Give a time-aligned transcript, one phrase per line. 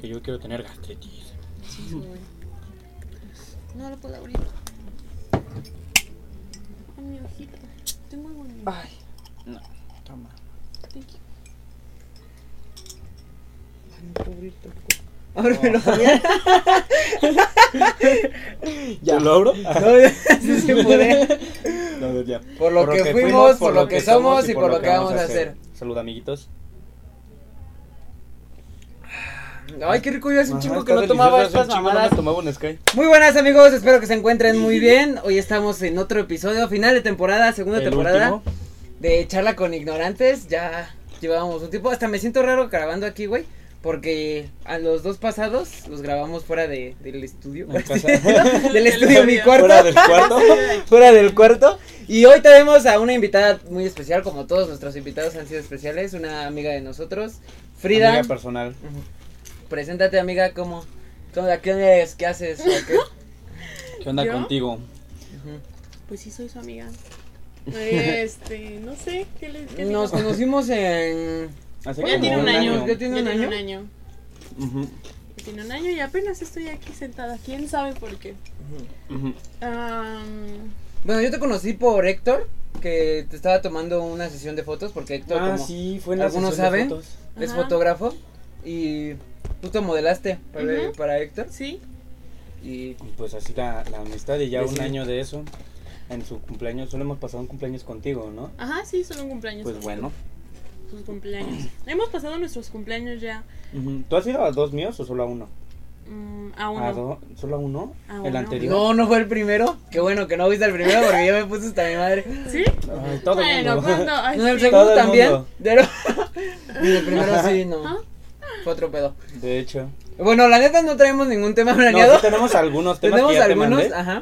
[0.00, 1.34] Que yo quiero tener gastritis.
[1.68, 2.20] Sí, sí, güey.
[3.74, 4.38] No lo puedo abrir.
[6.96, 7.58] Ay, mi ojito.
[8.08, 8.88] Tengo algo en mi Ay,
[9.46, 9.60] no,
[10.04, 10.30] toma.
[10.92, 11.18] Thank you.
[15.34, 15.80] Ábremelo,
[19.02, 19.52] ¿Ya lo abro?
[19.54, 19.70] No,
[20.40, 21.38] sí se puede.
[22.00, 22.40] No, ya.
[22.58, 25.56] Por lo que fuimos, por lo que somos y por lo que vamos a hacer.
[25.74, 26.48] Salud, amiguitos.
[29.86, 32.10] Ay, qué rico, yo hace un chingo que no tomaba estas no mamadas.
[32.10, 32.78] me tomaba un Sky.
[32.94, 35.18] Muy buenas amigos, espero que se encuentren muy bien.
[35.22, 38.54] Hoy estamos en otro episodio, final de temporada, segunda El temporada último.
[39.00, 40.48] de Charla con Ignorantes.
[40.48, 43.44] Ya llevábamos un tiempo, hasta me siento raro grabando aquí, güey.
[43.82, 47.66] Porque a los dos pasados los grabamos fuera de, del estudio.
[47.72, 48.08] En casa.
[48.72, 49.66] del estudio, mi cuarto.
[49.66, 50.38] Fuera del cuarto.
[50.86, 51.78] fuera del cuarto.
[52.06, 56.12] Y hoy tenemos a una invitada muy especial, como todos nuestros invitados han sido especiales,
[56.12, 57.34] una amiga de nosotros,
[57.78, 58.10] Frida.
[58.10, 58.70] Amiga personal.
[58.70, 59.00] Ujú.
[59.70, 60.84] Preséntate, amiga, ¿cómo?
[61.32, 62.16] ¿Cómo ¿Quién eres?
[62.16, 62.58] ¿Qué haces?
[62.60, 62.96] ¿O qué?
[64.02, 64.32] ¿Qué onda ¿Yo?
[64.32, 64.80] contigo?
[66.08, 66.86] Pues sí, soy su amiga.
[67.72, 69.92] Este, no sé, ¿qué les qué digo?
[69.92, 71.50] Nos conocimos en...
[71.84, 72.86] Hace Ya como tiene un año.
[72.86, 73.86] ¿Ya tiene un año?
[74.58, 74.88] Ujú,
[75.36, 77.38] Ya tiene un año y apenas estoy aquí sentada.
[77.44, 78.34] ¿Quién sabe por qué?
[81.04, 82.48] Bueno, yo te conocí por Héctor,
[82.80, 86.20] que te estaba tomando una sesión de fotos, porque Héctor, Ah, como sí, fue en
[86.20, 86.88] la algunos sesión de saben.
[86.88, 87.06] fotos.
[87.38, 87.62] es Ajá.
[87.62, 88.14] fotógrafo,
[88.64, 89.12] y
[89.60, 91.46] tú te modelaste para, para Héctor.
[91.50, 91.80] sí,
[92.62, 94.80] Y Pues así la, la amistad y ya un sí.
[94.80, 95.42] año de eso.
[96.08, 98.50] En su cumpleaños, solo hemos pasado un cumpleaños contigo, ¿no?
[98.58, 99.62] ajá, sí, solo un cumpleaños.
[99.62, 100.10] Pues bueno.
[100.90, 101.68] Sus cumpleaños.
[101.86, 104.02] Hemos pasado nuestros cumpleaños ya Ujú.
[104.08, 105.46] ¿Tú has ido a dos míos o solo a uno?
[106.08, 106.92] mm, a ¿A uno.
[106.94, 107.94] do- ¿Solo a uno?
[108.08, 108.38] A ¿El uno.
[108.40, 108.72] anterior?
[108.74, 109.76] no, no fue el primero.
[109.92, 112.24] Qué bueno que no viste el primero, porque yo me puse hasta mi madre.
[112.50, 112.64] ¿Sí?
[112.66, 114.12] Ay, todo el bueno, mundo.
[114.16, 115.30] ay, No, el segundo Todo el también.
[115.30, 115.46] mundo.
[115.62, 115.82] Pero...
[116.82, 117.86] y el primero sí, no.
[117.86, 117.96] Ajá.
[118.64, 119.14] Fue otro pedo.
[119.40, 119.88] De hecho.
[120.18, 122.16] Bueno, la neta no traemos ningún tema No, planeado.
[122.16, 123.94] sí tenemos algunos temas Tenemos que ya te algunos, mandé.
[123.94, 124.20] ajá.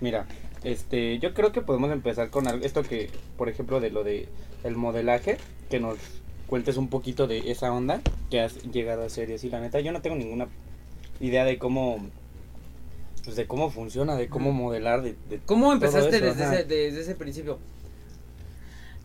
[0.00, 0.26] Mira,
[0.64, 4.28] este, yo creo que podemos empezar con algo- esto que, por ejemplo, de lo de
[4.64, 5.36] el modelaje,
[5.70, 5.98] que nos
[6.46, 8.00] cuentes un poquito de esa onda
[8.30, 9.50] que has llegado a hacer y así.
[9.50, 10.48] La neta, yo no tengo ninguna
[11.20, 11.98] idea de cómo,
[13.24, 16.64] pues de cómo funciona, de cómo modelar, de, de ¿Cómo todo empezaste eso, desde, ese,
[16.64, 17.58] desde ese principio?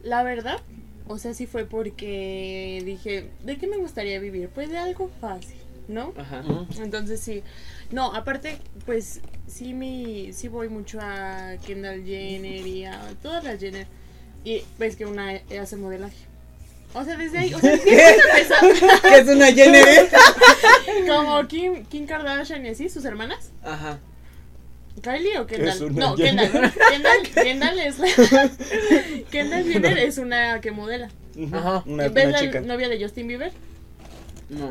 [0.03, 0.59] La verdad,
[1.07, 4.49] o sea, sí fue porque dije, ¿de qué me gustaría vivir?
[4.49, 5.57] Pues de algo fácil,
[5.87, 6.13] ¿no?
[6.17, 6.43] Ajá.
[6.79, 7.43] Entonces sí.
[7.91, 13.59] No, aparte, pues sí mi, sí voy mucho a Kendall Jenner y a todas las
[13.59, 13.87] Jenner.
[14.43, 16.31] Y ves que una hace modelaje.
[16.93, 20.09] O sea, desde ahí, o sea, ¿qué es una Jenner?
[21.07, 23.51] Como Kim, Kim Kardashian y así, sus hermanas.
[23.63, 23.99] Ajá.
[25.01, 25.95] ¿Kylie o Kendall?
[25.95, 26.51] No, Jenner?
[26.51, 26.71] Kendall.
[26.91, 28.07] Kendall, Kendall es la.
[29.31, 31.09] Kendall Jenner es una que modela.
[31.53, 31.83] Ajá.
[31.85, 32.61] Una, ¿Ves una la chica.
[32.61, 33.51] novia de Justin Bieber?
[34.49, 34.69] No.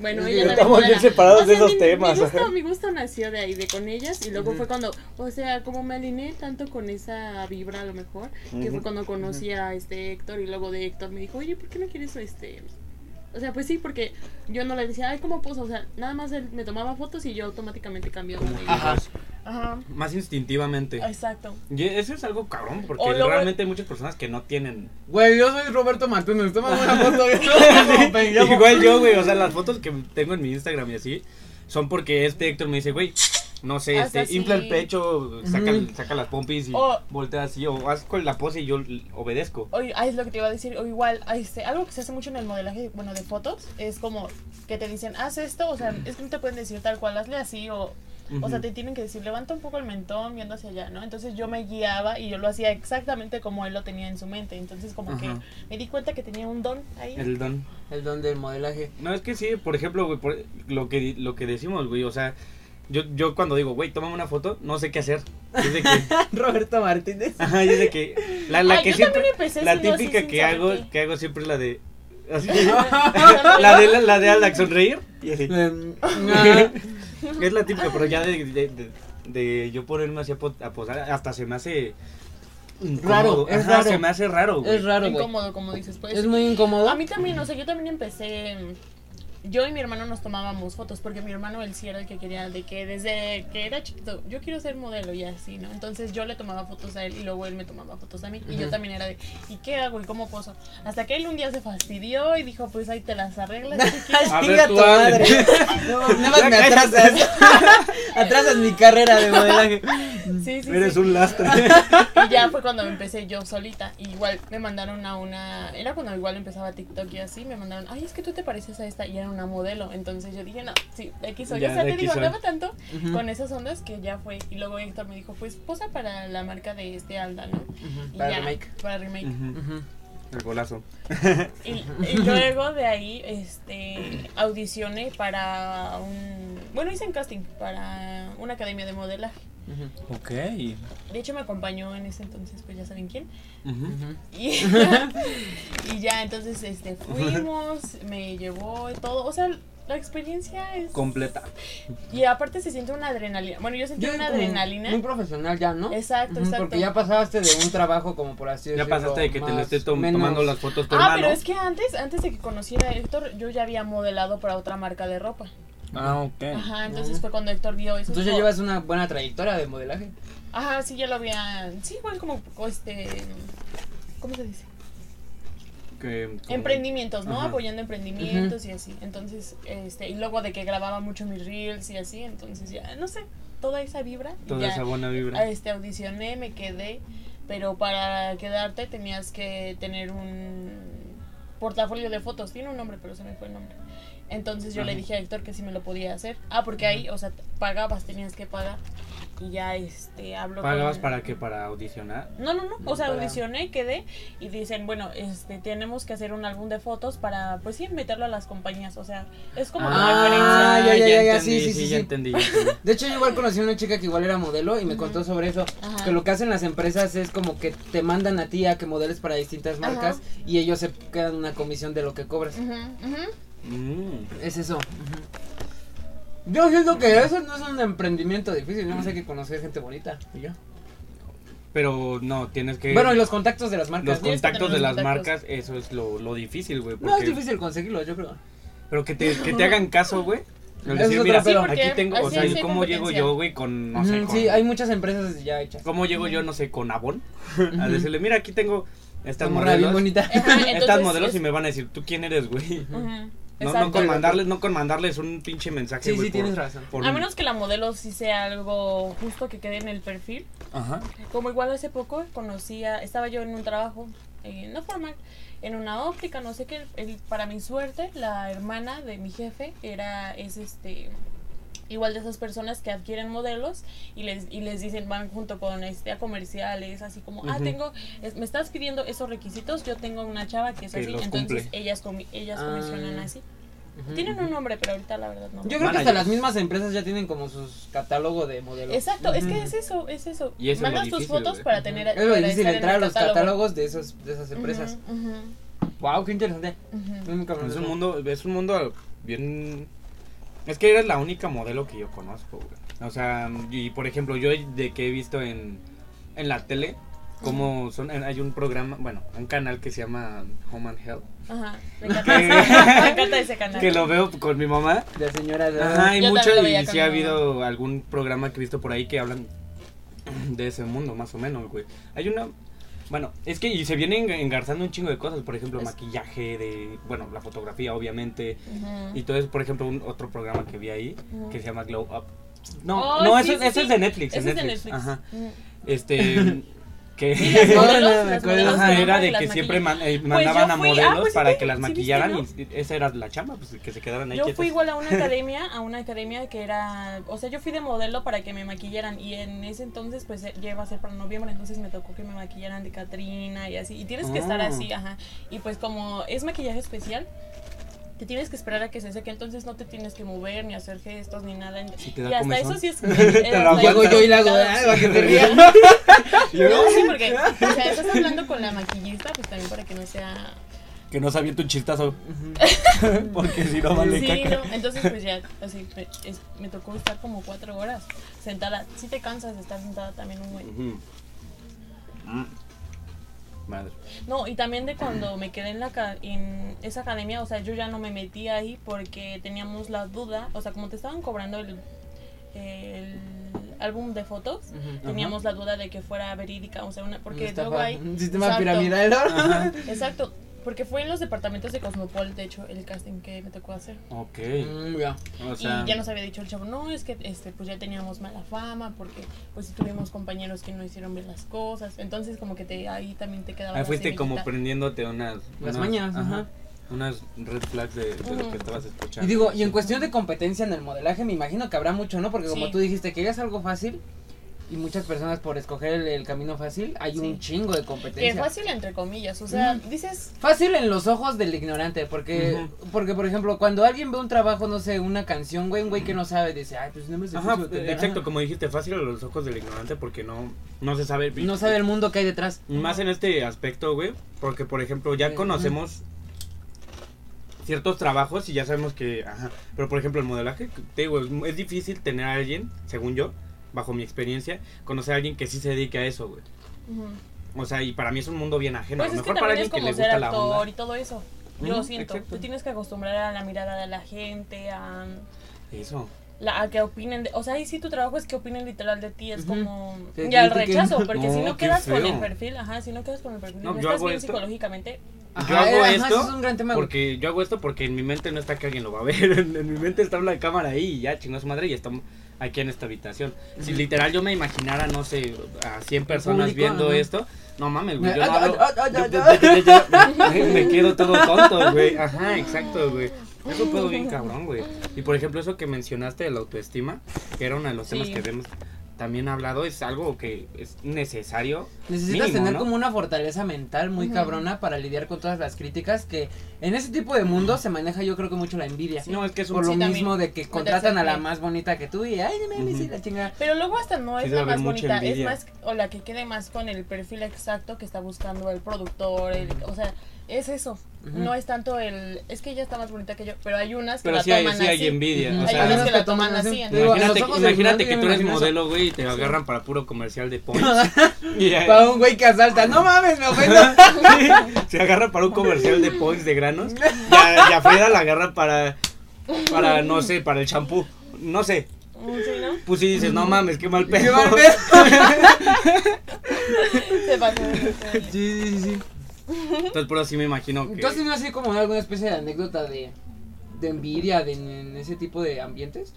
[0.00, 1.00] Bueno, ella estamos bien modela.
[1.00, 2.18] separados de sea, esos mi, temas.
[2.18, 4.26] Mi gusto, mi gusto nació de ahí, de con ellas.
[4.26, 7.94] Y luego fue cuando, o sea, como me alineé tanto con esa vibra a lo
[7.94, 10.40] mejor, que fue cuando conocí a este Héctor.
[10.40, 12.62] Y luego de Héctor me dijo, oye, ¿por qué no quieres este.?
[13.34, 14.12] O sea, pues sí, porque
[14.48, 15.62] yo no le decía, ay, ¿cómo puso?
[15.62, 18.96] O sea, nada más él me tomaba fotos y yo automáticamente cambiaba de Ajá.
[19.44, 19.80] Ajá.
[19.88, 20.98] Más instintivamente.
[20.98, 21.54] Exacto.
[21.70, 24.88] Y eso es algo cabrón, porque O realmente hay muchas personas que no tienen.
[25.08, 26.52] Güey, yo soy Roberto Martínez.
[26.52, 27.26] Toma una foto.
[28.52, 31.22] Igual yo, güey, o sea, las fotos que tengo en mi Instagram y así,
[31.66, 33.12] son porque este Héctor me dice, güey,
[33.62, 34.36] no sé, Haz este, así.
[34.36, 35.94] infla el pecho, saca, Ujú.
[35.94, 39.02] saca las pompis y O- voltea así, o haz con la pose y yo l-
[39.14, 39.68] obedezco.
[39.70, 40.76] Oye, ah, es lo que te iba a decir.
[40.78, 43.68] O igual, ah, este, algo que se hace mucho en el modelaje, bueno, de fotos,
[43.78, 44.28] es como
[44.68, 47.16] que te dicen, haz esto, o sea, es que no te pueden decir tal cual,
[47.18, 47.92] hazle así, o,
[48.40, 48.60] o sea, Ujú.
[48.62, 51.02] te tienen que decir, levanta un poco el mentón viendo hacia allá, ¿no?
[51.02, 54.26] Entonces yo me guiaba y yo lo hacía exactamente como él lo tenía en su
[54.26, 54.56] mente.
[54.56, 55.40] Entonces, como que Ajá.
[55.68, 57.14] me di cuenta que tenía un don ahí.
[57.18, 57.64] El don.
[57.90, 58.90] El don del modelaje.
[59.00, 62.10] No, es que sí, por ejemplo, güey, por- lo que, lo que decimos, güey, o
[62.10, 62.34] sea,
[62.88, 65.20] yo, yo cuando digo, güey, tómame una foto, no sé qué hacer.
[65.54, 65.88] Es de que,
[66.32, 67.34] Roberto Martínez.
[67.38, 70.42] ajá, es de que, la, la Ay, que yo siempre, también empecé la típica que
[70.42, 70.84] hago, qué.
[70.90, 71.80] que hago siempre es la de,
[72.32, 72.48] así,
[73.60, 75.44] la de, la, la de Alex sonreír, y así.
[75.50, 76.70] Em, ajá.
[77.40, 78.90] Es la típica, pero ya de, de, de,
[79.28, 81.94] de yo ponerme así a, po- a posar, hasta se me hace
[82.80, 83.46] incómodo.
[83.46, 83.82] Raro, es Ajá, raro.
[83.84, 84.74] se me hace raro, güey.
[84.74, 85.12] Es raro, güey.
[85.14, 86.18] Incómodo, como dices, pues.
[86.18, 86.88] Es muy incómodo.
[86.88, 88.56] A mí también, o sea, yo también empecé.
[89.44, 92.18] Yo y mi hermano nos tomábamos fotos porque mi hermano él sí era el que
[92.18, 95.70] quería, de que desde que era chiquito, yo quiero ser modelo y así, ¿no?
[95.72, 98.40] Entonces yo le tomaba fotos a él y luego él me tomaba fotos a mí.
[98.48, 99.18] Y yo también era de,
[99.48, 100.00] ¿y qué hago?
[100.00, 100.54] ¿Y cómo poso?
[100.84, 103.78] Hasta que él un día se fastidió y dijo, pues ahí te las arreglas.
[104.10, 104.36] chiquilla".
[104.36, 105.46] A ver, tu madre.
[105.88, 107.12] No, nada más me atrasas.
[108.16, 109.82] atrasas mi carrera de modelaje.
[110.44, 111.00] Sí, sí, Eres sí.
[111.00, 111.48] un lastre.
[112.24, 113.92] Y ya fue cuando empecé yo solita.
[113.98, 115.70] Y igual me mandaron a una.
[115.70, 117.44] Era cuando igual empezaba TikTok y así.
[117.44, 119.06] Me mandaron, ay, es que tú te pareces a esta.
[119.06, 119.92] Y era una modelo.
[119.92, 121.60] Entonces yo dije, no, sí, de aquí soy.
[121.60, 122.74] Ya, o sea, te digo, andaba tanto
[123.12, 124.38] con esas ondas que ya fue.
[124.50, 127.62] Y luego Héctor me dijo, pues posa para la marca de este Alda, ¿no?
[128.12, 128.70] Y Para ya, remake.
[128.82, 129.26] Para remake.
[129.26, 129.82] Ujú.
[130.32, 130.82] El golazo.
[131.64, 138.54] Y, y luego de ahí, este, audicioné para un, bueno, hice un casting para una
[138.54, 139.40] academia de modelaje.
[140.08, 140.30] Ok.
[140.30, 143.28] De hecho, me acompañó en ese entonces, pues ya saben quién.
[143.64, 144.16] Ujú.
[144.38, 144.64] Y,
[145.94, 149.24] y ya, entonces, este, fuimos, me llevó y todo.
[149.24, 149.50] O sea,
[149.92, 150.90] la experiencia es...
[150.92, 151.42] Completa.
[152.12, 153.58] Y aparte se siente una adrenalina.
[153.60, 154.90] Bueno, yo sentí Ya una adrenalina.
[154.90, 155.92] Muy profesional ya, ¿no?
[155.92, 156.64] Exacto, exacto.
[156.64, 158.88] Porque ya pasaste de un trabajo como por así Ya decirlo.
[158.96, 161.14] pasaste de que te le tom- menos- tomando las fotos tu Ah, hermano.
[161.16, 164.56] pero es que antes, antes de que conociera a Héctor, yo ya había modelado para
[164.56, 165.46] otra marca de ropa.
[165.94, 166.42] Ah, ok.
[166.56, 168.12] Ajá, entonces fue cuando Héctor vio eso.
[168.12, 170.10] Entonces ya llevas una buena trayectoria de modelaje.
[170.52, 171.70] Ajá, sí, ya lo había.
[171.82, 173.08] Sí, igual como este.
[174.20, 174.64] ¿Cómo se dice?
[176.02, 177.38] Que- Emprendimientos, ¿no?
[177.38, 177.48] Ajá.
[177.48, 178.94] Apoyando emprendimientos y así.
[179.00, 183.06] Entonces, este, y luego de que grababa mucho mis reels y así, entonces ya, no
[183.08, 183.20] sé,
[183.60, 184.34] toda esa vibra.
[184.48, 185.48] Toda ya, esa buena vibra.
[185.48, 187.00] Este, audicioné, me quedé,
[187.46, 190.72] pero para quedarte tenías que tener un
[191.60, 192.52] portafolio de fotos.
[192.52, 193.76] Tiene un nombre, pero se me fue el nombre.
[194.28, 196.36] Entonces yo le dije a Héctor que sí me lo podía hacer.
[196.50, 198.78] Ah, porque ahí, o sea, pagabas, tenías que pagar.
[199.42, 201.34] Y ya, este, hablo ¿Pagabas con- para qué?
[201.34, 202.30] ¿Para audicionar?
[202.38, 202.76] no, no, no.
[202.84, 204.04] O sea, Para- audicioné, quedé
[204.38, 208.24] y dicen, bueno, este, tenemos que hacer un álbum de fotos para, pues sí, meterlo
[208.24, 208.96] a las compañías.
[208.96, 210.96] O sea, es como Ah, referencia.
[210.96, 212.70] ya, ya, ya, entendí, sí, sí, sí, ya entendí, ya entendí.
[212.84, 215.24] De hecho, yo igual conocí a una chica que igual era modelo y me contó
[215.24, 215.64] sobre eso.
[215.82, 216.04] Ajá.
[216.04, 218.86] Que lo que hacen las empresas es como que te mandan a ti a que
[218.86, 219.90] modeles para distintas Ajá.
[219.90, 222.56] marcas y ellos se quedan una comisión de lo que cobras.
[222.58, 223.74] Ujú, ujú.
[223.76, 224.26] Mm.
[224.42, 224.78] Es eso.
[226.46, 229.78] Yo siento que eso no es un emprendimiento difícil, nada más hay que conocer gente
[229.80, 230.18] bonita.
[230.34, 230.54] y ya.
[231.72, 232.92] Pero no, tienes que...
[232.92, 234.18] Bueno, y los contactos de las los marcas.
[234.20, 235.26] Que contactos de los las contactos.
[235.26, 236.96] marcas, eso es lo, lo difícil, güey.
[237.00, 238.36] No es difícil conseguirlo, yo creo.
[238.90, 240.40] Pero que te, que te hagan caso, güey.
[240.86, 241.42] El Eso es decir, mira.
[241.44, 244.36] Sí, aquí tengo, o sea, ¿cómo llego yo, güey, con, no sé, con...
[244.36, 245.82] Sí, hay muchas empresas ya hechas.
[245.84, 247.22] ¿Cómo llego yo, no sé, con Avon?
[247.80, 248.84] a decirle, mira, aquí tengo
[249.24, 249.92] estas Esta morra bien modelos.
[249.92, 250.28] bonita.
[250.34, 252.80] Ajá, Estas modelos es- y me van a decir, ¿tú quién eres, güey?
[252.80, 253.30] Ujú,
[253.62, 256.84] No, con mandarles, no con mandarles un pinche mensaje, Sí, sí, por- tienes razón.
[256.90, 260.00] por A un- menos que la modelo sí sea algo justo que quede en el
[260.00, 260.46] perfil.
[260.72, 261.00] Ajá.
[261.32, 264.06] Como igual hace poco conocía, estaba yo en un trabajo,
[264.44, 265.14] eh, no formal,
[265.62, 269.72] en una óptica, no sé qué, el- para mi suerte, la hermana de mi jefe
[269.82, 271.10] era, es este,
[271.88, 273.82] igual de esas personas que adquieren modelos
[274.16, 277.92] y les, y les dicen, van junto con este, a comerciales, así como, ah, tengo,
[278.22, 281.30] es- me estás pidiendo esos requisitos, yo tengo una chava que es así, entonces
[281.64, 281.68] cumple.
[281.72, 282.64] ellas, comi- ellas Ah.
[282.70, 283.40] comisionan así.
[284.14, 285.62] Tienen un nombre, pero ahorita la verdad no.
[285.68, 288.94] Yo creo que hasta las mismas empresas ya tienen como sus catálogo de modelos.
[288.94, 290.54] Exacto, es que es eso, es eso.
[290.58, 293.34] Y eso es Mandas tus fotos para tener Es lo difícil entrar a los catálogo.
[293.34, 294.98] catálogos de esos de esas empresas.
[296.00, 296.74] Wow, qué interesante.
[297.66, 298.92] Es un mundo, es un mundo
[299.24, 299.86] bien...
[300.66, 303.08] Es que eres la única modelo que yo conozco, güey.
[303.08, 305.78] O sea, y por ejemplo, yo de que he visto en,
[306.36, 306.94] en la tele,
[307.42, 311.76] como son, hay un programa, bueno, un canal que se llama Home and Health, Ajá,
[312.00, 312.48] me encanta, ese,
[313.02, 313.80] me encanta ese canal.
[313.80, 315.04] que lo veo con mi mamá.
[315.18, 315.72] De señoras.
[315.72, 315.92] ¿verdad?
[315.92, 319.06] Ajá, hay Yo mucho, y sí ha habido algún programa que he visto por ahí
[319.06, 319.46] que hablan
[320.50, 321.84] de ese mundo, más o menos, güey.
[322.14, 322.48] Hay una...
[323.10, 326.56] Bueno, es que y se vienen engarzando un chingo de cosas, por ejemplo, Es- maquillaje,
[326.56, 328.56] de, bueno, la fotografía, obviamente,
[329.14, 331.16] y todo eso, por ejemplo, un otro programa que vi ahí,
[331.50, 332.24] que se llama Glow Up.
[332.84, 334.94] No, Oh, no, sí, eso, sí, eso es de Netflix, Ese en es de Netflix.
[334.94, 335.20] Ajá.
[335.32, 335.50] Ujú.
[335.86, 336.62] Este,
[337.16, 337.34] que...
[337.76, 341.34] Modelos, modelos era de que siempre man- eh, Pues mandaban a fui- ah, modelos pues
[341.34, 342.40] para te- que las sí viste, maquillaran ¿no?
[342.40, 345.08] y esa era la chamba, pues que se quedaran ahí Yo fui igual a una
[345.10, 348.64] academia, a una academia que era, o sea, yo fui de modelo para que me
[348.64, 351.88] maquillaran y en ese entonces pues eh, ya iba a ser para noviembre, entonces me
[351.88, 354.66] tocó que me maquillaran de Catrina y así, y tienes que estar Ah.
[354.68, 355.16] así, ajá,
[355.50, 357.26] y pues como es maquillaje especial,
[358.18, 360.74] te tienes que esperar a que se seque, entonces no te tienes que mover ni
[360.74, 362.72] hacer gestos ni nada, te y hasta comezón.
[362.72, 363.02] eso sí es...
[363.02, 363.10] lo
[363.70, 365.50] hasta Llego eso yo y la hago, para que te rías.
[366.52, 370.06] No, sí, porque, o sea, estás hablando con la maquillista, pues también para que no
[370.06, 370.52] sea
[371.10, 372.14] Que no sabía tu chistazo.
[373.32, 374.56] Porque si no vale sí, caca.
[374.64, 378.02] no, entonces pues ya, así, me, es- me tocó estar como cuatro horas
[378.42, 378.86] sentada.
[378.96, 380.68] Sí te cansas de estar sentada también un buen.
[380.68, 380.98] Ujú.
[382.26, 382.46] Mm.
[383.68, 383.92] Madre.
[384.26, 385.90] No, y también de cuando me quedé en, la
[386.22, 390.48] en esa academia, o sea, yo ya no me metí ahí porque teníamos la duda,
[390.52, 391.78] o sea, como te estaban cobrando el,
[392.54, 393.18] el
[393.78, 394.72] álbum de fotos,
[395.04, 397.96] teníamos la duda de que fuera verídica, o sea, una, porque Estafa, luego hay...
[397.96, 398.62] un sistema Exacto.
[398.64, 399.12] piramidal.
[399.12, 399.72] Ajá.
[399.88, 400.32] Exacto.
[400.64, 403.96] Porque fue en los departamentos de Cosmopol, de hecho, el casting que me tocó hacer.
[404.10, 404.38] Ok.
[404.38, 405.16] Mm, ya.
[405.50, 407.80] O sea, y ya nos había dicho el chavo, no, es que este, pues ya
[407.80, 409.22] teníamos mala fama, porque
[409.54, 411.98] pues tuvimos compañeros que no hicieron bien las cosas.
[411.98, 415.38] Entonces como que te ahí también te quedaba ahí fuiste como prendiéndote unas...
[415.60, 416.46] Las unas- mañas, ajá.
[416.92, 419.24] Unas red flags de, de lo que estabas escuchando.
[419.24, 422.20] Y digo, y en cuestión de competencia en el modelaje, me imagino que habrá mucho,
[422.20, 422.30] ¿no?
[422.30, 422.72] Porque como Sí.
[422.72, 424.00] tú dijiste, querías algo fácil
[424.70, 427.18] y muchas personas por escoger el, el camino fácil, hay Sí.
[427.18, 428.42] un chingo de Que competencia.
[428.42, 433.26] fácil entre comillas, o sea, dices, Fácil en los ojos del ignorante, porque, porque por
[433.26, 436.24] ejemplo, cuando alguien ve un trabajo, no sé, una canción, güey, un güey que no
[436.24, 437.80] sabe, dice, ay, pues no me Ajá, cantar".
[437.86, 438.24] exacto, Ajá.
[438.24, 441.30] como dijiste, fácil a los ojos del ignorante porque no, no se sabe.
[441.32, 442.62] No sabe el mundo que hay detrás.
[442.68, 446.00] Más en este aspecto, güey, porque por ejemplo ya conocemos
[447.64, 451.28] ciertos trabajos y ya sabemos que, ajá, pero por ejemplo el modelaje, te digo, es,
[451.46, 453.32] es difícil tener a alguien, según yo,
[453.72, 456.42] bajo mi experiencia, conocer a alguien que sí se dedique a eso, güey.
[457.54, 458.98] O sea, y para mí es un mundo bien ajeno.
[459.04, 460.70] pues que mejor para alguien es que le como ser gusta la actor onda.
[460.70, 461.22] y todo eso.
[461.60, 462.34] Yo siento, exacto.
[462.34, 465.06] tú tienes que acostumbrar a la mirada de la gente, a,
[465.70, 466.08] Eso.
[466.40, 469.00] la, a que opinen, de, o sea, y si tu trabajo es que opinen literal
[469.00, 469.96] de ti, es como...
[470.16, 473.20] Que y al rechazo, porque si No, quedas con el perfil, ajá, si no quedas
[473.20, 474.26] con el perfil, No, estás bien esto.
[474.26, 474.98] psicológicamente,
[475.48, 476.74] Yo hago ajá, esto es un gran tema.
[476.74, 479.04] Porque yo hago esto porque en mi mente no está que alguien lo va a
[479.04, 479.22] ver.
[479.38, 482.02] En, en mi mente está una cámara ahí y ya chingó su madre y estamos
[482.38, 483.32] aquí en esta habitación.
[483.60, 485.34] Si literal yo me imaginara, no sé,
[485.64, 486.96] a 100 personas público, viendo ajá.
[486.96, 487.26] esto,
[487.58, 488.14] no mames, güey.
[488.14, 488.58] Yo no hablo.
[488.92, 491.96] yo- yo- yo- yo- yo- me quedo todo tonto, güey.
[491.98, 493.10] Ajá, exacto, güey.
[493.48, 494.62] Eso puedo bien cabrón, güey.
[494.96, 497.00] Y por ejemplo, eso que mencionaste de la autoestima,
[497.38, 498.14] que era uno de los temas Sí.
[498.14, 498.46] que hemos
[499.02, 501.68] también hablado, es algo que es necesario.
[501.88, 502.58] Necesitas mínimo, tener ¿no?
[502.60, 506.28] como una fortaleza mental muy cabrona para lidiar con todas las críticas que
[506.60, 509.02] en ese tipo de mundo se maneja yo creo que mucho la envidia.
[509.08, 511.40] No, es que es un Por lo Sí, mismo de que contratan a la más
[511.40, 512.84] bonita que tú y ay, no mames, Ujú.
[512.84, 513.32] y la chingada.
[513.40, 516.24] Pero luego hasta no Sí es la más bonita, es más, o la que quede
[516.24, 519.92] más con el perfil exacto que está buscando el productor, el- o sea,
[520.38, 520.78] es eso.
[521.04, 524.02] No es tanto el, es que ella está más bonita que yo, pero hay unas
[524.02, 524.86] que Pero la sí hay, toman sí hay así.
[524.86, 525.30] envidia.
[525.30, 525.38] Ujú.
[525.38, 526.96] O Hay sea, unas que la que toman toman así, Digo,
[527.38, 530.40] Imagínate, que tú eres modelo, güey, y te agarran para puro comercial de
[531.38, 533.60] ya- Para un güey que asalta, no mames, me ofendo.
[534.68, 536.72] se agarra para un comercial de Points de granos.
[536.72, 538.76] Y a, y a Frida la agarra para,
[539.50, 540.86] para, no sé, para el champú.
[541.18, 541.66] No sé.
[542.00, 542.48] Mm, Sí, ¿no?
[542.64, 544.16] Pues si dices, no mames, qué mal Qué pedo.
[544.16, 544.42] mal pedo.
[547.06, 547.42] Se pasó.
[548.12, 548.78] Sí, sí, sí.
[549.28, 550.80] Entonces, por eso sí me imagino que.
[550.80, 552.90] ¿Tú has tenido así como alguna especie de anécdota de,
[553.60, 555.94] de envidia de, en ese tipo de ambientes?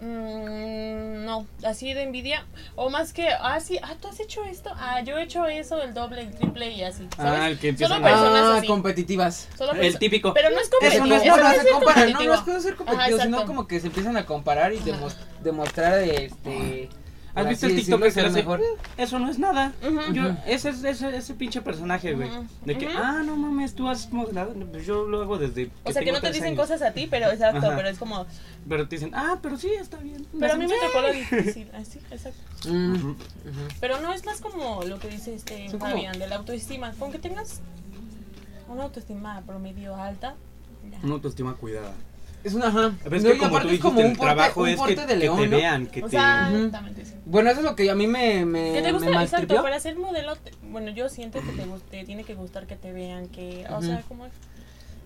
[0.00, 2.46] Mm, no, así de envidia.
[2.76, 4.70] O más que, ah, sí, ah, tú has hecho esto.
[4.76, 7.08] Ah, yo he hecho eso, el doble, el triple y así.
[7.16, 7.32] ¿sabes?
[7.40, 8.66] Ah, el que empiezan Solo a- personas Ah, así.
[8.68, 9.48] competitivas.
[9.56, 10.32] Solo El típico.
[10.34, 11.06] Pero no es Eso competitivo.
[11.08, 12.24] no es eso no, no es ser no, competitivo.
[12.24, 14.78] no es cosa de ser competitivo, Ajá, sino como que se empiezan a comparar y
[14.78, 16.88] demos- demostrar este
[17.38, 18.30] ¿Has visto el TikTok que se hace?
[18.38, 18.60] mejor?
[18.96, 19.72] Eso no es nada.
[19.82, 20.12] Ujú.
[20.12, 20.36] Yo, Ujú.
[20.46, 22.28] ese es ese, ese pinche personaje, güey.
[22.64, 24.54] De que, ah, no mames, tú has modelado.
[24.54, 25.70] Pues yo lo hago desde.
[25.84, 26.60] O sea, que no te dicen años.
[26.60, 27.76] cosas a ti, pero exacto, Ajá.
[27.76, 28.26] pero es como.
[28.68, 30.26] Pero te dicen, ah, pero sí, está bien.
[30.38, 32.40] Pero a mí me tocó lo difícil, así, exacto.
[33.80, 36.92] Pero no es más como lo que dice este Fabián, de la autoestima.
[36.98, 37.60] Con que tengas
[38.68, 40.34] una autoestima promedio alta.
[41.02, 41.92] Una autoestima cuidada.
[42.44, 42.92] Es una ajá.
[43.10, 44.94] Ves No, que como tú es como dijiste, un el porte, trabajo un es que,
[44.94, 45.56] te ¿no?
[45.56, 46.10] vean, que O te...
[46.12, 47.14] sea, exactamente sí.
[47.26, 49.80] Bueno, eso es lo que a mí me me, Que te me gusta, exacto, para
[49.80, 53.28] ser modelo, te- bueno, yo siento que te, te tiene que gustar que te vean,
[53.28, 54.32] que, o sea, como Es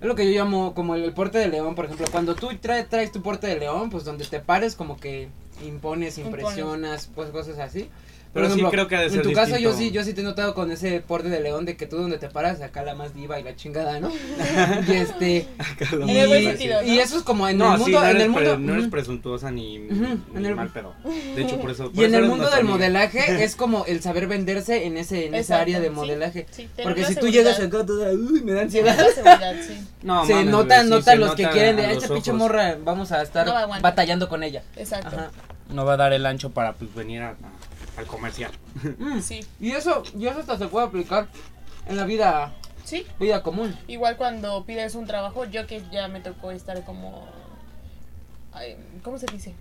[0.01, 2.07] lo que yo llamo como el, el porte de león, por ejemplo.
[2.11, 5.29] Cuando tú trae- traes tu porte de león, pues donde te pares como que
[5.65, 6.41] impones, Impones.
[6.43, 7.89] impresionas, pues cosas así.
[8.35, 10.23] Pero sí creo que ha de ser En tu caso yo sí, yo sí te
[10.23, 12.95] he notado con ese porte de león de que tú donde te paras, acá la
[12.95, 14.11] más diva y la chingada, ¿no?
[14.89, 15.47] y este...
[15.59, 18.33] Acá lo Y, sentido, eso es como en No, el sí, mundo, no en el
[18.33, 18.59] pre- mundo...
[18.59, 20.95] no eres presuntuosa ni, ni en el- mal pedo.
[21.37, 21.91] De hecho, por eso...
[21.93, 22.75] por Y en el mundo del amiga.
[22.75, 26.47] modelaje es como el saber venderse en ese en esa área de modelaje.
[26.51, 28.97] sí, Porque si tú llegas acá toda, uy, me da ansiedad.
[30.03, 32.33] No, se mames, notan, notan se los que quieren de a "Ay, los esta pinche
[32.33, 33.47] morra, vamos a estar
[33.81, 34.63] batallando con ella.
[34.77, 35.17] Exacto.
[35.71, 37.35] No va a dar el ancho para pues, venir a- a-
[37.97, 38.53] al comercial.
[38.99, 41.29] Mm, Sí, Y eso, y eso hasta se puede aplicar
[41.87, 42.53] en la vida,
[42.85, 43.07] sí.
[43.21, 43.77] vida común.
[43.89, 47.27] Igual cuando pides un trabajo, yo que ya me tocó estar como...
[48.53, 49.55] ay, ¿Cómo se dice?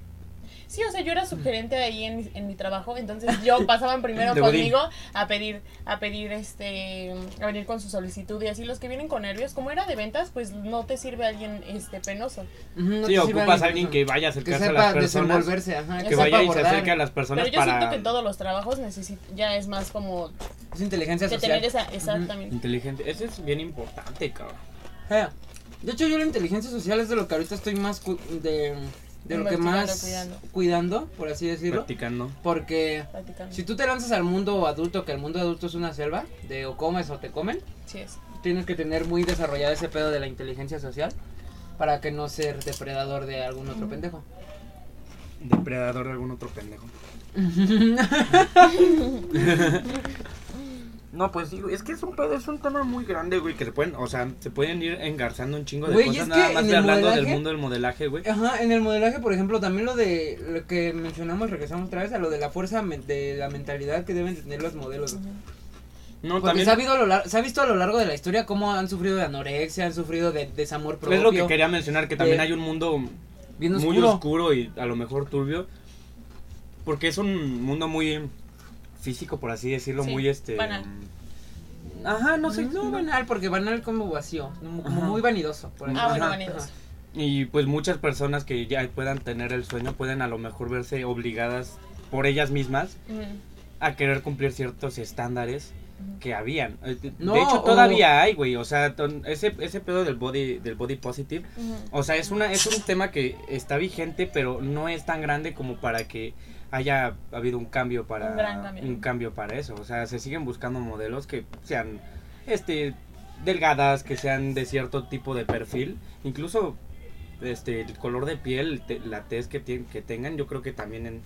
[0.72, 4.02] Sí, o sea, yo era subgerente ahí en, mi- en mi trabajo, entonces yo pasaban
[4.02, 4.80] primero De conmigo
[5.14, 9.10] a pedir, a pedir este, a venir con su solicitud y así los que vienen
[9.10, 12.46] con nervios, como era de ventas, pues no te sirve alguien este penoso.
[12.76, 15.28] No sí, ocupas a alguien que vaya a que acercarse a las personas.
[15.28, 16.66] desenvolverse, ajá, Que vaya y se abordar.
[16.68, 17.72] acerque a las personas Pero yo para...
[17.74, 20.32] siento que en todos los trabajos necesita, ya es más como
[20.74, 21.52] Es inteligencia que social.
[21.60, 22.56] tener esa, exactamente.
[22.56, 23.12] Inteligente.
[23.12, 24.56] Eso es bien importante, cabrón.
[25.10, 25.28] Eh,
[25.82, 28.74] De hecho, yo la inteligencia social es de lo que ahorita estoy más cu- de,
[29.26, 30.38] de lo que más cuidando.
[30.52, 31.82] cuidando, por así decirlo.
[31.82, 32.32] Practicando.
[32.44, 33.54] Porque Practicando.
[33.56, 36.66] si tú te lanzas al mundo adulto, que el mundo adulto es una selva, de
[36.66, 38.18] o comes o te comen, Sí es.
[38.44, 41.14] tienes que tener muy desarrollado ese pedo de la inteligencia social
[41.78, 44.24] para que no ser depredador de algún otro pendejo.
[45.40, 46.86] Depredador de algún otro pendejo.
[51.14, 53.54] No, pues sí, güey, es que es un pedo, es un tema muy grande, güey,
[53.54, 56.52] que se pueden, o sea, se pueden ir engarzando un chingo de Güey, cosas nada
[56.54, 58.26] más de hablando del mundo del modelaje, güey.
[58.26, 62.14] Ajá, en el modelaje, por ejemplo, también lo de lo que mencionamos, regresamos otra vez
[62.14, 65.18] a lo de la fuerza de la mentalidad que deben tener los modelos.
[66.24, 68.06] No, Porque también se ha, habido a lo se ha visto a lo largo de
[68.06, 71.18] la historia cómo han sufrido de anorexia, han sufrido de desamor propio.
[71.18, 73.04] es lo que quería mencionar, que también de- hay un mundo
[73.58, 74.10] Bien muy oscuro.
[74.14, 75.68] oscuro y a lo mejor turbio,
[76.86, 78.30] porque es un mundo muy
[79.02, 80.56] físico, por así decirlo, Sí, muy este...
[80.56, 80.86] banal.
[82.04, 85.08] Ajá, no sé, No, banal, porque banal como vacío, como Ajá.
[85.08, 85.70] muy vanidoso.
[85.78, 86.70] por Ah, bueno, vanidoso.
[87.14, 91.04] Y pues muchas personas que ya puedan tener el sueño pueden a lo mejor verse
[91.06, 91.78] obligadas
[92.10, 92.96] por ellas mismas
[93.80, 95.74] a querer cumplir ciertos estándares
[96.20, 96.78] que habían.
[96.84, 100.04] Eh, De No, de hecho o- todavía hay, güey, o sea, ton- ese ese pedo
[100.04, 101.46] del body del body positive,
[101.92, 105.54] o sea, es una es un tema que está vigente, pero no es tan grande
[105.54, 106.34] como para que
[106.72, 108.84] haya habido un cambio para Un gran cambio.
[108.84, 112.00] un cambio para eso, o sea, se siguen buscando modelos que sean
[112.48, 112.94] este
[113.44, 116.76] delgadas, que sean de cierto tipo de perfil, incluso
[117.42, 120.72] este el color de piel, te- la tez que tienen que tengan, yo creo que
[120.74, 121.22] también en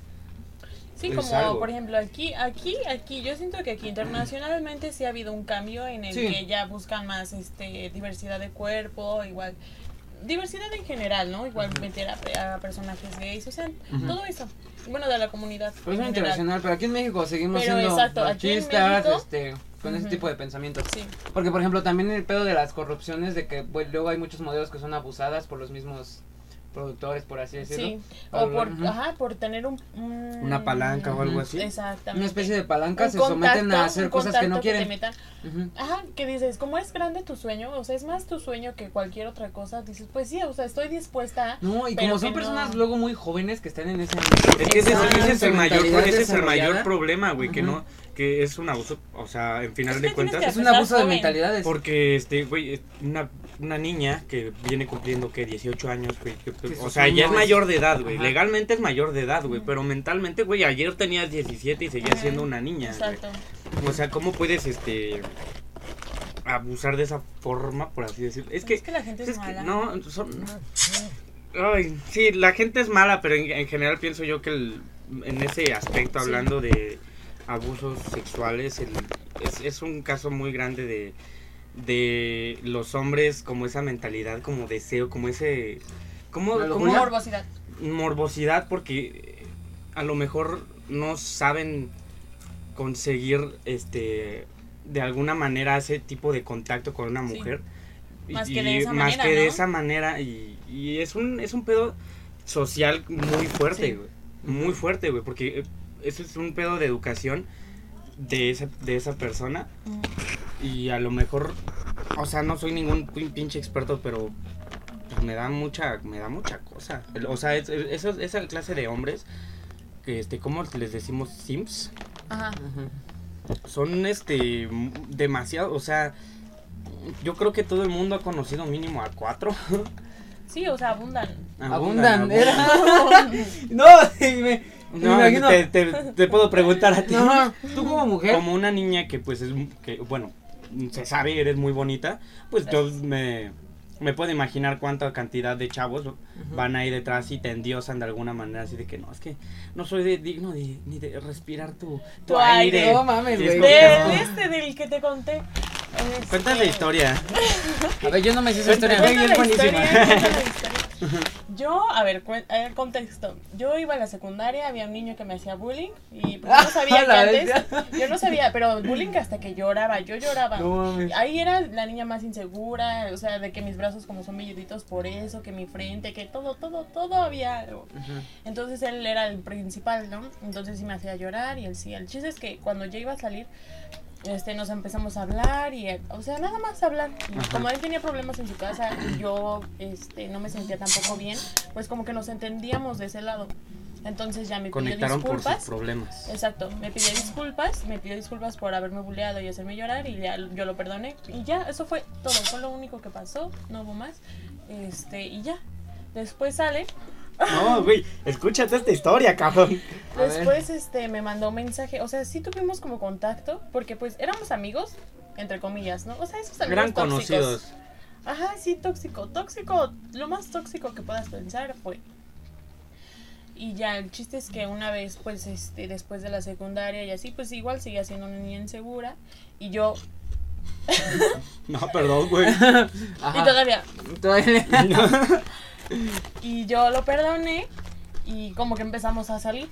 [0.96, 1.60] Sí, Es como algo.
[1.60, 5.86] por ejemplo aquí, aquí, aquí, yo siento que aquí internacionalmente sí ha habido un cambio
[5.86, 6.25] en el Sí.
[6.30, 9.56] que ya buscan más este diversidad de cuerpo, igual
[10.24, 11.46] diversidad en general, ¿no?
[11.48, 14.08] Igual meter a, a personajes gays, o sea, Ujú.
[14.08, 14.48] todo eso.
[14.88, 15.74] Bueno, de la comunidad.
[15.84, 19.96] Pero es internacional, pero aquí en México seguimos Pero siendo exacto, machistas, México- este, con
[19.96, 20.84] ese tipo de pensamientos.
[20.94, 21.04] Sí.
[21.34, 24.42] Porque, por ejemplo, también el pedo de las corrupciones, de que pues, luego hay muchos
[24.42, 26.22] modelos que son abusadas por los mismos
[26.75, 27.88] productores, por así decirlo.
[27.88, 28.00] Sí,
[28.32, 31.60] o por, ajá, por tener un, un- Una palanca o algo así.
[31.60, 32.20] Exactamente.
[32.20, 34.84] Una especie de palanca, Un se someten a hacer un cosas que no quieren.
[34.84, 35.13] te metan.
[35.44, 35.70] Ujú.
[35.77, 38.89] Ajá, que dices, como es grande tu sueño, o sea, es más tu sueño que
[38.89, 41.58] cualquier otra cosa, dices, pues sí, o sea, estoy dispuesta a...
[41.62, 44.15] No, y como son que personas no- luego muy jóvenes que están en ese
[44.60, 45.17] Es que ese, es- Exacto.
[45.20, 48.70] ese es el mayor, ese es el mayor problema, güey, que no, que es un
[48.70, 51.63] abuso, o sea, en final Es de que cuentas, Es un abuso de mentalidades.
[51.63, 53.29] porque, este, güey, una,
[53.60, 57.31] una niña que viene cumpliendo, que 18 años, güey, que- Que o sea, ya es
[57.31, 61.30] mayor de edad, güey, legalmente es mayor de edad, güey, pero mentalmente, güey, ayer tenías
[61.32, 62.89] 17 y seguías siendo una niña.
[62.91, 63.28] Exacto.
[63.88, 65.21] o sea, ¿cómo puedes, este,
[66.45, 68.51] abusar de esa forma, por así decirlo?
[68.51, 69.63] Es que, es que la gente es, es que, mala.
[69.63, 70.30] no, son...
[71.58, 74.82] Ay, sí, la gente es mala, pero en, en general pienso yo que el-
[75.23, 76.25] en ese aspecto, Sí.
[76.25, 76.99] hablando de
[77.47, 78.89] abusos sexuales, el-
[79.41, 81.13] es, es un caso muy grande de,
[81.86, 85.80] de los hombres, como esa mentalidad, como deseo, como ese...
[86.41, 87.00] Lujuria.
[87.00, 87.45] Morbosidad.
[87.82, 89.48] morbosidad, porque eh,
[89.95, 91.89] a lo mejor no saben
[92.76, 94.45] conseguir, este,
[94.86, 97.38] de alguna manera ese tipo de contacto con una Sí.
[97.38, 97.62] mujer.
[98.30, 99.50] Más y, que de esa más manera, que de ¿no?
[99.52, 101.93] esa manera y, y es un es un pedo
[102.43, 104.00] social muy fuerte
[104.43, 104.50] Sí.
[104.52, 105.63] muy fuerte güey porque eh,
[106.02, 107.45] eso es un pedo de educación
[108.17, 109.67] de esa de esa persona
[110.63, 111.54] y a lo mejor
[112.17, 114.32] o sea no soy ningún pin- pinche experto pero
[115.26, 119.26] me da mucha me da mucha cosa o sea es- esa clase de hombres
[120.04, 121.92] que este cómo les decimos sims
[122.30, 122.52] Ajá.
[123.66, 124.68] Son este
[125.10, 126.14] demasiado o sea
[127.24, 129.54] yo creo que todo el mundo ha conocido mínimo a cuatro
[130.48, 131.28] Sí, o sea, abundan.
[131.60, 132.56] Abundan, era.
[133.72, 133.86] no,
[134.20, 135.50] me, me No, imagino.
[135.50, 137.14] te, te- te puedo preguntar a ti.
[137.14, 138.36] No, tú como mujer.
[138.36, 140.32] Como una niña que pues es, que bueno,
[140.92, 142.20] se sabe, eres muy bonita,
[142.52, 143.52] pues yo me,
[143.99, 146.05] me puedo imaginar cuánta cantidad de chavos
[146.51, 149.38] van ahí detrás y te endiosan de alguna manera, así de que no, es que
[149.73, 152.79] no soy de- digno de, ni de respirar tu, tu Tu aire.
[152.81, 152.93] aire.
[152.93, 153.60] No mames, güey.
[153.60, 154.12] Del no.
[154.13, 155.41] este del que te conté.
[156.13, 157.15] Este, Cuenta la historia.
[158.05, 158.97] A ver, yo no me sé esa historia.
[158.97, 159.65] Es la buenísima.
[159.65, 159.91] historia,
[161.55, 163.36] Yo, a ver, a ver, contexto.
[163.58, 166.63] Yo iba a la secundaria, había un niño que me hacía bullying y pues, yo
[166.63, 167.86] no sabía que antes, bestia.
[167.99, 170.60] yo no sabía, pero bullying hasta que lloraba, yo lloraba.
[170.60, 170.97] No.
[171.15, 174.84] Ahí era la niña más insegura, o sea, de que mis brazos como son velluditos
[174.84, 177.88] por eso, que mi frente, que todo, todo, todo había algo.
[178.43, 180.21] Entonces él era el principal, ¿no?
[180.43, 181.93] Entonces sí me hacía llorar y él sí.
[181.93, 183.47] El chiste es que cuando yo iba a salir,
[184.28, 187.12] este, nos empezamos a hablar y, o sea, nada más hablar.
[187.38, 187.50] Ajá.
[187.52, 191.38] como él tenía problemas en su casa y yo, este, no me sentía tampoco bien,
[191.74, 193.48] pues como que nos entendíamos de ese lado.
[194.04, 195.66] Entonces ya me pidió Conectaron por sus disculpas.
[195.66, 196.30] problemas.
[196.30, 200.38] Exacto, me pidió disculpas, me pidió disculpas por haberme bulleado y hacerme llorar y ya
[200.38, 201.16] yo lo perdoné.
[201.28, 204.22] Y ya, eso fue todo, fue lo único que pasó, no hubo más.
[204.70, 205.58] Este, y ya.
[206.14, 206.86] Después sale
[207.39, 209.82] No, güey, escúchate esta historia, cabrón.
[210.15, 210.32] A ver.
[210.32, 214.52] Después este me mandó un mensaje, o sea, sí tuvimos como contacto, porque pues éramos
[214.52, 214.93] amigos,
[215.38, 216.15] entre comillas, ¿no?
[216.19, 217.28] O sea, esos amigos Eran tóxicos.
[217.28, 217.74] conocidos.
[218.26, 219.28] Ajá, sí, tóxico.
[219.28, 222.00] Tóxico, lo más tóxico que puedas pensar fue.
[223.58, 227.12] Y ya, el chiste es que una vez, pues, este, después de la secundaria y
[227.12, 229.15] así, pues igual seguía siendo una niña insegura.
[229.60, 229.93] Y yo,
[231.67, 232.48] No, perdón, güey.
[232.54, 233.84] y todavía,
[234.21, 234.65] Todavía-
[236.41, 237.67] y yo lo perdoné
[238.26, 239.69] y como que empezamos a salir.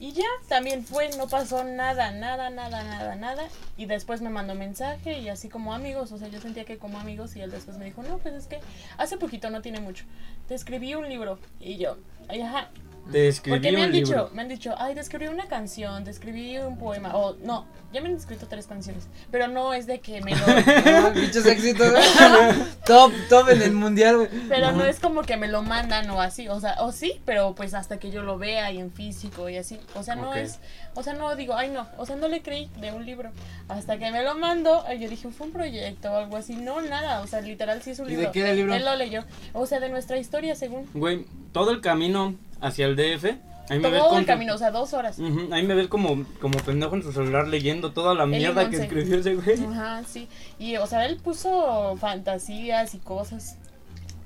[0.00, 3.48] Y ya, también fue, no pasó nada, nada, nada, nada, nada.
[3.76, 6.98] Y después me mandó mensaje y así como amigos, o sea, yo sentía que como
[6.98, 8.60] amigos y él después me dijo, no, pues es que
[8.98, 10.04] hace poquito, no tiene mucho,
[10.48, 11.38] te escribí un libro.
[11.60, 11.96] Y yo,
[12.28, 12.70] ajá,
[13.10, 14.08] Te escribí porque me un han libro.
[14.08, 17.66] dicho, me han dicho, ay, te escribí una canción, te escribí un poema, o no,
[17.92, 21.92] ya me han escrito tres canciones, pero no es de que me lo, Bichos éxitos.
[22.86, 24.28] top, top en el mundial, güey.
[24.48, 27.54] pero no es como que me lo mandan o así, o sea, o sí, pero
[27.54, 30.58] pues hasta que yo lo vea y en físico y así, o sea, no es,
[30.94, 33.30] o sea, no digo, ay no, o sea, no le creí de un libro,
[33.68, 36.80] hasta que me lo mando, ay, yo dije, fue un proyecto o algo así, no,
[36.82, 38.32] nada, o sea, literal sí es un ¿Y de libro.
[38.32, 38.74] qué era el libro?
[38.74, 42.96] Él lo leyó, o sea, de nuestra historia según, Güey, todo el camino hacia el
[42.96, 43.36] DF.
[43.70, 45.18] Ahí me todo el camino, o sea, dos horas.
[45.18, 48.68] Ujú, Ahí me ves como, como pendejo en su celular leyendo toda la El mierda
[48.68, 49.64] que escribió ese güey.
[49.64, 50.28] Ajá, sí.
[50.58, 53.56] Y, o sea, él puso fantasías y cosas.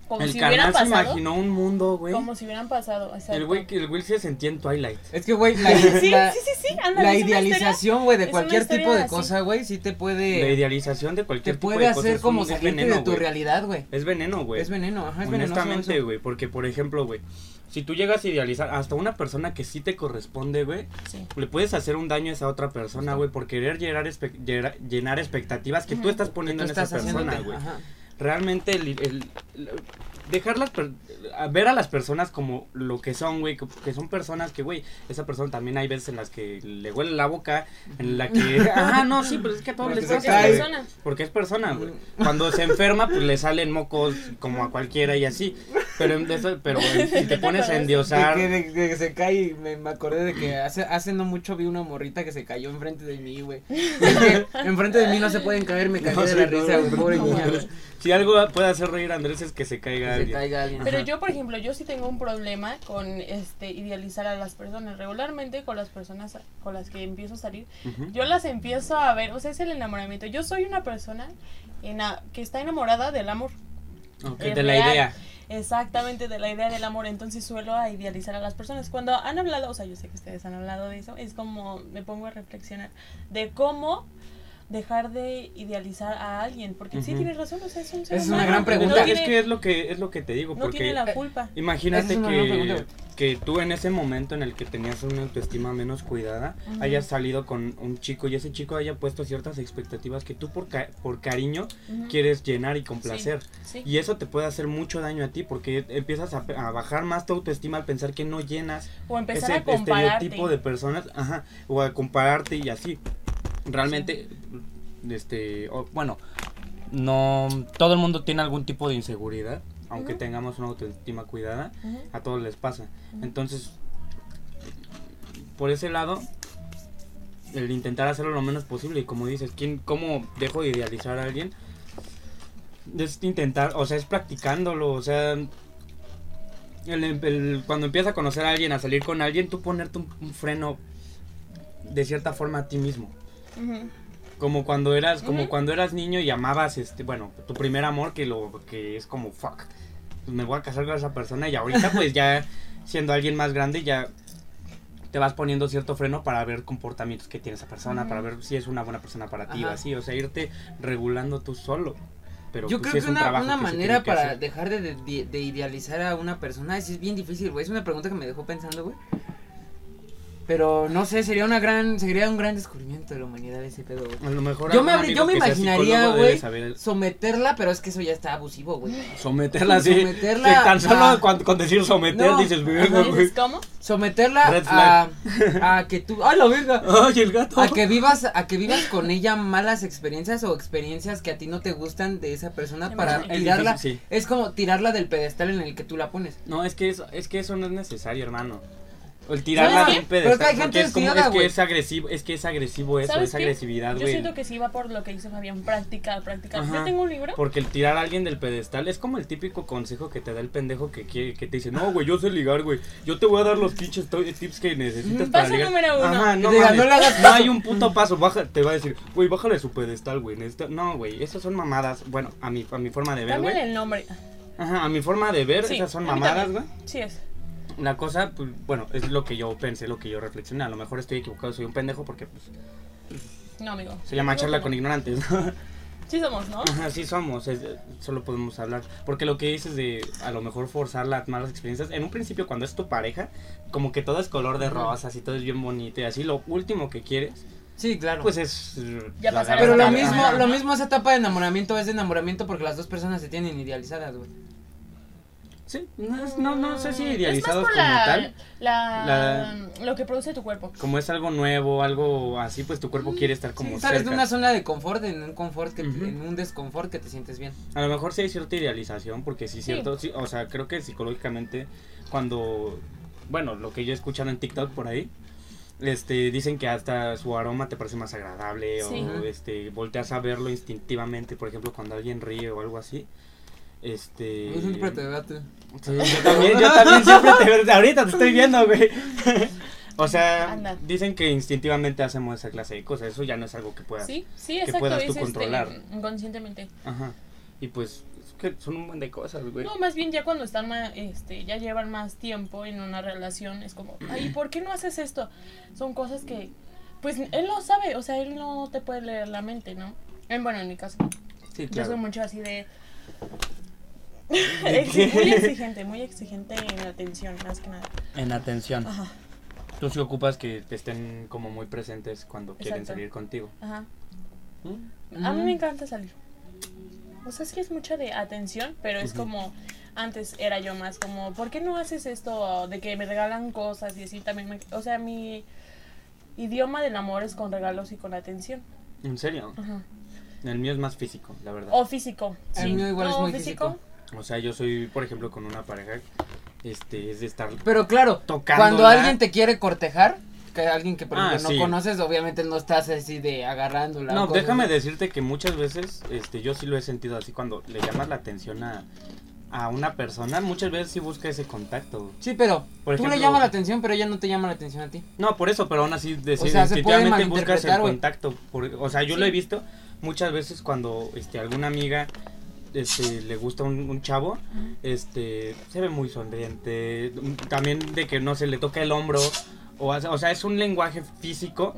[0.09, 1.03] Como El si hubieran canal se pasado.
[1.11, 2.15] imaginó un mundo, güey.
[2.15, 3.15] Como si hubieran pasado.
[3.15, 3.35] exacto.
[3.35, 4.99] El güey, el güey se sentía en Twilight.
[5.13, 6.77] Es que, güey, la, Sí, la, sí, sí, sí.
[6.83, 9.11] anda, la idealización, güey, de cualquier tipo de así.
[9.11, 10.53] cosa, güey, sí te La puede.
[10.55, 13.11] idealización de Te cualquier tipo puede de cosas hacer es como salirte veneno, de tu
[13.11, 13.19] güey.
[13.19, 13.85] realidad, güey.
[13.91, 14.63] Es veneno, güey.
[14.63, 15.29] Es veneno, ajá, es.
[15.29, 17.21] Honestamente, güey, porque por ejemplo, güey,
[17.71, 21.27] si tú llegas a idealizar hasta una persona que sí te corresponde, güey, Sí.
[21.37, 24.79] le puedes hacer un daño a esa otra persona, güey, por querer llenar, espe- llenar,
[24.79, 27.59] llenar expectativas que tú estás poniendo tú en esa persona, güey.
[28.19, 28.25] Ajá.
[28.25, 29.71] Realmente el, el- el-
[30.31, 30.91] dejarlas per-
[31.37, 34.63] a ver a las personas como lo que son, güey, que, que son personas que,
[34.63, 37.67] güey, esa persona también hay veces en las que le huele la boca,
[37.99, 40.53] en la que, ah, no, sí, pero es que a todos Porque les cae.
[41.03, 41.93] Porque es persona, güey.
[42.19, 45.57] Cuando se enferma, pues le salen mocos como a cualquiera y así.
[45.99, 48.37] Pero, eso- pero si te pones a endiosar.
[48.39, 51.25] De que, de que se cae y me, me acordé de que hace, hace no
[51.25, 53.63] mucho vi una morrita que se cayó enfrente de mí, güey.
[54.65, 56.91] Enfrente de mí no se pueden caer, me caí No, de la no, risa, güey,
[56.91, 57.53] no, pobre no, niña, no.
[57.53, 57.69] güey.
[58.01, 60.39] Si algo puede hacer reír a Andrés es que se caiga Que se alguien.
[60.39, 60.83] caiga alguien.
[60.85, 61.07] Pero Ajá.
[61.07, 64.99] yo, por ejemplo, yo sí tengo un problema con este idealizar a las personas.
[64.99, 67.67] Regularmente con las personas con las que empiezo a salir,
[68.13, 70.27] yo las empiezo a ver, o sea, es el enamoramiento.
[70.27, 71.29] Yo soy una persona
[72.33, 73.51] que está enamorada del amor.
[74.25, 75.13] Ok, es de la idea.
[75.49, 77.07] Exactamente, de la idea del amor.
[77.07, 78.91] Entonces suelo a idealizar a las personas.
[78.91, 81.79] Cuando han hablado, o sea, yo sé que ustedes han hablado de eso, es como
[81.93, 82.91] me pongo a reflexionar
[83.31, 84.07] de cómo
[84.69, 86.75] dejar de idealizar a alguien.
[86.75, 87.19] Porque sí Ujú.
[87.21, 89.05] tienes razón, o sea, es un ser Es una gran no pregunta.
[89.05, 91.13] tiene- Es que es lo que es lo que te digo, no porque tiene la
[91.15, 91.49] culpa.
[91.55, 92.85] imagínate es que,
[93.17, 97.47] que tú en ese momento en el que tenías una autoestima menos cuidada, hayas salido
[97.47, 101.21] con un chico y ese chico haya puesto ciertas expectativas que tú por, ca- por
[101.21, 101.67] cariño
[102.11, 103.41] quieres llenar y complacer.
[103.65, 103.83] Sí.
[103.85, 107.27] Y eso te puede hacer mucho daño a ti porque empiezas a, a bajar más
[107.27, 110.13] tu autoestima al pensar que no llenas O empezar ese a compararte.
[110.27, 112.99] estereotipo de personas, ajá, o a compararte y así.
[113.71, 114.29] Realmente,
[115.09, 116.19] este, o- bueno,
[116.91, 121.73] no, todo el mundo tiene algún tipo de inseguridad, aunque tengamos una autoestima cuidada,
[122.13, 122.89] a todos les pasa.
[123.23, 123.71] Entonces,
[125.57, 126.21] por ese lado,
[127.55, 131.25] el intentar hacerlo lo menos posible y como dices, ¿quién, ¿cómo dejo de idealizar a
[131.25, 131.53] alguien?
[132.97, 135.49] Es intentar, o sea, es practicándolo, o sea, el-
[136.87, 140.33] el- cuando empiezas a conocer a alguien, a salir con alguien, tú ponerte un, un
[140.33, 140.79] freno
[141.91, 143.11] de cierta forma a ti mismo.
[144.39, 148.25] Como cuando eras, como cuando eras niño y amabas este, bueno, tu primer amor que
[148.25, 149.65] lo que es como fuck.
[150.25, 152.45] Pues me voy a casar con esa persona y ahorita pues ya
[152.85, 154.09] siendo alguien más grande ya
[155.11, 158.57] te vas poniendo cierto freno para ver comportamientos que tiene esa persona, para ver si
[158.57, 161.97] es una buena persona para ti o así, o sea, irte regulando tú solo.
[162.53, 164.81] Pero Yo pues, creo sí es que un una, una que manera para dejar de,
[164.95, 167.63] de- de idealizar a una persona es, es bien difícil, güey.
[167.65, 168.97] Es una pregunta que me dejó pensando, güey.
[170.49, 174.05] Pero no sé, sería una gran, sería un gran descubrimiento de la humanidad ese pedo,
[174.07, 174.17] güey.
[174.27, 176.41] A lo mejor Yo me, abri- yo me imaginaría, güey,
[176.77, 178.95] someterla, pero es que eso ya está abusivo, güey.
[179.19, 179.95] Someterla así.
[179.95, 182.39] someterla que tan solo a- con decir someter No.
[182.39, 183.31] dices, verga, ¿Dices güey.
[183.31, 183.61] cómo?
[183.79, 185.09] Someterla Red a,
[185.63, 187.61] a que tú, ay la verga, Ay, el gato.
[187.61, 191.47] a que vivas, a que vivas con ella malas experiencias o experiencias que a ti
[191.47, 193.77] no te gustan de esa persona Es para difícil, tirarla.
[193.79, 194.01] sí.
[194.11, 196.37] Es como tirarla del pedestal en el que tú la pones.
[196.47, 198.61] No, es que eso, es que eso no es necesario, hermano.
[199.29, 200.09] El tirarla ¿Sabes de un qué?
[200.09, 200.63] Pero es que hay pedestal.
[200.73, 203.93] gente es, como, es que es agresivo, es que es agresivo eso, ¿Sabes es agresividad,
[203.95, 204.13] Yo güey.
[204.13, 206.65] siento que sí va por lo que dice Fabián, practicar, practicar.
[206.67, 207.33] Yo tengo un libro.
[207.37, 210.41] Porque el tirar a alguien del pedestal es como el típico consejo que te da
[210.41, 212.81] el pendejo que quiere, que te dice, no, güey, yo sé ligar, güey.
[213.05, 215.71] Yo te voy a dar los pinches tips que necesitas Mm, para paso ligar.
[215.71, 216.05] número uno.
[216.07, 218.75] Ajá, no, Diga, no le hagas no hay un puto paso, baja, te va a
[218.75, 220.37] decir, güey, bájale su pedestal, güey.
[220.37, 220.69] necesita-".
[220.69, 222.03] No, güey, esas son mamadas.
[222.07, 223.59] Bueno, a mi, a mi forma de ver, güey.
[223.59, 224.07] el nombre.
[224.57, 226.65] Ajá, a mi forma de ver, Sí, esas son mamadas, güey.
[226.85, 227.21] Sí es.
[227.81, 230.65] La cosa, pues, bueno, es lo que yo pensé, lo que yo reflexioné.
[230.65, 232.45] A lo mejor estoy equivocado, soy un pendejo porque, pues,
[233.61, 233.97] No, amigo.
[234.05, 235.53] se llama Yo charla creo con ignorantes, no.
[236.09, 236.63] Sí somos, ¿no?
[236.63, 237.61] Ajá, sí somos, es-
[238.01, 238.81] solo podemos hablar.
[239.05, 242.47] Porque lo que dices de a lo mejor forzar las malas experiencias, en un principio
[242.47, 243.29] cuando es tu pareja,
[243.71, 246.43] como que todo es color de rosas y todo es bien bonito y así, lo
[246.47, 247.45] último que quieres,
[247.77, 248.23] Sí, claro.
[248.23, 248.77] pues es...
[249.21, 252.47] Ya la pasaron Pero lo mismo, lo mismo esa etapa de enamoramiento es de enamoramiento
[252.47, 254.31] porque las dos personas se tienen idealizadas, güey.
[255.69, 258.35] Sí, no, es- no, no sé si Mm, idealizados es más por como la, tal.
[258.59, 260.73] La, Lo que produce tu cuerpo.
[260.79, 264.11] Como es algo nuevo, algo así, pues tu cuerpo quiere estar como Sí, sales de
[264.11, 267.53] una zona de confort, en un confort que en un desconfort que te sientes bien.
[267.75, 269.65] A lo mejor sí hay cierta idealización, porque sí, Sí.
[269.65, 271.67] cierto, sí, o sea, creo que psicológicamente
[272.11, 272.81] cuando,
[273.29, 275.11] bueno, lo que yo he escuchado en TikTok por ahí,
[275.83, 278.95] este, dicen que hasta su aroma te parece más agradable Sí.
[279.05, 283.07] o este, volteas a verlo instintivamente, por ejemplo, cuando alguien ríe o algo así.
[283.81, 284.53] Este.
[284.55, 285.41] Yo siempre te debate.
[285.83, 287.75] Sí, yo también, yo también siempre te veo.
[287.75, 288.91] Ahorita te estoy viendo, güey.
[290.01, 290.77] O sea, Anda.
[290.87, 293.09] dicen que instintivamente hacemos esa clase de cosas.
[293.09, 294.07] Eso ya no es algo que puedas.
[294.07, 294.79] Sí, sí, que exacto.
[294.79, 295.69] puedas es tú este, controlar.
[295.93, 296.69] inconscientemente.
[296.85, 297.11] Ajá.
[297.61, 299.65] Y pues, es que son un montón de cosas, güey.
[299.65, 303.65] No, más bien ya cuando están más, este, ya llevan más tiempo en una relación,
[303.65, 305.31] es como, ay, ¿por qué no haces esto?
[305.77, 306.51] Son cosas que,
[307.03, 309.95] pues, él lo sabe, o sea, él no te puede leer la mente, ¿no?
[310.29, 310.97] En, bueno, en mi caso,
[311.57, 311.89] Sí, yo claro.
[311.89, 312.67] soy mucho así de...
[314.63, 317.83] Muy exigente, muy exigente en atención, más que nada.
[318.17, 318.87] En atención.
[318.87, 319.07] Ajá,
[319.81, 323.49] Tú sí ocupas que te estén como muy presentes cuando quieren salir contigo.
[323.61, 323.85] ajá.
[324.65, 325.25] ¿Mm?
[325.25, 326.11] A mí me encanta salir.
[327.25, 329.53] O sea, es que es mucha de atención, pero es como
[329.95, 333.97] antes era yo más como, ¿por qué no haces esto de que me regalan cosas
[333.97, 334.49] y así también?
[334.49, 335.45] me- o sea, mi
[336.37, 338.63] idioma del amor es con regalos y con atención.
[339.03, 339.55] ¿En serio?
[339.57, 339.83] Ajá.
[340.45, 341.71] El mío es más físico, la verdad.
[341.73, 342.37] O físico.
[342.57, 343.79] El mío igual es muy físico.
[344.17, 346.01] O sea, yo soy, por ejemplo, con una pareja,
[346.65, 347.51] este, es de estar...
[347.65, 348.23] Pero claro,
[348.57, 350.19] cuando alguien te quiere cortejar,
[350.55, 351.55] que alguien que por Ah, ejemplo sí.
[351.57, 354.13] no conoces, obviamente no estás así de agarrándola.
[354.15, 354.73] No, déjame así.
[354.73, 358.17] decirte que muchas veces, este, yo sí lo he sentido así cuando le llamas la
[358.17, 358.83] atención a,
[359.53, 362.13] a una persona, muchas veces sí busca ese contacto.
[362.19, 364.55] Sí, pero Por tú ejemplo- le llamas la atención, pero ella no te llama la
[364.55, 365.05] atención a ti.
[365.19, 368.35] No, por eso, pero aún así, decir, O sea, se instintivamente buscas el contacto.
[368.51, 369.21] por- o sea, yo Sí.
[369.21, 369.63] lo he visto
[370.01, 372.09] muchas veces cuando, este, alguna amiga,
[372.75, 374.39] este, le gusta un, un chavo,
[374.83, 377.13] este, se ve muy sonriente,
[377.49, 379.21] también de que no se le toca el hombro,
[379.79, 381.75] o, o sea, es un lenguaje físico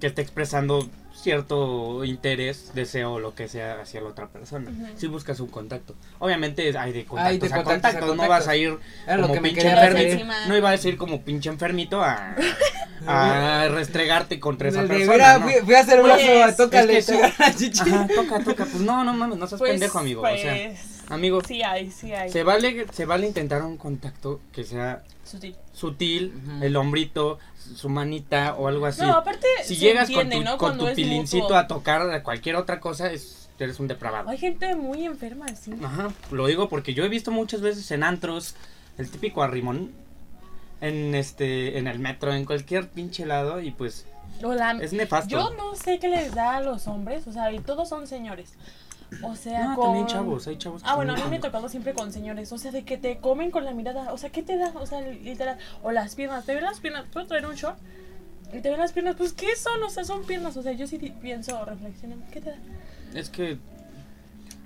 [0.00, 4.70] que está expresando cierto interés, deseo, lo que sea hacia la otra persona.
[4.96, 5.94] Si buscas un contacto.
[6.18, 9.16] Obviamente hay de contactos, Hay de a contactos a contactos, no vas a ir Era
[9.16, 10.24] lo como que me pinche enfermito.
[10.48, 12.36] No iba a decir como pinche enfermito a,
[13.06, 15.12] a restregarte contra esa persona.
[15.12, 15.44] mira, ¿no?
[15.44, 17.80] fui, fui a hacer un Pues, brazo, tócale, es que sí.
[17.80, 18.64] Ajá, toca, toca.
[18.64, 20.22] Pues no, no mames, no seas Pues, pendejo, amigo.
[20.22, 22.30] O sea, pues, amigo, sí hay, sí hay.
[22.30, 25.02] se vale, se vale intentar un contacto que sea
[25.72, 26.32] Sutil.
[26.62, 27.38] el hombrito,
[27.74, 29.02] su manita o algo así.
[29.02, 30.56] No, aparte, si se llegas con tu, ¿no?
[30.56, 31.56] con tu pilincito mutuo.
[31.56, 34.28] a tocar cualquier otra cosa, es, eres un depravado.
[34.30, 35.72] Hay gente muy enferma, sí.
[35.82, 38.54] Ajá, lo digo porque yo he visto muchas veces en antros
[38.98, 39.90] el típico arrimón
[40.80, 44.06] en este en el metro, en cualquier pinche lado y pues
[44.82, 45.30] es nefasto.
[45.30, 48.54] Yo no sé qué les da a los hombres, o sea, y todos son señores.
[49.22, 49.84] O sea, No, con...
[49.86, 50.82] también chavos, hay chavos.
[50.82, 51.52] que Ah, bueno, a mí me ha pendejos.
[51.52, 54.30] tocado siempre con señores, o sea, de que te comen con la mirada, o sea,
[54.30, 54.72] ¿qué te da?
[54.74, 57.04] O sea, literal, o las piernas, ¿te ven las piernas?
[57.12, 57.78] ¿Puedo traer un short?
[58.52, 59.82] Y te ven las piernas, pues, ¿qué son?
[59.82, 62.56] O sea, son piernas, o sea, yo sí pienso, reflexiono, ¿qué te da?
[63.14, 63.58] Es que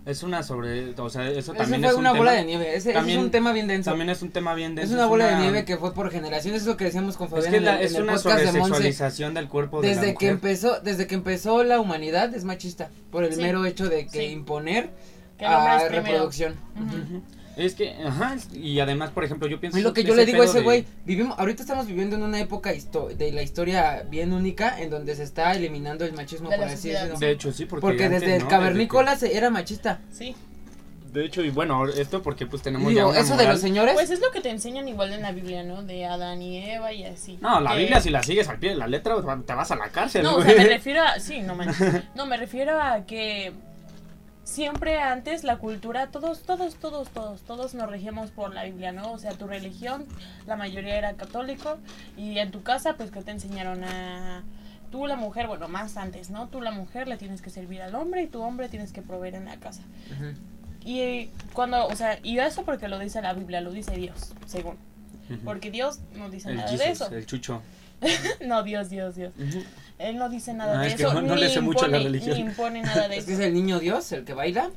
[0.07, 2.69] es una sobre, o sea, eso también fue es un una bola tema- de nieve,
[2.71, 3.91] ese, ese también- es un tema bien denso.
[3.91, 4.93] También es un tema bien denso.
[4.93, 7.31] es una bola de nieve que fue por generaciones, es lo que decíamos con es
[7.33, 9.95] Fabián que en el, en es el una podcast de sobresexualización del cuerpo de la
[9.95, 10.31] Desde que mujer.
[10.31, 13.41] empezó, desde que empezó la humanidad es machista, por el Sí.
[13.43, 14.25] mero hecho de que Sí.
[14.33, 14.91] imponer
[15.41, 16.07] Que el hombre a es primero.
[16.07, 16.55] reproducción.
[16.77, 16.97] Ujú.
[16.97, 17.23] Ujú.
[17.57, 19.77] Es que, ajá, y además, por ejemplo, yo pienso...
[19.77, 22.23] Es lo que yo le digo a ese de- güey, vivimos, ahorita estamos viviendo en
[22.23, 26.57] una época de la historia bien única en donde se está eliminando el machismo, De
[26.57, 27.19] por así decirlo.
[27.19, 27.81] De hecho, sí, porque...
[27.83, 28.49] Porque antes, desde el ¿no?
[28.49, 29.99] cavernícola se- era machista.
[30.13, 30.35] Sí.
[30.35, 33.53] Que- De hecho, y bueno, esto porque pues tenemos ya Digo, una eso de moral-
[33.55, 35.83] los señores, Pues es lo que te enseñan igual en la Biblia, ¿no?
[35.83, 37.37] De Adán y Eva y así.
[37.43, 39.77] No, la Que- Biblia si la sigues al pie de la letra te vas a
[39.77, 41.19] la cárcel, No, o sea, me refiero a.
[41.19, 42.05] Sí, no manches.
[42.15, 43.53] No, me refiero a que
[44.51, 49.13] siempre antes la cultura, todos, todos, todos, todos, todos nos regíamos por la Biblia, ¿no?
[49.13, 50.07] O sea, tu religión,
[50.47, 51.79] la mayoría era católico
[52.17, 54.43] y en tu casa, pues que te enseñaron a...
[54.91, 56.49] Tú la mujer, bueno, más antes, ¿no?
[56.49, 59.37] Tú la mujer le tienes que servir al hombre y tu hombre tienes que proveer
[59.37, 59.83] en la casa.
[60.85, 64.35] Y eh, cuando, o sea, y eso porque lo dice la Biblia, lo dice Dios,
[64.47, 64.77] según.
[65.45, 67.09] Porque Dios no dice el nada de eso.
[67.09, 67.63] el chucho.
[68.47, 69.33] No, Dios, Dios, Dios.
[69.99, 71.13] Él no dice nada Ah, de es que eso.
[71.15, 72.35] no- no ni le sé mucho a la impone- religión.
[72.37, 73.33] Ni impone nada de Es eso.
[73.35, 74.71] es el niño Dios, el que baila.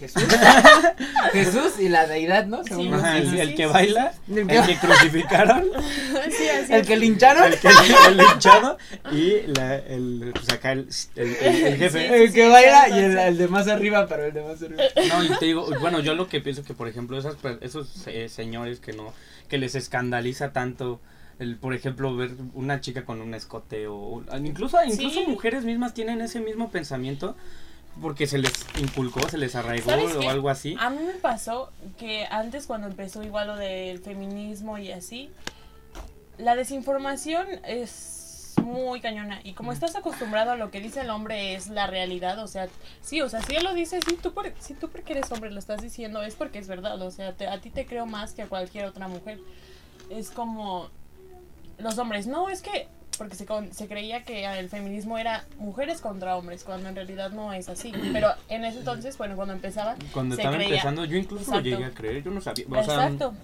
[0.00, 0.24] Jesús.
[1.32, 2.64] Jesús y la deidad, ¿no?
[2.64, 2.72] Sí.
[2.72, 3.40] el, dioses.
[3.40, 3.72] el sí, que sí.
[3.72, 5.64] baila, El el que- crucificaron,
[6.30, 6.86] Sí, así El es.
[6.88, 7.52] que lincharon.
[7.52, 7.68] el que
[8.08, 8.78] el linchado
[9.12, 12.08] y la, el, pues acá el, el, el- el jefe.
[12.08, 12.14] Sí.
[12.14, 14.82] El que baila y el, de más arriba, pero el de más arriba.
[15.08, 18.06] No, y te digo, bueno, yo lo que pienso que, por ejemplo, esas, per- esos
[18.06, 19.12] eh, señores que no,
[19.48, 21.00] que les escandaliza tanto,
[21.38, 25.26] el, por ejemplo, ver una chica con un escote o, incluso, incluso Sí.
[25.26, 27.36] mujeres mismas tienen ese mismo pensamiento
[28.00, 30.28] porque se les inculcó, se les arraigó ¿Sabes o qué?
[30.28, 30.76] algo así.
[30.80, 35.30] A mí me pasó que antes cuando empezó igual lo del feminismo y así,
[36.38, 39.40] la desinformación es muy cañona.
[39.44, 42.68] Y como estás acostumbrado a lo que dice el hombre es la realidad, o sea,
[43.02, 45.50] sí, o sea, si él lo dice, sí, tú por, si tú porque eres hombre
[45.50, 48.32] lo estás diciendo, es porque es verdad, o sea, te- a ti te creo más
[48.32, 49.38] que a cualquier otra mujer.
[50.10, 50.90] Es como
[51.78, 56.00] los hombres, no, es que porque se, con- se creía que el feminismo era mujeres
[56.00, 57.92] contra hombres, cuando en realidad no es así.
[58.12, 61.68] Pero en ese entonces, bueno, cuando empezaba, Cuando se estaba creía- empezando, yo incluso Exacto.
[61.68, 62.64] lo llegué a creer, yo no sabía.
[62.68, 63.34] O sea, Exacto.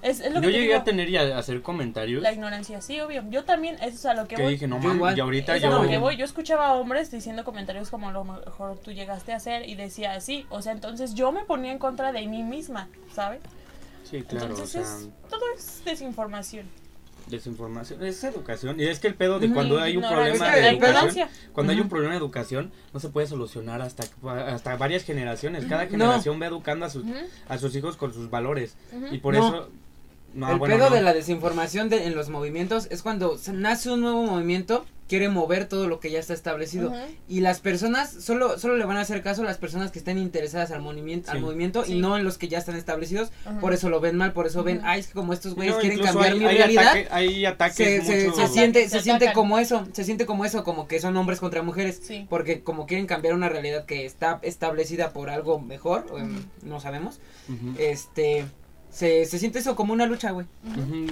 [0.00, 2.80] Es, es lo yo que llegué digo, a tener y a hacer comentarios la ignorancia,
[2.80, 3.24] sí, obvio.
[3.30, 4.52] Yo también, eso es a lo que que voy.
[4.52, 5.18] dije, no Yo mames, igual.
[5.18, 5.82] y ahorita Es a yo...
[5.82, 6.16] lo que voy.
[6.16, 10.12] Yo escuchaba a hombres diciendo comentarios como lo mejor tú llegaste a hacer y decía
[10.14, 10.46] así.
[10.50, 13.40] O sea, entonces yo me ponía en contra de mí misma, ¿sabes?
[14.08, 14.82] Sí, claro, entonces o sea...
[14.82, 16.66] es, todo es desinformación.
[17.30, 18.80] Desinformación, es educación.
[18.80, 21.88] Y es que el pedo de cuando hay un problema de educación, cuando hay un
[21.88, 24.04] problema de educación, no se puede solucionar hasta,
[24.46, 25.64] hasta varias generaciones.
[25.66, 25.90] Cada No.
[25.90, 27.04] generación va educando a sus,
[27.48, 28.76] a sus hijos con sus valores.
[29.10, 29.48] Y por No.
[29.48, 29.68] eso...
[30.34, 30.94] No, el bueno, pedo no.
[30.94, 35.28] de la desinformación de, en los movimientos es cuando se- nace un nuevo movimiento, quiere
[35.30, 36.92] mover todo lo que ya está establecido.
[37.28, 40.18] Y las personas, solo, solo le van a hacer caso a las personas que estén
[40.18, 41.94] interesadas al movimiento, al movimiento Sí.
[41.94, 43.30] y no en los que ya están establecidos.
[43.60, 45.80] Por eso lo ven mal, por eso ven, ay, es que como estos güeyes No,
[45.80, 46.88] quieren cambiar hay, mi hay realidad.
[46.88, 48.46] ataque- hay ataques se, se, mucho...
[48.46, 51.40] se siente, Se se siente como eso, se siente como eso, como que son hombres
[51.40, 52.00] contra mujeres.
[52.02, 52.26] Sí.
[52.28, 57.18] Porque como quieren cambiar una realidad que está establecida por algo mejor, em, no sabemos,
[57.78, 58.44] este,
[58.90, 60.46] se, se siente eso como una lucha, güey.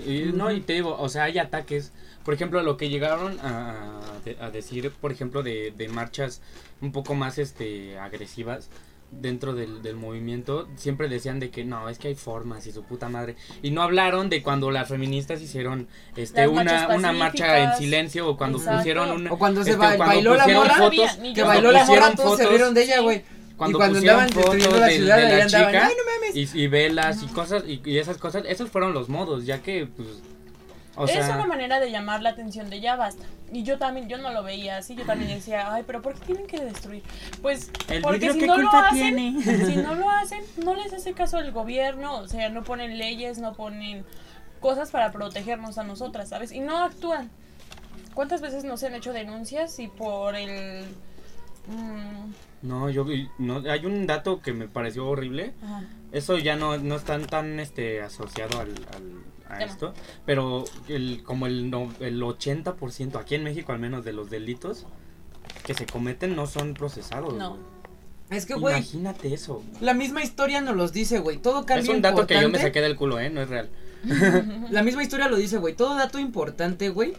[0.06, 1.92] Y, no, y te digo, o sea, hay ataques.
[2.26, 6.42] Por ejemplo, lo que llegaron a, de- a decir, por ejemplo, de, de marchas
[6.82, 8.68] un poco más este agresivas
[9.12, 12.82] dentro del, del movimiento, siempre decían de que no, es que hay formas y su
[12.82, 13.36] puta madre.
[13.62, 15.86] Y no hablaron de cuando las feministas hicieron
[16.16, 18.78] este Las una, una marcha en silencio o cuando Exacto.
[18.80, 19.32] pusieron una...
[19.32, 22.12] O cuando se este, ba- cuando bailó la morra, fotos- Ni Que bailó la morra,
[22.16, 23.02] todos se rieron de ella, Sí.
[23.04, 23.22] güey.
[23.56, 26.04] cuando y cuando pusieron fotos la de- ciudad, de ahí la andaban, chica "Ay, no
[26.34, 26.54] mames".
[26.54, 29.86] y, y velas y cosas y, y esas cosas, esos fueron los modos, ya que
[29.86, 30.08] pues
[30.96, 33.24] o es una manera de llamar la atención de ya basta.
[33.52, 36.26] Y yo también, yo no lo veía así, yo también decía, ay, pero ¿por qué
[36.26, 37.02] tienen que destruir?
[37.42, 39.42] Pues El porque si ¿qué no lo hacen, tiene?
[39.66, 43.38] si no lo hacen, no les hace caso el gobierno, o sea, no ponen leyes,
[43.38, 44.04] no ponen
[44.60, 46.50] cosas para protegernos a nosotras, ¿sabes?
[46.50, 47.30] Y no actúan.
[48.14, 50.86] ¿Cuántas veces nos han hecho denuncias y por el...
[51.68, 52.32] mm,
[52.62, 53.04] No, yo
[53.38, 55.52] no, hay un dato que me pareció horrible.
[55.62, 59.70] ajá, Eso ya no, no está tan este asociado al, al- a Tema.
[59.72, 64.28] esto, pero el como el no, el 80% aquí en México al menos de los
[64.30, 64.86] delitos
[65.64, 67.34] que se cometen no son procesados.
[67.34, 67.56] No.
[68.30, 69.62] Es que, güey, Imagínate eso.
[69.80, 71.38] la misma historia nos los dice, güey.
[71.38, 73.70] Todo cambio Es un dato que yo me saqué del culo, eh, no es real.
[74.70, 75.74] La misma historia lo dice, güey.
[75.74, 77.14] Todo dato importante, güey.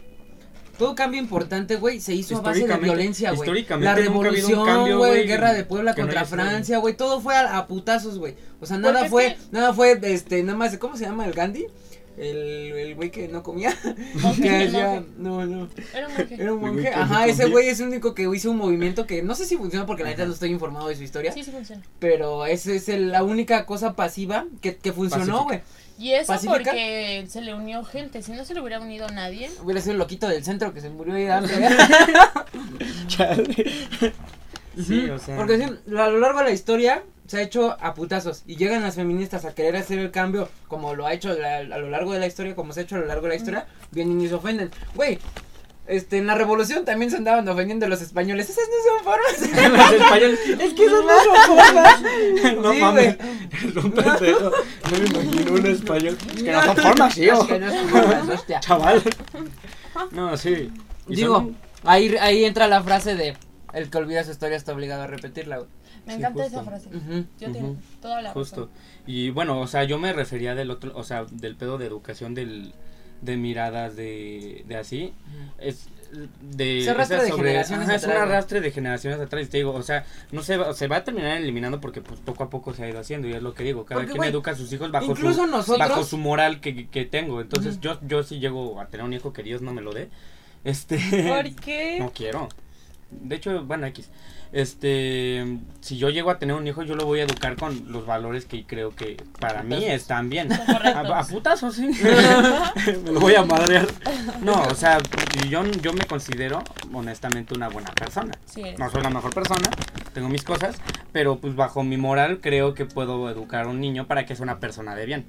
[0.78, 3.40] Todo cambio importante, güey, se hizo a base de violencia, güey.
[3.40, 7.66] históricamente La revolución, güey, guerra de Puebla no contra Francia, güey, todo fue a, a
[7.66, 8.36] putazos, güey.
[8.60, 11.32] O sea, nada es fue, que- nada fue, este, nada más, ¿cómo se llama el
[11.32, 11.66] Gandhi?
[12.18, 13.72] El, el güey que no comía.
[14.38, 15.06] Decía, monje.
[15.18, 15.68] no, no.
[15.94, 16.34] Era un monje.
[16.34, 16.88] Era un monje.
[16.88, 19.86] Ajá, ese güey es el único que hizo un movimiento que no sé si funciona
[19.86, 21.32] porque la neta no estoy informado de su historia.
[21.32, 21.82] Sí, sí funciona.
[22.00, 25.60] Pero esa es el- la única cosa pasiva que, que funcionó, güey.
[25.98, 26.54] Y eso ¿Pacífica?
[26.70, 28.22] porque se le unió gente.
[28.22, 29.50] Si no se le hubiera unido nadie.
[29.64, 31.54] Hubiera sido el loquito del centro que se murió ahí de hambre.
[34.76, 37.76] Sí, Ujú, o sea, Porque sí, a lo largo de la historia se ha hecho
[37.80, 41.32] a putazos y llegan las feministas a querer hacer el cambio como lo ha hecho
[41.38, 43.28] la- a lo largo de la historia, como se ha hecho a lo largo de
[43.28, 44.70] la historia, vienen y se ofenden.
[44.96, 45.18] Güey,
[45.86, 48.50] este, en la revolución también se andaban ofendiendo los españoles.
[48.50, 49.72] Esas no son formas.
[49.90, 52.02] los españoles, es que esas no son formas.
[52.62, 53.16] no Sí, mames,
[53.82, 54.50] un pendejo.
[54.90, 56.18] No me imagino un español.
[56.34, 57.40] Es que no son formas, tío.
[57.42, 58.60] Es que no son formas, hostia.
[58.60, 59.02] Chaval.
[60.12, 60.70] No, sí.
[61.06, 63.36] Digo, son- ahí, ahí entra la frase de
[63.72, 65.68] El que olvida su historia está obligado a repetirla, güey.
[66.08, 66.58] Me Sí, encanta justo.
[66.60, 66.90] esa frase.
[67.38, 68.62] Yo tengo toda la Justo.
[68.62, 68.70] razón.
[69.06, 72.34] Y bueno, o sea, yo me refería del otro, o sea, del pedo de educación,
[72.34, 72.72] del,
[73.22, 75.12] de miradas, de, de así.
[75.58, 75.88] Es
[76.40, 76.80] de...
[76.84, 79.44] Se arrastra esa de generaciones ajá, es un arrastre de generaciones atrás.
[79.44, 82.20] Y te digo, o sea, no se va, se va a terminar eliminando porque pues
[82.20, 83.28] poco a poco se ha ido haciendo.
[83.28, 85.46] Y es lo que digo, cada Porque, quien educa a sus hijos bajo Incluso su,
[85.46, 85.78] nosotros.
[85.88, 87.40] bajo su moral que, que tengo.
[87.42, 90.08] Entonces yo, yo sí llego a tener un hijo que Dios no me lo dé.
[90.64, 90.98] Este...
[91.28, 91.98] ¿Por qué?
[92.00, 92.48] No quiero.
[93.10, 94.10] De hecho, bueno, X.
[94.52, 98.06] Este, si yo llego a tener un hijo, yo lo voy a educar con los
[98.06, 100.50] valores que creo que para mí están bien.
[100.52, 101.88] A, a putazos, sí.
[103.04, 103.86] me lo voy a madrear.
[104.42, 104.98] No, o sea,
[105.48, 108.32] yo, yo me considero honestamente una buena persona.
[108.46, 108.62] Sí.
[108.78, 109.68] No soy la mejor persona,
[110.14, 110.76] tengo mis cosas,
[111.12, 114.44] pero pues bajo mi moral creo que puedo educar a un niño para que sea
[114.44, 115.26] una persona de bien.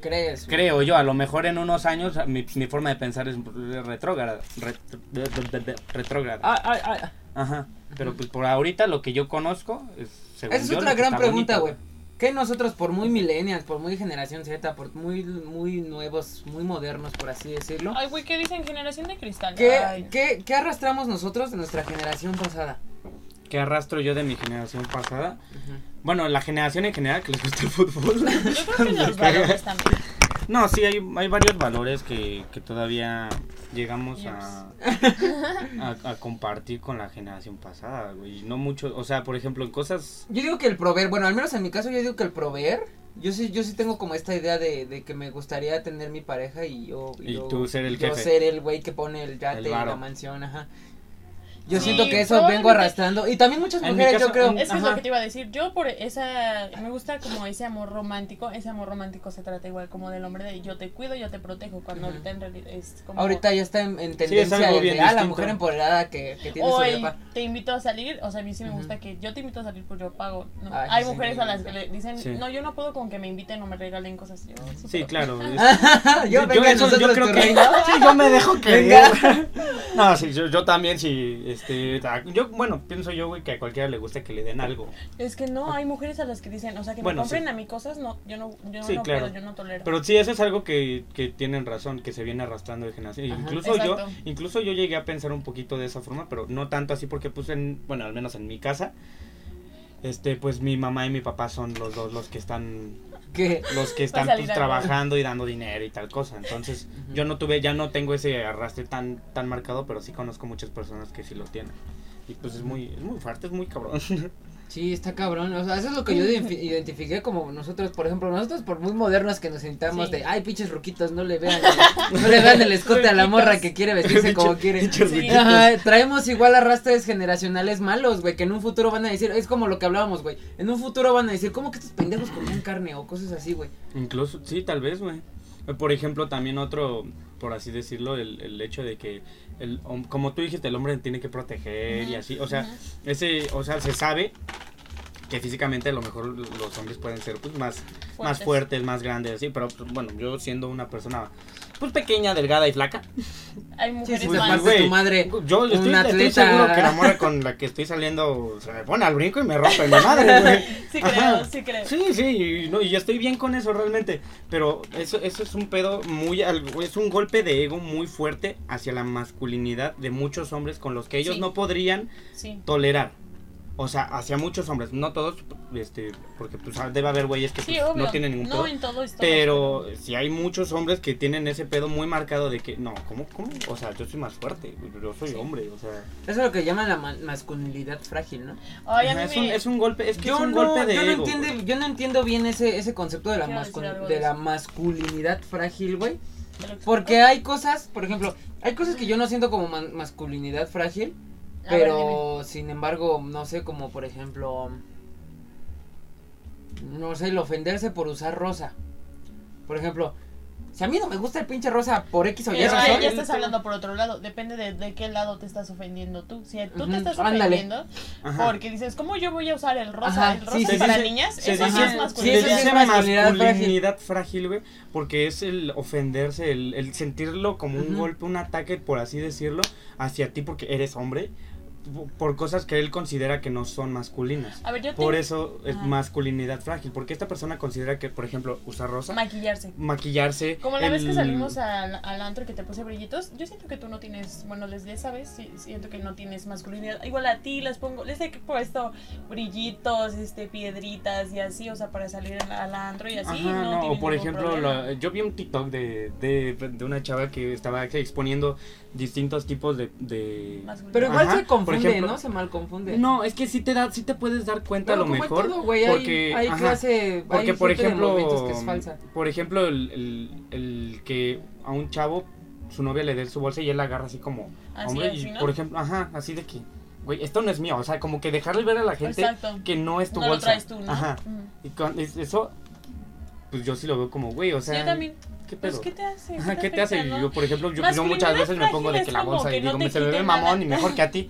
[0.00, 0.46] ¿Crees?
[0.48, 3.36] Creo yo, a lo mejor en unos años mi, mi forma de pensar es
[3.86, 4.40] retrógrada.
[4.60, 6.40] ret- retrógrada.
[6.42, 7.10] Ah, ah, ah.
[7.34, 7.66] Ajá.
[7.96, 10.96] Pero pues por ahorita lo que yo conozco es según Esa es yo, otra que
[10.98, 11.74] gran pregunta, güey.
[12.18, 17.12] ¿Qué nosotros, por muy millennials, por muy generación Z, por muy, muy nuevos, muy modernos,
[17.14, 18.64] por así decirlo, Ay, güey, ¿qué dicen?
[18.64, 19.56] Generación de cristal.
[19.56, 20.06] ¿qué, Ay.
[20.08, 22.78] qué, qué arrastramos nosotros de nuestra generación pasada?
[23.52, 25.36] ¿Qué arrastro yo de mi generación pasada?
[26.04, 28.20] Bueno, la generación en general que les gusta el fútbol.
[28.20, 30.00] Yo creo que los valores también.
[30.48, 33.28] No, sí, hay, hay varios valores que, que todavía
[33.74, 34.68] llegamos a,
[35.80, 38.42] a, a compartir con la generación pasada, güey.
[38.42, 40.26] No mucho, o sea, por ejemplo, en cosas...
[40.28, 42.32] Yo digo que el proveer, bueno, al menos en mi caso yo digo que el
[42.32, 42.84] proveer,
[43.16, 46.20] yo sí, yo sí tengo como esta idea de, de que me gustaría tener mi
[46.20, 47.12] pareja y yo...
[47.20, 48.22] Y yo- tú ser el yo jefe.
[48.22, 50.68] ser el güey que pone el yate El y la mansión, ajá.
[51.72, 53.26] Yo Sí, siento que eso vengo arrastrando.
[53.26, 54.46] Y también muchas mujeres, caso, yo creo...
[54.50, 54.90] en- Es que es Ajá.
[54.90, 55.50] lo que te iba a decir.
[55.50, 56.68] Yo por esa.
[56.82, 58.50] Me gusta como ese amor romántico.
[58.50, 61.38] Ese amor romántico se trata igual como del hombre de yo te cuido, yo te
[61.38, 61.80] protejo.
[61.84, 63.20] Cuando ahorita en realidad es como.
[63.20, 66.78] Ahorita ya está en, tendencia bien de, ah, la mujer empoderada que, que tiene su
[66.80, 67.16] depa.
[67.32, 69.60] te invito a salir, o sea, a mí sí me gusta que yo te invito
[69.60, 70.46] a salir, pues yo pago.
[70.62, 70.70] ¿no?
[70.74, 72.30] Ay, Hay sí, mujeres a las que le dicen, Sí.
[72.38, 74.46] no, yo no puedo con que me inviten o me regalen cosas.
[74.46, 75.40] Yo, sí Sí, claro.
[75.42, 75.60] es-
[76.30, 77.42] yo, venga, eso- nosotros creo que
[77.86, 79.10] sí, yo me dejo que Venga.
[79.94, 82.00] no sí yo, yo también sí este
[82.32, 84.88] yo bueno pienso yo güey que a cualquiera le gusta que le den algo
[85.18, 87.44] Es que no, hay mujeres a las que dicen, o sea, que Bueno, me compren
[87.44, 87.48] sí.
[87.48, 89.20] a mí cosas, no, yo no, yo Sí, no claro.
[89.26, 89.84] puedo, yo no tolero.
[89.84, 93.30] pero sí eso es algo que, que tienen razón que se viene arrastrando de generación
[93.30, 93.40] Ajá.
[93.40, 96.94] incluso yo incluso yo llegué a pensar un poquito de esa forma pero no tanto
[96.94, 98.92] así porque pues en bueno al menos en mi casa
[100.02, 102.96] este pues mi mamá y mi papá son los dos los que están
[103.74, 106.36] Los que están pues, trabajando y dando dinero y tal cosa.
[106.36, 110.46] Entonces, yo no tuve, ya no tengo ese arrastre tan, tan marcado, pero sí conozco
[110.46, 111.72] muchas personas que sí lo tienen.
[112.28, 114.00] Y pues es muy, es muy fuerte, es muy cabrón.
[114.72, 115.52] Sí, está cabrón.
[115.52, 118.80] O sea, eso es lo que yo identifi- identifiqué como nosotros, por ejemplo, nosotros por
[118.80, 120.12] muy modernos que nos sentamos Sí.
[120.12, 123.26] de, ay, pinches ruquitos, no le vean, el- no le vean el escote a la
[123.26, 124.80] morra que quiere vestirse como quiere.
[124.80, 125.16] Pinches Sí.
[125.16, 125.36] ruquitos.
[125.36, 129.46] Ajá, traemos igual arrastres generacionales malos, güey, que en un futuro van a decir, es
[129.46, 132.30] como lo que hablábamos, güey, en un futuro van a decir, ¿cómo que estos pendejos
[132.30, 133.68] comían carne o cosas así, güey?
[133.94, 135.20] Incluso, sí, tal vez, güey.
[135.78, 137.04] Por ejemplo, también otro,
[137.42, 139.20] por así decirlo, el, el hecho de que,
[139.58, 142.38] el, como tú dijiste, el hombre tiene que proteger y así.
[142.38, 142.72] O sea,
[143.04, 144.32] ese, o sea, se sabe
[145.32, 148.44] que físicamente a lo mejor los hombres pueden ser pues más más Fuertes.
[148.44, 151.30] fuertes, más grandes, así, pero pues, bueno, yo siendo una persona
[151.80, 153.02] pues pequeña, delgada y flaca,
[153.78, 154.62] Hay Sí, mujeres pues, más.
[154.62, 155.28] tu madre.
[155.46, 156.46] yo estoy, un estoy atleta.
[156.46, 159.44] seguro que la morra con la que estoy saliendo se me pone al brinco y
[159.44, 160.64] me rompe mi madre, güey.
[160.92, 161.44] Sí creo, Ajá.
[161.50, 161.86] sí creo.
[161.88, 162.24] Sí, sí,
[162.66, 164.20] y, no, y yo estoy bien con eso realmente,
[164.50, 168.92] pero eso, eso es un pedo muy, es un golpe de ego muy fuerte hacia
[168.92, 171.40] la masculinidad de muchos hombres con los que ellos Sí.
[171.40, 172.60] no podrían Sí.
[172.66, 173.12] tolerar.
[173.76, 175.36] O sea, hacia muchos hombres, no todos,
[175.74, 178.04] este, porque pues debe haber güeyes que Sí, pues, obvio.
[178.04, 178.58] no tienen ningún pedo.
[178.62, 179.16] No, en todo esto.
[179.18, 183.26] Pero si hay muchos hombres que tienen ese pedo muy marcado de que, no, ¿cómo,
[183.34, 183.48] cómo?
[183.68, 185.34] O sea, yo soy más fuerte, yo soy Sí.
[185.36, 185.90] hombre, o sea.
[186.26, 188.56] Eso es lo que llaman la ma- masculinidad frágil, ¿no?
[188.84, 190.56] Ay, a mí es, un, me- es un golpe, es que yo es un no,
[190.66, 193.46] golpe de yo, no ego, entiendo, yo no entiendo bien ese, ese concepto de la,
[193.46, 196.18] de masculinidad frágil, güey.
[196.84, 201.14] Porque hay cosas, por ejemplo, hay cosas que yo no siento como ma- masculinidad frágil,
[201.62, 204.70] Ver, pero sin embargo, no sé, como por ejemplo,
[206.98, 208.72] no sé, el ofenderse por usar rosa.
[209.66, 210.14] Por ejemplo,
[210.72, 212.76] si a mí no me gusta el pinche rosa por X o Y Es que
[212.76, 216.24] razón, ya estás hablando por otro lado, depende de, de qué lado te estás ofendiendo
[216.24, 216.42] tú.
[216.44, 217.44] Si tú te estás ándale.
[217.56, 217.86] ofendiendo
[218.22, 218.46] Ajá.
[218.46, 220.30] porque dices, ¿cómo yo voy a usar el rosa?
[220.30, 222.02] Ajá, el rosa sí, es sí, para niñas, se eso sí dice- es sí, eso
[222.02, 222.44] masculinidad.
[222.46, 224.60] sí es masculinidad masculinidad frágil, güey,
[224.92, 229.62] porque es el ofenderse, el, el sentirlo como un golpe, un ataque, por así decirlo,
[229.98, 231.30] hacia ti porque eres hombre.
[232.18, 234.60] Por cosas que él considera que no son masculinas.
[234.64, 235.86] A ver, yo Por te- eso es Ajá.
[235.86, 239.72] masculinidad frágil, porque esta persona considera que, por ejemplo, usar rosa, maquillarse.
[239.76, 240.56] maquillarse.
[240.58, 243.76] Como la vez que salimos al, al antro que te puse brillitos, yo siento que
[243.76, 245.02] tú no tienes, bueno, les vez
[245.36, 247.02] sí, siento que no tienes masculinidad.
[247.04, 248.92] Igual a ti les pongo, les he puesto
[249.28, 253.40] brillitos, este, piedritas y así, o sea, para salir al, al antro y así.
[253.48, 257.02] Ajá, no, no, o por ejemplo, la- yo vi un TikTok de, de, de una
[257.02, 258.56] chava que estaba exponiendo
[258.94, 259.90] distintos tipos de...
[259.98, 260.62] de...
[260.92, 262.18] Pero igual Ajá, se confunde, por ejemplo- ¿no?
[262.18, 262.98] Se mal confunde.
[262.98, 265.48] No, es que sí te da, sí te puedes dar cuenta a lo mejor.
[265.48, 268.16] todo, hay- porque, hay ajá, clase, porque hay por ejemplo,
[268.46, 268.98] que es falsa.
[269.14, 272.24] por ejemplo, el, el, el que a un chavo
[272.70, 275.26] su novia le dé su bolsa y él la agarra así como Así, hombre y
[275.38, 276.60] por ejemplo, ajá, así de que
[277.04, 279.58] güey, esto no es mío, o sea, como que dejarle ver a la gente Exacto.
[279.64, 280.46] que no es tu no lo bolsa.
[280.46, 280.90] traes tú, ¿no?
[280.90, 281.16] Ajá.
[281.26, 281.36] Ujú.
[281.64, 282.50] Y con es- eso
[283.50, 285.12] pues yo sí lo veo como, güey, o Sí, sea, yo también.
[285.46, 285.82] ¿qué Pues, pedo?
[285.82, 286.36] ¿qué te hace?
[286.38, 287.06] Ajá, ¿qué te hace?
[287.06, 289.60] Yo, por ejemplo, yo, yo muchas veces me pongo de que la bolsa que y
[289.60, 291.28] no digo, me se me ve mamón y mejor que a ti.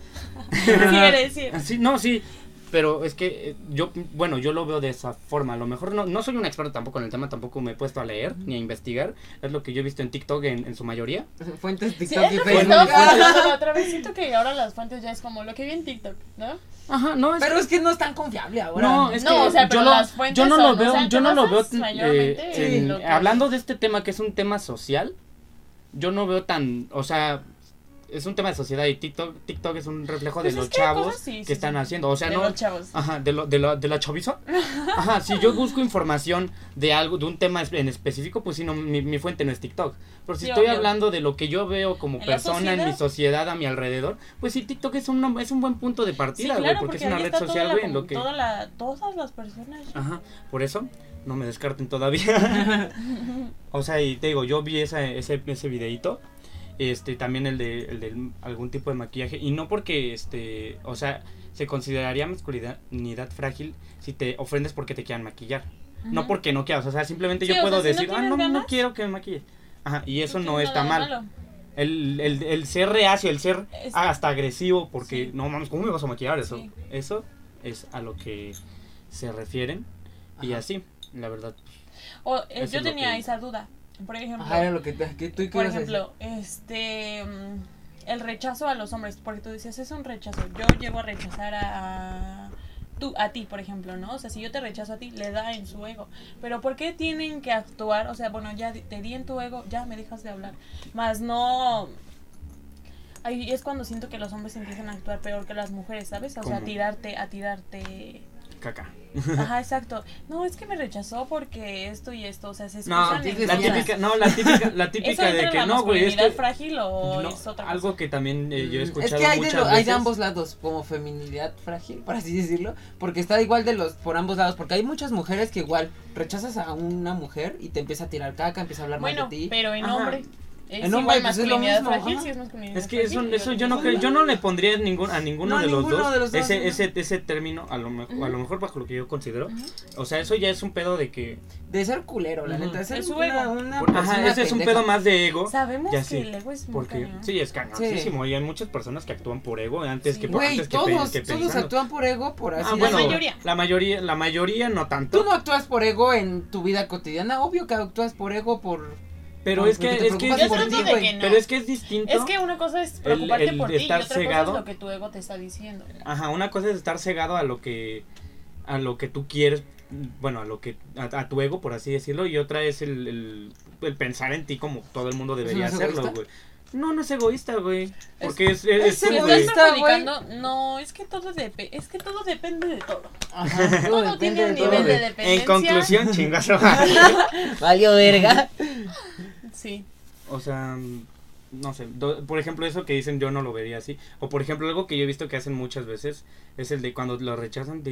[0.53, 1.49] Sí eres, sí.
[1.63, 2.23] Sí, no, sí.
[2.71, 5.53] Pero es que eh, yo, bueno, yo lo veo de esa forma.
[5.53, 7.75] A lo mejor no, no soy un experto tampoco en el tema, tampoco me he
[7.75, 9.13] puesto a leer ni a investigar.
[9.43, 11.27] Es lo que yo he visto en TikTok en, en su mayoría.
[11.61, 12.75] Fuentes Sí, TikTok es y que Facebook.
[13.55, 13.91] otra vez.
[13.91, 16.55] Siento que ahora las fuentes ya es como lo que vi en TikTok, ¿no?
[16.89, 18.89] Ajá, no, Pero es que no es tan confiable ahora.
[18.89, 20.77] No, es No, que o sea, pero yo, las fuentes yo no son, lo o
[20.77, 24.03] veo, sea, yo no lo veo eh, en- en lo que- hablando de este tema
[24.03, 25.15] que es un tema social,
[25.93, 27.43] yo no veo tan, o sea,
[28.13, 31.17] es un tema de sociedad y TikTok, TikTok es un reflejo Pues de los chavos
[31.17, 31.79] sí, que sí, están sí.
[31.79, 32.91] haciendo, o sea, de no, los chavos.
[32.93, 34.39] Ajá, de, lo, de, lo, de la chaviza.
[34.97, 38.75] Ajá, si yo busco información de algo, de un tema en específico, pues sí, no,
[38.75, 39.95] mi, mi fuente no es TikTok.
[40.27, 40.77] Pero si estoy obvio.
[40.77, 43.49] hablando de lo que yo veo como En persona en mi sociedad.
[43.49, 46.65] a mi alrededor, pues sí, TikTok es, una, es un buen punto de partida, güey,
[46.65, 48.15] claro, porque, porque, es una red social, güey, en lo que...
[48.15, 49.81] toda la, todas las personas.
[49.95, 50.87] Ajá, por eso
[51.27, 52.91] no me descarten todavía.
[53.71, 56.21] o sea, y te digo, yo vi esa, ese, ese videíto,
[56.79, 60.95] este, también el de, el de algún tipo de maquillaje, y no porque, este, o
[60.97, 65.65] sea, se consideraría masculinidad frágil si te ofendes porque te quieran maquillar.
[66.05, 68.29] No porque no quieras, o sea, simplemente Sí, yo puedo sea, si no decir, ah,
[68.29, 69.43] no, no quiero que me maquille.
[69.85, 71.01] Ajá, y eso no está mal.
[71.09, 71.25] malo.
[71.77, 75.31] El, el, el ser reacio, el ser Es- hasta agresivo, porque Sí.
[75.33, 76.57] no mames, ¿cómo me vas a maquillar eso?
[76.57, 76.71] Sí.
[76.91, 77.25] Eso
[77.63, 78.53] es a lo que
[79.11, 79.85] se refieren.
[80.41, 80.83] Y así,
[81.15, 81.55] la verdad.
[82.25, 83.69] O, eh, yo tenía que- esa duda.
[84.07, 88.75] Por ejemplo, Ajá, era lo que, que tú por ejemplo, este mm, el rechazo a
[88.75, 90.43] los hombres, porque tú decías es un rechazo.
[90.59, 92.51] Yo llego a rechazar a
[92.99, 94.15] tú a ti, por ejemplo, ¿no?
[94.15, 96.09] O sea, si yo te rechazo a ti, le da en su ego.
[96.41, 98.09] Pero ¿por qué tienen que actuar?
[98.09, 100.55] O sea, bueno, ya te di en tu ego, ya me dejas de hablar.
[100.95, 101.89] Más no
[103.25, 106.37] Ahí es cuando siento que los hombres empiezan a actuar peor que las mujeres, ¿sabes?
[106.39, 108.23] O sea, a tirarte, a tirarte.
[108.63, 108.89] Caca.
[109.39, 110.05] Ajá, exacto.
[110.31, 113.59] No, es que me rechazó porque esto y esto, o sea, se No, en la
[113.59, 116.79] típica, no, la típica, la ¿Eso típica de que la no, güey, es que frágil
[116.81, 117.71] o no, es otra cosa?
[117.71, 120.17] algo que también eh, yo he Mm, escuchado es que hay de, hay de ambos
[120.17, 124.55] lados, como feminidad frágil, por así decirlo, porque está igual de los por ambos lados,
[124.55, 128.35] porque hay muchas mujeres que igual rechazas a una mujer y te empieza a tirar
[128.35, 129.47] caca, empieza a hablar Bueno, mal de ti.
[129.51, 129.97] pero en Ajá.
[129.97, 130.23] hombre.
[130.73, 132.23] Es En hombre, igual pues, es lo masculinidad mismo, frágil, ajá.
[132.23, 134.79] sí es masculinidad Es que eso, frágil, eso yo no creo- yo no le pondría
[134.79, 136.65] ningún, a ninguno No, de, los dos de los dos, ese, no.
[136.65, 139.49] ese, ese término, a lo, mejor, a lo mejor bajo lo que yo considero.
[139.99, 141.39] O sea, eso ya es un pedo de que.
[141.71, 142.65] De ser culero, la Ujú.
[142.67, 143.53] neta, de ser Es su una, ego.
[143.53, 145.51] una por- ajá, persona ese es un pedo más de ego.
[145.51, 147.23] Sabemos Ya que sí, el ego es muy Porque cañón.
[147.25, 148.25] sí, es cañoncísimo.
[148.25, 150.21] Y hay muchas personas que actúan por ego antes Sí.
[150.23, 151.59] que por antes todos, que todos pensando.
[151.67, 153.07] actúan por ego, por así Ah, bueno, decirlo.
[153.09, 153.37] mayoría.
[153.45, 155.19] La mayoría, la mayoría no tanto.
[155.19, 158.97] Tú no actúas por ego en tu vida cotidiana, obvio que actúas por ego, por...
[159.45, 160.71] pero no, es que, es que es güey.
[160.71, 161.21] que no.
[161.21, 162.13] Pero es que es distinto.
[162.13, 164.53] Es que una cosa es preocuparte el por ti y estar otra cosa cegado.
[164.53, 165.85] es lo que tu ego te está diciendo.
[166.05, 168.05] Ajá, una cosa es estar cegado a lo que
[168.65, 169.65] a lo que tú quieres,
[170.21, 173.09] bueno, a lo que a, a tu ego por así decirlo y otra es el,
[173.09, 176.27] el, el pensar en ti como todo el mundo debería ¿Eso no es hacerlo, güey.
[176.73, 180.05] No, no es egoísta, güey, porque es, es, es egoísta, güey.
[180.41, 183.03] no, es que todo dep- es que todo depende de todo.
[183.33, 185.35] Ajá, Todo depende tiene un de todo, nivel de dependencia.
[185.35, 186.59] En conclusión, chingazo.
[187.61, 188.49] Valió verga.
[189.53, 189.85] Sí.
[190.31, 190.77] o sea,
[191.53, 193.99] no sé, do- por ejemplo, eso que dicen yo no lo vería así.
[194.21, 196.25] O por ejemplo, algo que yo he visto que hacen muchas veces
[196.57, 197.83] es el de cuando lo rechazan,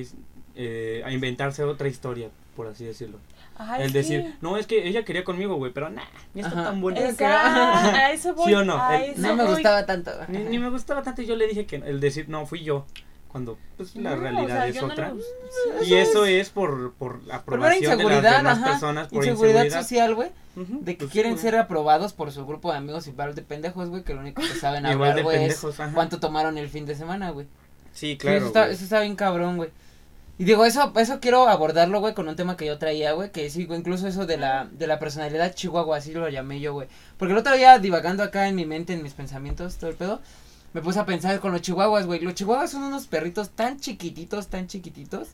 [0.56, 3.18] eh, a inventarse otra historia, por así decirlo.
[3.60, 3.94] Ay, el sí.
[3.94, 6.02] decir, no, es que ella quería conmigo, güey, pero nah,
[6.34, 6.64] ni está Ajá.
[6.70, 6.98] tan bueno.
[6.98, 8.46] Es- Esa- a eso voy.
[8.48, 8.82] ¿Sí o no?
[8.82, 9.52] a El- eso No me voy.
[9.54, 10.10] gustaba tanto.
[10.28, 12.86] Ni, ni me gustaba tanto y yo le dije que el decir, no, fui yo.
[13.28, 15.12] Cuando pues la No, o realidad sea, es no otra.
[15.80, 18.70] le y eso es por, por Por aprobación de las inseguridad, demás ajá.
[18.72, 19.82] personas, por inseguridad, inseguridad.
[19.82, 20.30] social, güey.
[20.56, 21.40] De que pues, quieren güey.
[21.42, 24.42] ser aprobados por su grupo de amigos y par de pendejos, güey, que lo único
[24.42, 25.92] que saben hablar, güey, es ajá.
[25.94, 27.46] cuánto tomaron el fin de semana, güey.
[27.92, 28.38] Sí, Sí, claro.
[28.38, 29.70] eso, está, eso está bien cabrón, güey.
[30.40, 33.50] Y digo, eso, eso quiero abordarlo, güey, con un tema que yo traía, güey, que
[33.50, 36.88] sí, incluso eso de la, de la personalidad chihuahua, así lo llamé yo, güey.
[37.18, 40.22] Porque el otro día, divagando acá en mi mente, en mis pensamientos, todo el pedo,
[40.72, 42.20] me puse a pensar con los chihuahuas, güey.
[42.20, 45.28] Los chihuahuas son unos perritos tan chiquititos, tan chiquititos,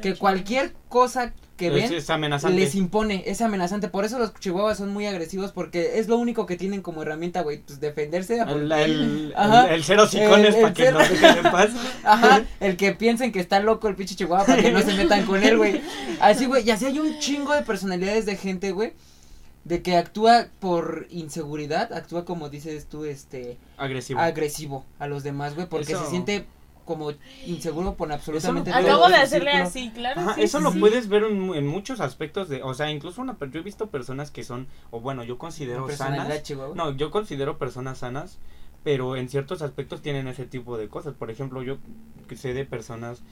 [0.00, 2.58] que cualquier cosa que ven es amenazante.
[2.58, 3.88] les impone, es amenazante.
[3.88, 7.42] Por eso los chihuahuas son muy agresivos, porque es lo único que tienen como herramienta,
[7.42, 8.40] güey, pues defenderse.
[8.40, 9.66] El, el, Ajá.
[9.68, 11.70] el, el cero el para que cero- no se dejen en paz.
[12.04, 15.24] Ajá, el que piensen que está loco el pinche chihuahua para que no se metan
[15.26, 15.80] con él, güey.
[16.20, 18.94] Así, güey, y así hay un chingo de personalidades de gente, güey,
[19.64, 24.18] de que actúa por inseguridad, actúa como dices tú, este, Agresivo.
[24.20, 26.46] agresivo a los demás, güey, porque Eso- se siente
[26.84, 27.12] como
[27.46, 29.68] inseguro por absolutamente Eso todo Acabo de hacerle círculo.
[29.68, 30.20] así, claro.
[30.20, 30.78] Ajá, sí, eso sí, lo sí.
[30.80, 34.30] puedes ver en, en muchos aspectos de, o sea, incluso una, yo he visto personas
[34.30, 36.42] que son, o bueno, yo considero sanas.
[36.42, 36.74] chihuahua.
[36.76, 38.38] No, yo considero personas sanas,
[38.84, 41.14] pero en ciertos aspectos tienen ese tipo de cosas.
[41.14, 41.78] Por ejemplo, yo
[42.34, 43.22] sé de personas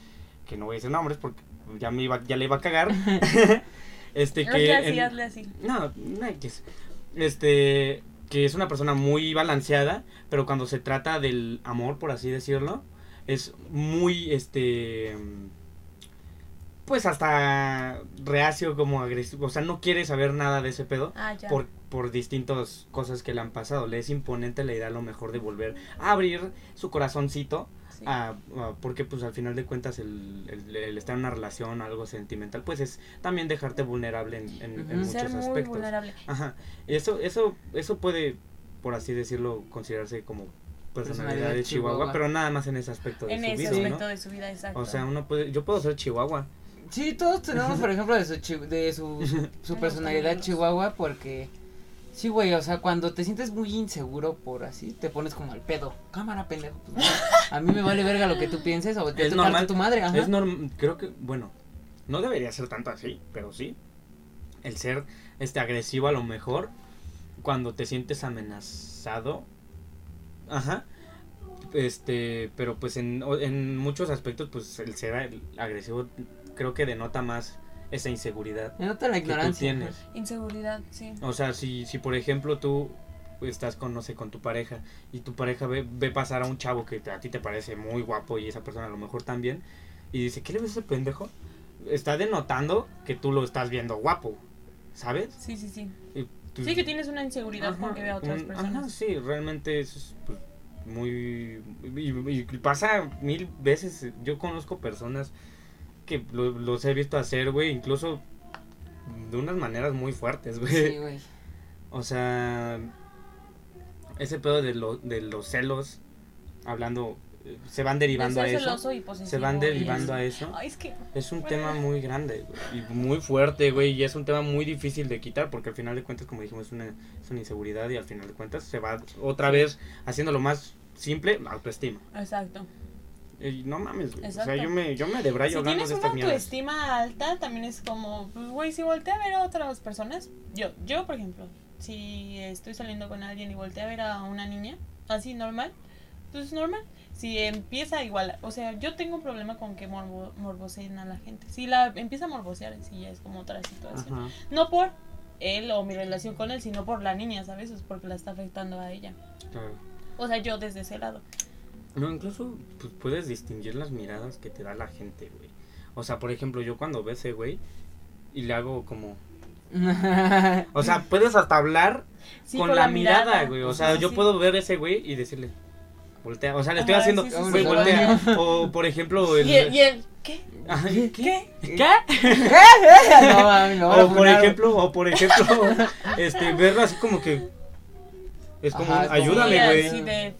[0.48, 1.40] que no voy a decir nombres porque
[1.78, 2.92] ya me iba, ya le iba a cagar.
[4.14, 5.46] este que Hazle así, en- hazle así.
[5.62, 6.26] no, no.
[7.16, 12.30] Este, que es una persona muy balanceada, pero cuando se trata del amor, por así
[12.30, 12.82] decirlo,
[13.33, 15.16] es muy, este,
[16.85, 19.47] pues hasta reacio como agresivo.
[19.47, 21.49] O sea, no quiere saber nada de ese pedo Ah, ya.
[21.49, 23.87] por, por distintas cosas que le han pasado.
[23.87, 28.05] Le es imponente la idea a lo mejor de volver a abrir su corazoncito Sí.
[28.07, 31.83] a- a- porque pues al final de cuentas el, el- el estar en una relación,
[31.83, 35.74] algo sentimental, pues es también dejarte vulnerable en, en- en muchos Ser muy aspectos.
[35.74, 36.14] vulnerable.
[36.26, 36.55] Ajá.
[36.87, 38.37] Eso, eso, eso puede,
[38.83, 40.47] por así decirlo, considerarse como
[40.95, 42.12] personalidad Personalidad de Chihuahua, chihuahua.
[42.12, 44.07] pero nada más en ese aspecto de En su ese vida, aspecto ¿no?
[44.09, 44.78] de su vida, exacto.
[44.78, 46.47] O sea, uno puede, yo puedo ser Chihuahua.
[46.91, 48.34] Sí, todos tenemos, por ejemplo, de su,
[48.66, 51.49] de su, su personalidad chihuahua porque...
[52.12, 55.61] Sí, güey, o sea, cuando te sientes muy inseguro por así, te pones como al
[55.61, 55.95] pedo.
[56.11, 56.76] Cámara, pendejo.
[56.93, 57.07] pues,
[57.53, 59.66] a mí me vale verga lo que tú pienses o te Es toca normal.
[59.68, 60.18] tu madre, ajá.
[60.18, 61.53] Es normal, creo que, bueno,
[62.09, 63.76] no debería ser tanto así, pero sí.
[64.64, 65.05] El ser
[65.38, 66.68] este agresivo a lo mejor
[67.43, 69.45] cuando te sientes amenazado.
[70.51, 70.84] Ajá.
[71.72, 76.09] Este, pero pues en, o- en muchos aspectos pues el ser ag- agresivo
[76.57, 77.59] creo que denota más
[77.92, 79.59] esa inseguridad Me nota la que tú ignorancia.
[79.72, 79.96] tienes.
[80.14, 81.12] Inseguridad, sí.
[81.22, 82.90] O sea, si, si por ejemplo tú
[83.40, 84.80] estás con, no sé, con tu pareja
[85.12, 87.76] y tu pareja ve, ve pasar a un chavo que te- a ti te parece
[87.76, 89.62] muy guapo y esa persona a lo mejor también
[90.12, 91.28] y dice, ¿qué le ves a ese pendejo?
[91.88, 94.36] Está denotando que tú lo estás viendo guapo,
[94.92, 95.30] ¿sabes?
[95.38, 95.90] Sí, sí, sí.
[96.14, 98.74] Y tú- Sí que tienes una inseguridad Ajá, con que vea a otras un- personas.
[98.76, 100.38] ajá, sí, realmente eso es pues,
[100.86, 101.62] muy...
[101.96, 105.32] Y, y pasa mil veces, yo conozco personas
[106.07, 108.20] que lo- los he visto hacer, güey, incluso
[109.30, 110.72] de unas maneras muy fuertes, güey.
[110.92, 111.18] Sí, güey.
[111.92, 112.78] O sea,
[114.20, 115.98] ese pedo de, lo, de los celos,
[116.64, 117.18] hablando,
[117.68, 118.78] se van De derivando a eso.
[119.24, 120.14] Se van derivando eso.
[120.14, 120.53] a eso.
[120.55, 124.14] Ay, es que Es un tema muy grande güey, y muy fuerte, güey, y es
[124.14, 126.86] un tema muy difícil de quitar porque al final de cuentas, como dijimos, es una,
[126.86, 131.41] es una inseguridad y al final de cuentas se va otra vez haciéndolo más simple,
[131.49, 132.01] autoestima.
[132.14, 132.66] Exacto.
[133.41, 134.28] Y no mames, güey.
[134.28, 136.32] O sea, yo me, yo me debrayo Si tienes de una mierdas.
[136.34, 140.72] autoestima alta, también es como, pues, güey, si volteé a ver a otras personas, yo,
[140.84, 141.47] yo, por ejemplo,
[141.78, 144.76] si estoy saliendo con alguien y volteé a ver a una niña,
[145.09, 145.72] así normal,
[146.33, 146.83] pues normal.
[147.14, 151.18] Si empieza igual, o sea, yo tengo un problema con que morbo, morboseen a la
[151.18, 151.47] gente.
[151.51, 154.18] Si la empieza a morbosear, sí ya es como otra situación.
[154.18, 154.28] Ajá.
[154.51, 154.91] No por
[155.41, 157.70] él o mi relación con él, sino por la niña, ¿sabes?
[157.70, 159.12] Es porque la está afectando a ella.
[159.51, 159.72] Claro.
[160.18, 161.20] O sea, yo desde ese lado.
[161.95, 165.51] No, incluso pues, puedes distinguir las miradas que te da la gente, güey.
[165.95, 167.59] O sea, por ejemplo, yo cuando veo ese güey
[168.33, 169.16] y le hago como...
[170.72, 172.05] O sea, puedes hasta hablar
[172.45, 173.62] Sí, con la, mirada, güey.
[173.62, 174.14] O sea, Sí, yo sí.
[174.14, 175.51] puedo ver a ese güey y decirle...
[176.25, 176.55] Voltea.
[176.57, 177.23] O sea, le estoy Ajá, haciendo...
[177.25, 177.68] sí, sí, güey, sí.
[177.68, 178.21] voltea.
[178.39, 179.49] O, por ejemplo, el...
[179.49, 180.41] Y, y él, ¿qué?
[180.68, 181.11] Ajá, ¿Qué?
[181.12, 181.49] ¿Qué?
[181.62, 181.77] ¿Qué?
[183.23, 185.47] no, mami, a O por ejemplo, o por ejemplo,
[186.18, 187.49] este, verlo así como que...
[188.62, 190.35] Es como, Ajá, un, como- ayúdame, Sí, güey.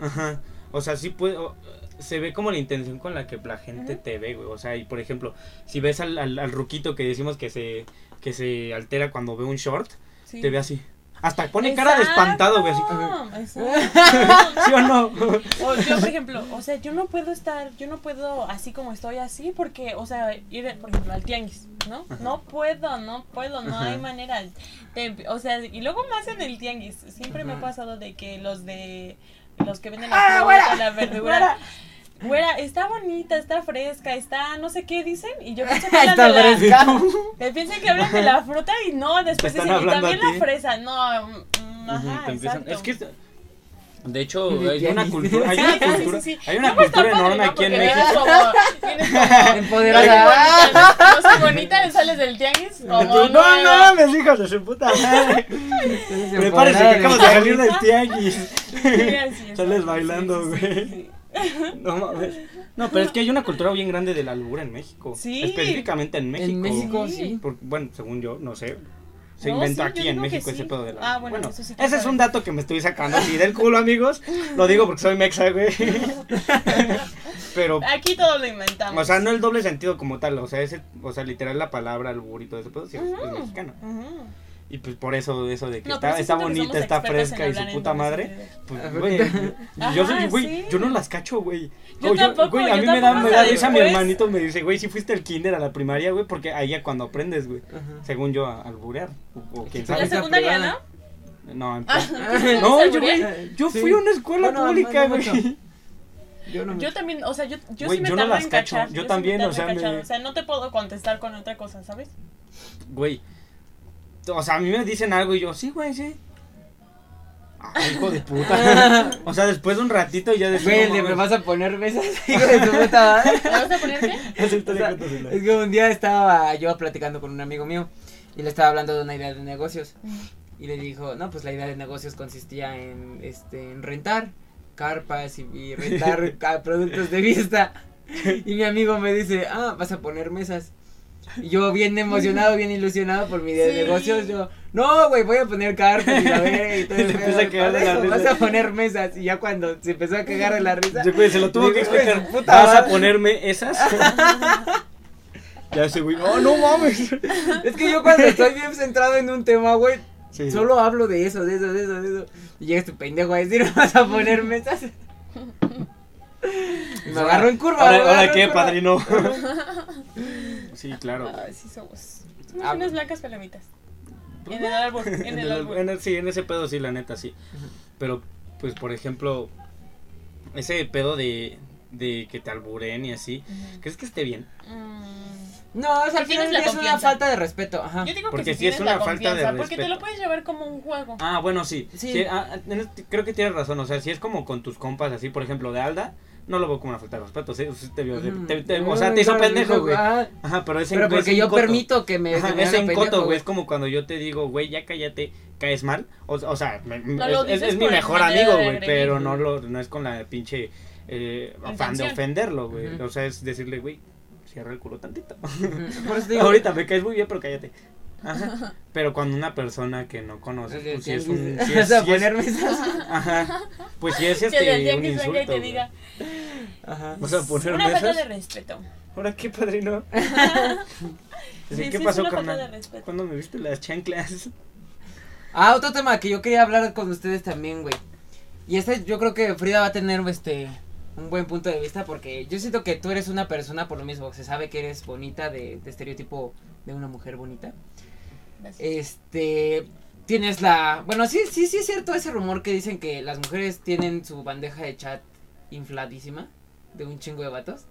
[0.00, 0.40] Ajá.
[0.70, 1.36] O sea, sí puede.
[1.36, 1.56] o-
[1.98, 4.46] se ve como la intención con la que la gente te ve, güey.
[4.48, 7.86] O sea, y por ejemplo, si ves al, al, al ruquito que decimos que se,
[8.20, 9.90] que se altera cuando ve un short,
[10.24, 10.40] Sí.
[10.40, 10.80] te ve así.
[11.22, 12.72] Hasta pone cara de espantado, güey.
[12.72, 13.58] Así.
[14.66, 15.06] ¿Sí o no?
[15.64, 18.92] O yo, por ejemplo, o sea, yo no puedo estar, yo no puedo así como
[18.92, 22.04] estoy así porque, o sea, ir, por ejemplo, al tianguis, ¿no?
[22.20, 24.42] No puedo, no puedo, no hay manera.
[24.94, 28.38] Te- o sea, y luego más en el tianguis, siempre me ha pasado de que
[28.38, 29.16] los de,
[29.64, 31.56] los que venden la ¡Ah, fruta, la verdura,
[32.22, 36.10] güera, está bonita, está fresca, está, no sé qué dicen, y yo pienso que hablan
[36.10, 36.86] Está de la, fresca.
[37.38, 40.76] me piensan que hablan de la fruta y no, después dicen, y también la fresa,
[40.78, 42.70] no, mm, Ujú, ajá, exacto.
[42.70, 42.96] Es que,
[44.04, 46.50] de hecho, hay una cultura, hay Sí, una sí, sí, cultura, sí, sí.
[46.50, 47.42] hay una cultura enorme ¿no?
[47.50, 48.24] aquí en México.
[49.56, 50.94] Empoderada.
[51.16, 54.92] No soy bonita, bonita, sales del tianguis como No, no mames, hijos de su puta
[55.02, 55.46] madre.
[55.50, 58.48] Entonces, Prepárese que acabamos de- salir del tianguis.
[59.56, 61.10] Sales bailando, güey.
[61.80, 62.36] No mames.
[62.76, 65.14] No, pero es que hay una cultura bien grande del albur en México.
[65.16, 65.42] Sí.
[65.42, 66.50] Específicamente en México.
[66.50, 67.14] En México, Sí.
[67.16, 67.38] sí.
[67.40, 68.76] Por- bueno, según yo, no sé.
[69.38, 70.68] Se No, inventó sí, aquí en México ese sí.
[70.68, 71.14] pedo de la.
[71.14, 73.52] Ah, bueno, eso sí quiero ese es un dato que me estoy sacando así del
[73.52, 74.22] culo, amigos.
[74.56, 75.66] Lo digo porque soy mexa, güey.
[77.54, 79.02] Pero, Aquí todo lo inventamos.
[79.02, 80.38] o sea, no el doble sentido como tal.
[80.38, 83.02] O sea, ese, o sea, literal la palabra albur y todo ese pedo sí es,
[83.32, 83.72] mexicano.
[83.82, 84.04] Ujú.
[84.68, 87.94] Y pues por eso, eso de que No, está, bonita, está fresca y su puta
[87.94, 88.48] madre.
[88.66, 89.18] Pues, güey,
[89.94, 90.64] yo soy, güey, sí.
[90.70, 91.70] yo no las cacho, güey.
[92.00, 93.92] Yo tampoco, güey, a mí me da, me da risa mi después.
[93.94, 96.82] hermanito me dice, güey, si fuiste al kinder a la primaria, güey, porque ahí ya
[96.82, 97.62] cuando aprendes, güey.
[97.68, 97.80] Ajá.
[98.04, 99.10] Según yo, a alburear.
[99.54, 100.02] O, o quién La sabe.
[100.04, 100.58] Esa secundaria.
[100.58, 101.54] ¿no?
[101.54, 102.00] No, en Ah,
[102.60, 103.78] ¿no no, yo, güey, yo Sí.
[103.78, 105.56] fui a una escuela Bueno, pública, no güey.
[106.52, 108.44] Yo no me- Yo también, o sea, yo, yo sí me yo no tardo las
[108.44, 108.92] en cacho, cachar.
[108.92, 112.08] yo también, o sea, me- O sea, no te puedo contestar con otra cosa, ¿sabes?
[112.88, 113.20] Güey.
[114.28, 116.16] O sea, a mí me dicen algo y yo, sí, güey, sí.
[117.58, 119.10] Ay, hijo de puta.
[119.24, 120.72] o sea, después de un ratito ya decía.
[120.72, 122.04] Güey, ¿le me vas a poner mesas?
[122.28, 123.40] Hijo de tu puta madre.
[123.42, 124.44] ¿Me vas a poner qué?
[124.44, 124.90] O sea,
[125.32, 127.88] es que un día estaba yo platicando con un amigo mío
[128.36, 129.94] y le estaba hablando de una idea de negocios
[130.58, 134.30] y le dijo, no, pues la idea de negocios consistía en, este, en rentar
[134.74, 137.72] carpas y, y rentar productos de vista
[138.44, 140.72] y mi amigo me dice, ah, vas a poner mesas.
[141.42, 143.76] Y yo bien emocionado, bien ilusionado por mi idea Sí.
[143.76, 146.96] de negocios, yo, no, güey, voy a poner carpas y la verga y todo.
[146.98, 148.16] Se el pedo, a cagar de "Para la eso risa".
[148.16, 151.02] Vas a poner mesas y ya cuando se empezó a cagar de la risa.
[151.04, 152.28] Yo, güey, se lo tuvo que digo, "Hijo de explicar.
[152.30, 152.90] puta ¿Vas a madre".
[152.90, 153.76] ponerme esas?
[155.72, 157.12] ya ese güey, oh, no mames.
[157.64, 159.98] Es que yo cuando estoy bien centrado en un tema, güey,
[160.30, 160.50] Sí.
[160.50, 162.26] solo hablo de eso, de eso, de eso, de eso.
[162.60, 164.80] Y llega este pendejo a decir, vas a poner mesas.
[167.12, 168.54] Me agarro en curva, Ahora, ahora qué, curva.
[168.54, 169.04] padrino.
[170.76, 171.30] Sí, claro.
[171.34, 172.22] Ay, sí somos.
[172.50, 173.64] Somos Ah, unas blancas palomitas.
[174.48, 175.78] En el árbol, en En el el- árbol.
[175.78, 177.34] en el- sí, en ese pedo sí, la neta, sí.
[177.98, 178.22] Pero,
[178.60, 179.48] pues, por ejemplo,
[180.54, 181.58] ese pedo de,
[181.90, 183.42] de que te alburen y así.
[183.80, 184.46] ¿crees que esté bien?
[184.68, 187.08] Mm, No, es, al final es una confianza.
[187.10, 188.04] falta de respeto, ajá.
[188.06, 189.88] Yo digo Porque que sí si es una falta de confianza, porque te respeto.
[189.94, 191.16] lo puedes llevar como un juego.
[191.20, 191.88] Ah, bueno, sí.
[191.92, 192.12] Sí.
[192.12, 193.78] Sí, ah, en este- creo que tienes razón.
[193.80, 196.14] O sea, si es como con tus compas, así, por ejemplo, de Alda,
[196.46, 197.54] no lo veo como una falta de respeto.
[197.54, 198.46] Sí, te vio- Ujú.
[198.46, 199.94] te- te- o sea, te hizo pendejo, güey.
[199.94, 200.28] ajá.
[200.42, 201.60] Ajá, pero es en Pero porque en yo coto.
[201.60, 203.36] permito que me Ajá, es en coto, güey.
[203.36, 206.06] Es como cuando yo te digo, güey, ya cállate, caes mal.
[206.26, 208.80] O, o sea, me- No lo es, es- dices es mi por mejor amigo, güey.
[208.80, 210.70] Pero no, lo, no es con la pinche
[211.08, 212.86] eh, afán de ofenderlo, güey.
[213.00, 213.98] O sea, es decirle, güey,
[214.46, 215.36] cierra el culo tantito.
[216.06, 217.70] Por eso digo, Ahorita me caes muy bien, pero cállate.
[218.30, 218.74] Ajá.
[218.92, 221.36] Pero cuando una persona que no conoces, pues si es un.
[221.66, 222.62] Si es, a si es-.
[223.10, 223.60] Ajá.
[224.00, 224.56] Pues si es este
[224.94, 225.52] un que salga y insulto.
[225.52, 225.90] te diga,
[226.84, 227.16] Ajá.
[227.18, 228.16] Vas a poner una falta mesas.
[228.16, 228.80] de respeto.
[229.14, 230.02] Ahora qué padrino.
[230.12, 232.56] Sí, Sí, sí, ¿Qué es pasó, falta carnal?
[232.58, 233.04] de respeto.
[233.04, 234.50] ¿Cuándo me viste las chanclas?
[235.52, 237.94] Ah, otro tema que yo quería hablar con ustedes también, güey.
[238.68, 240.68] Y este yo creo que Frida va a tener este
[241.16, 244.04] un buen punto de vista porque yo siento que tú eres una persona por lo
[244.04, 246.52] mismo, se sabe que eres bonita de, de estereotipo
[246.84, 247.72] de una mujer bonita.
[248.66, 248.80] Gracias.
[248.80, 249.86] Este
[250.26, 253.80] tienes la, bueno, sí sí sí es cierto ese rumor que dicen que las mujeres
[253.80, 255.20] tienen su bandeja de chat
[255.70, 256.48] infladísima
[256.94, 257.82] de un chingo de vatos.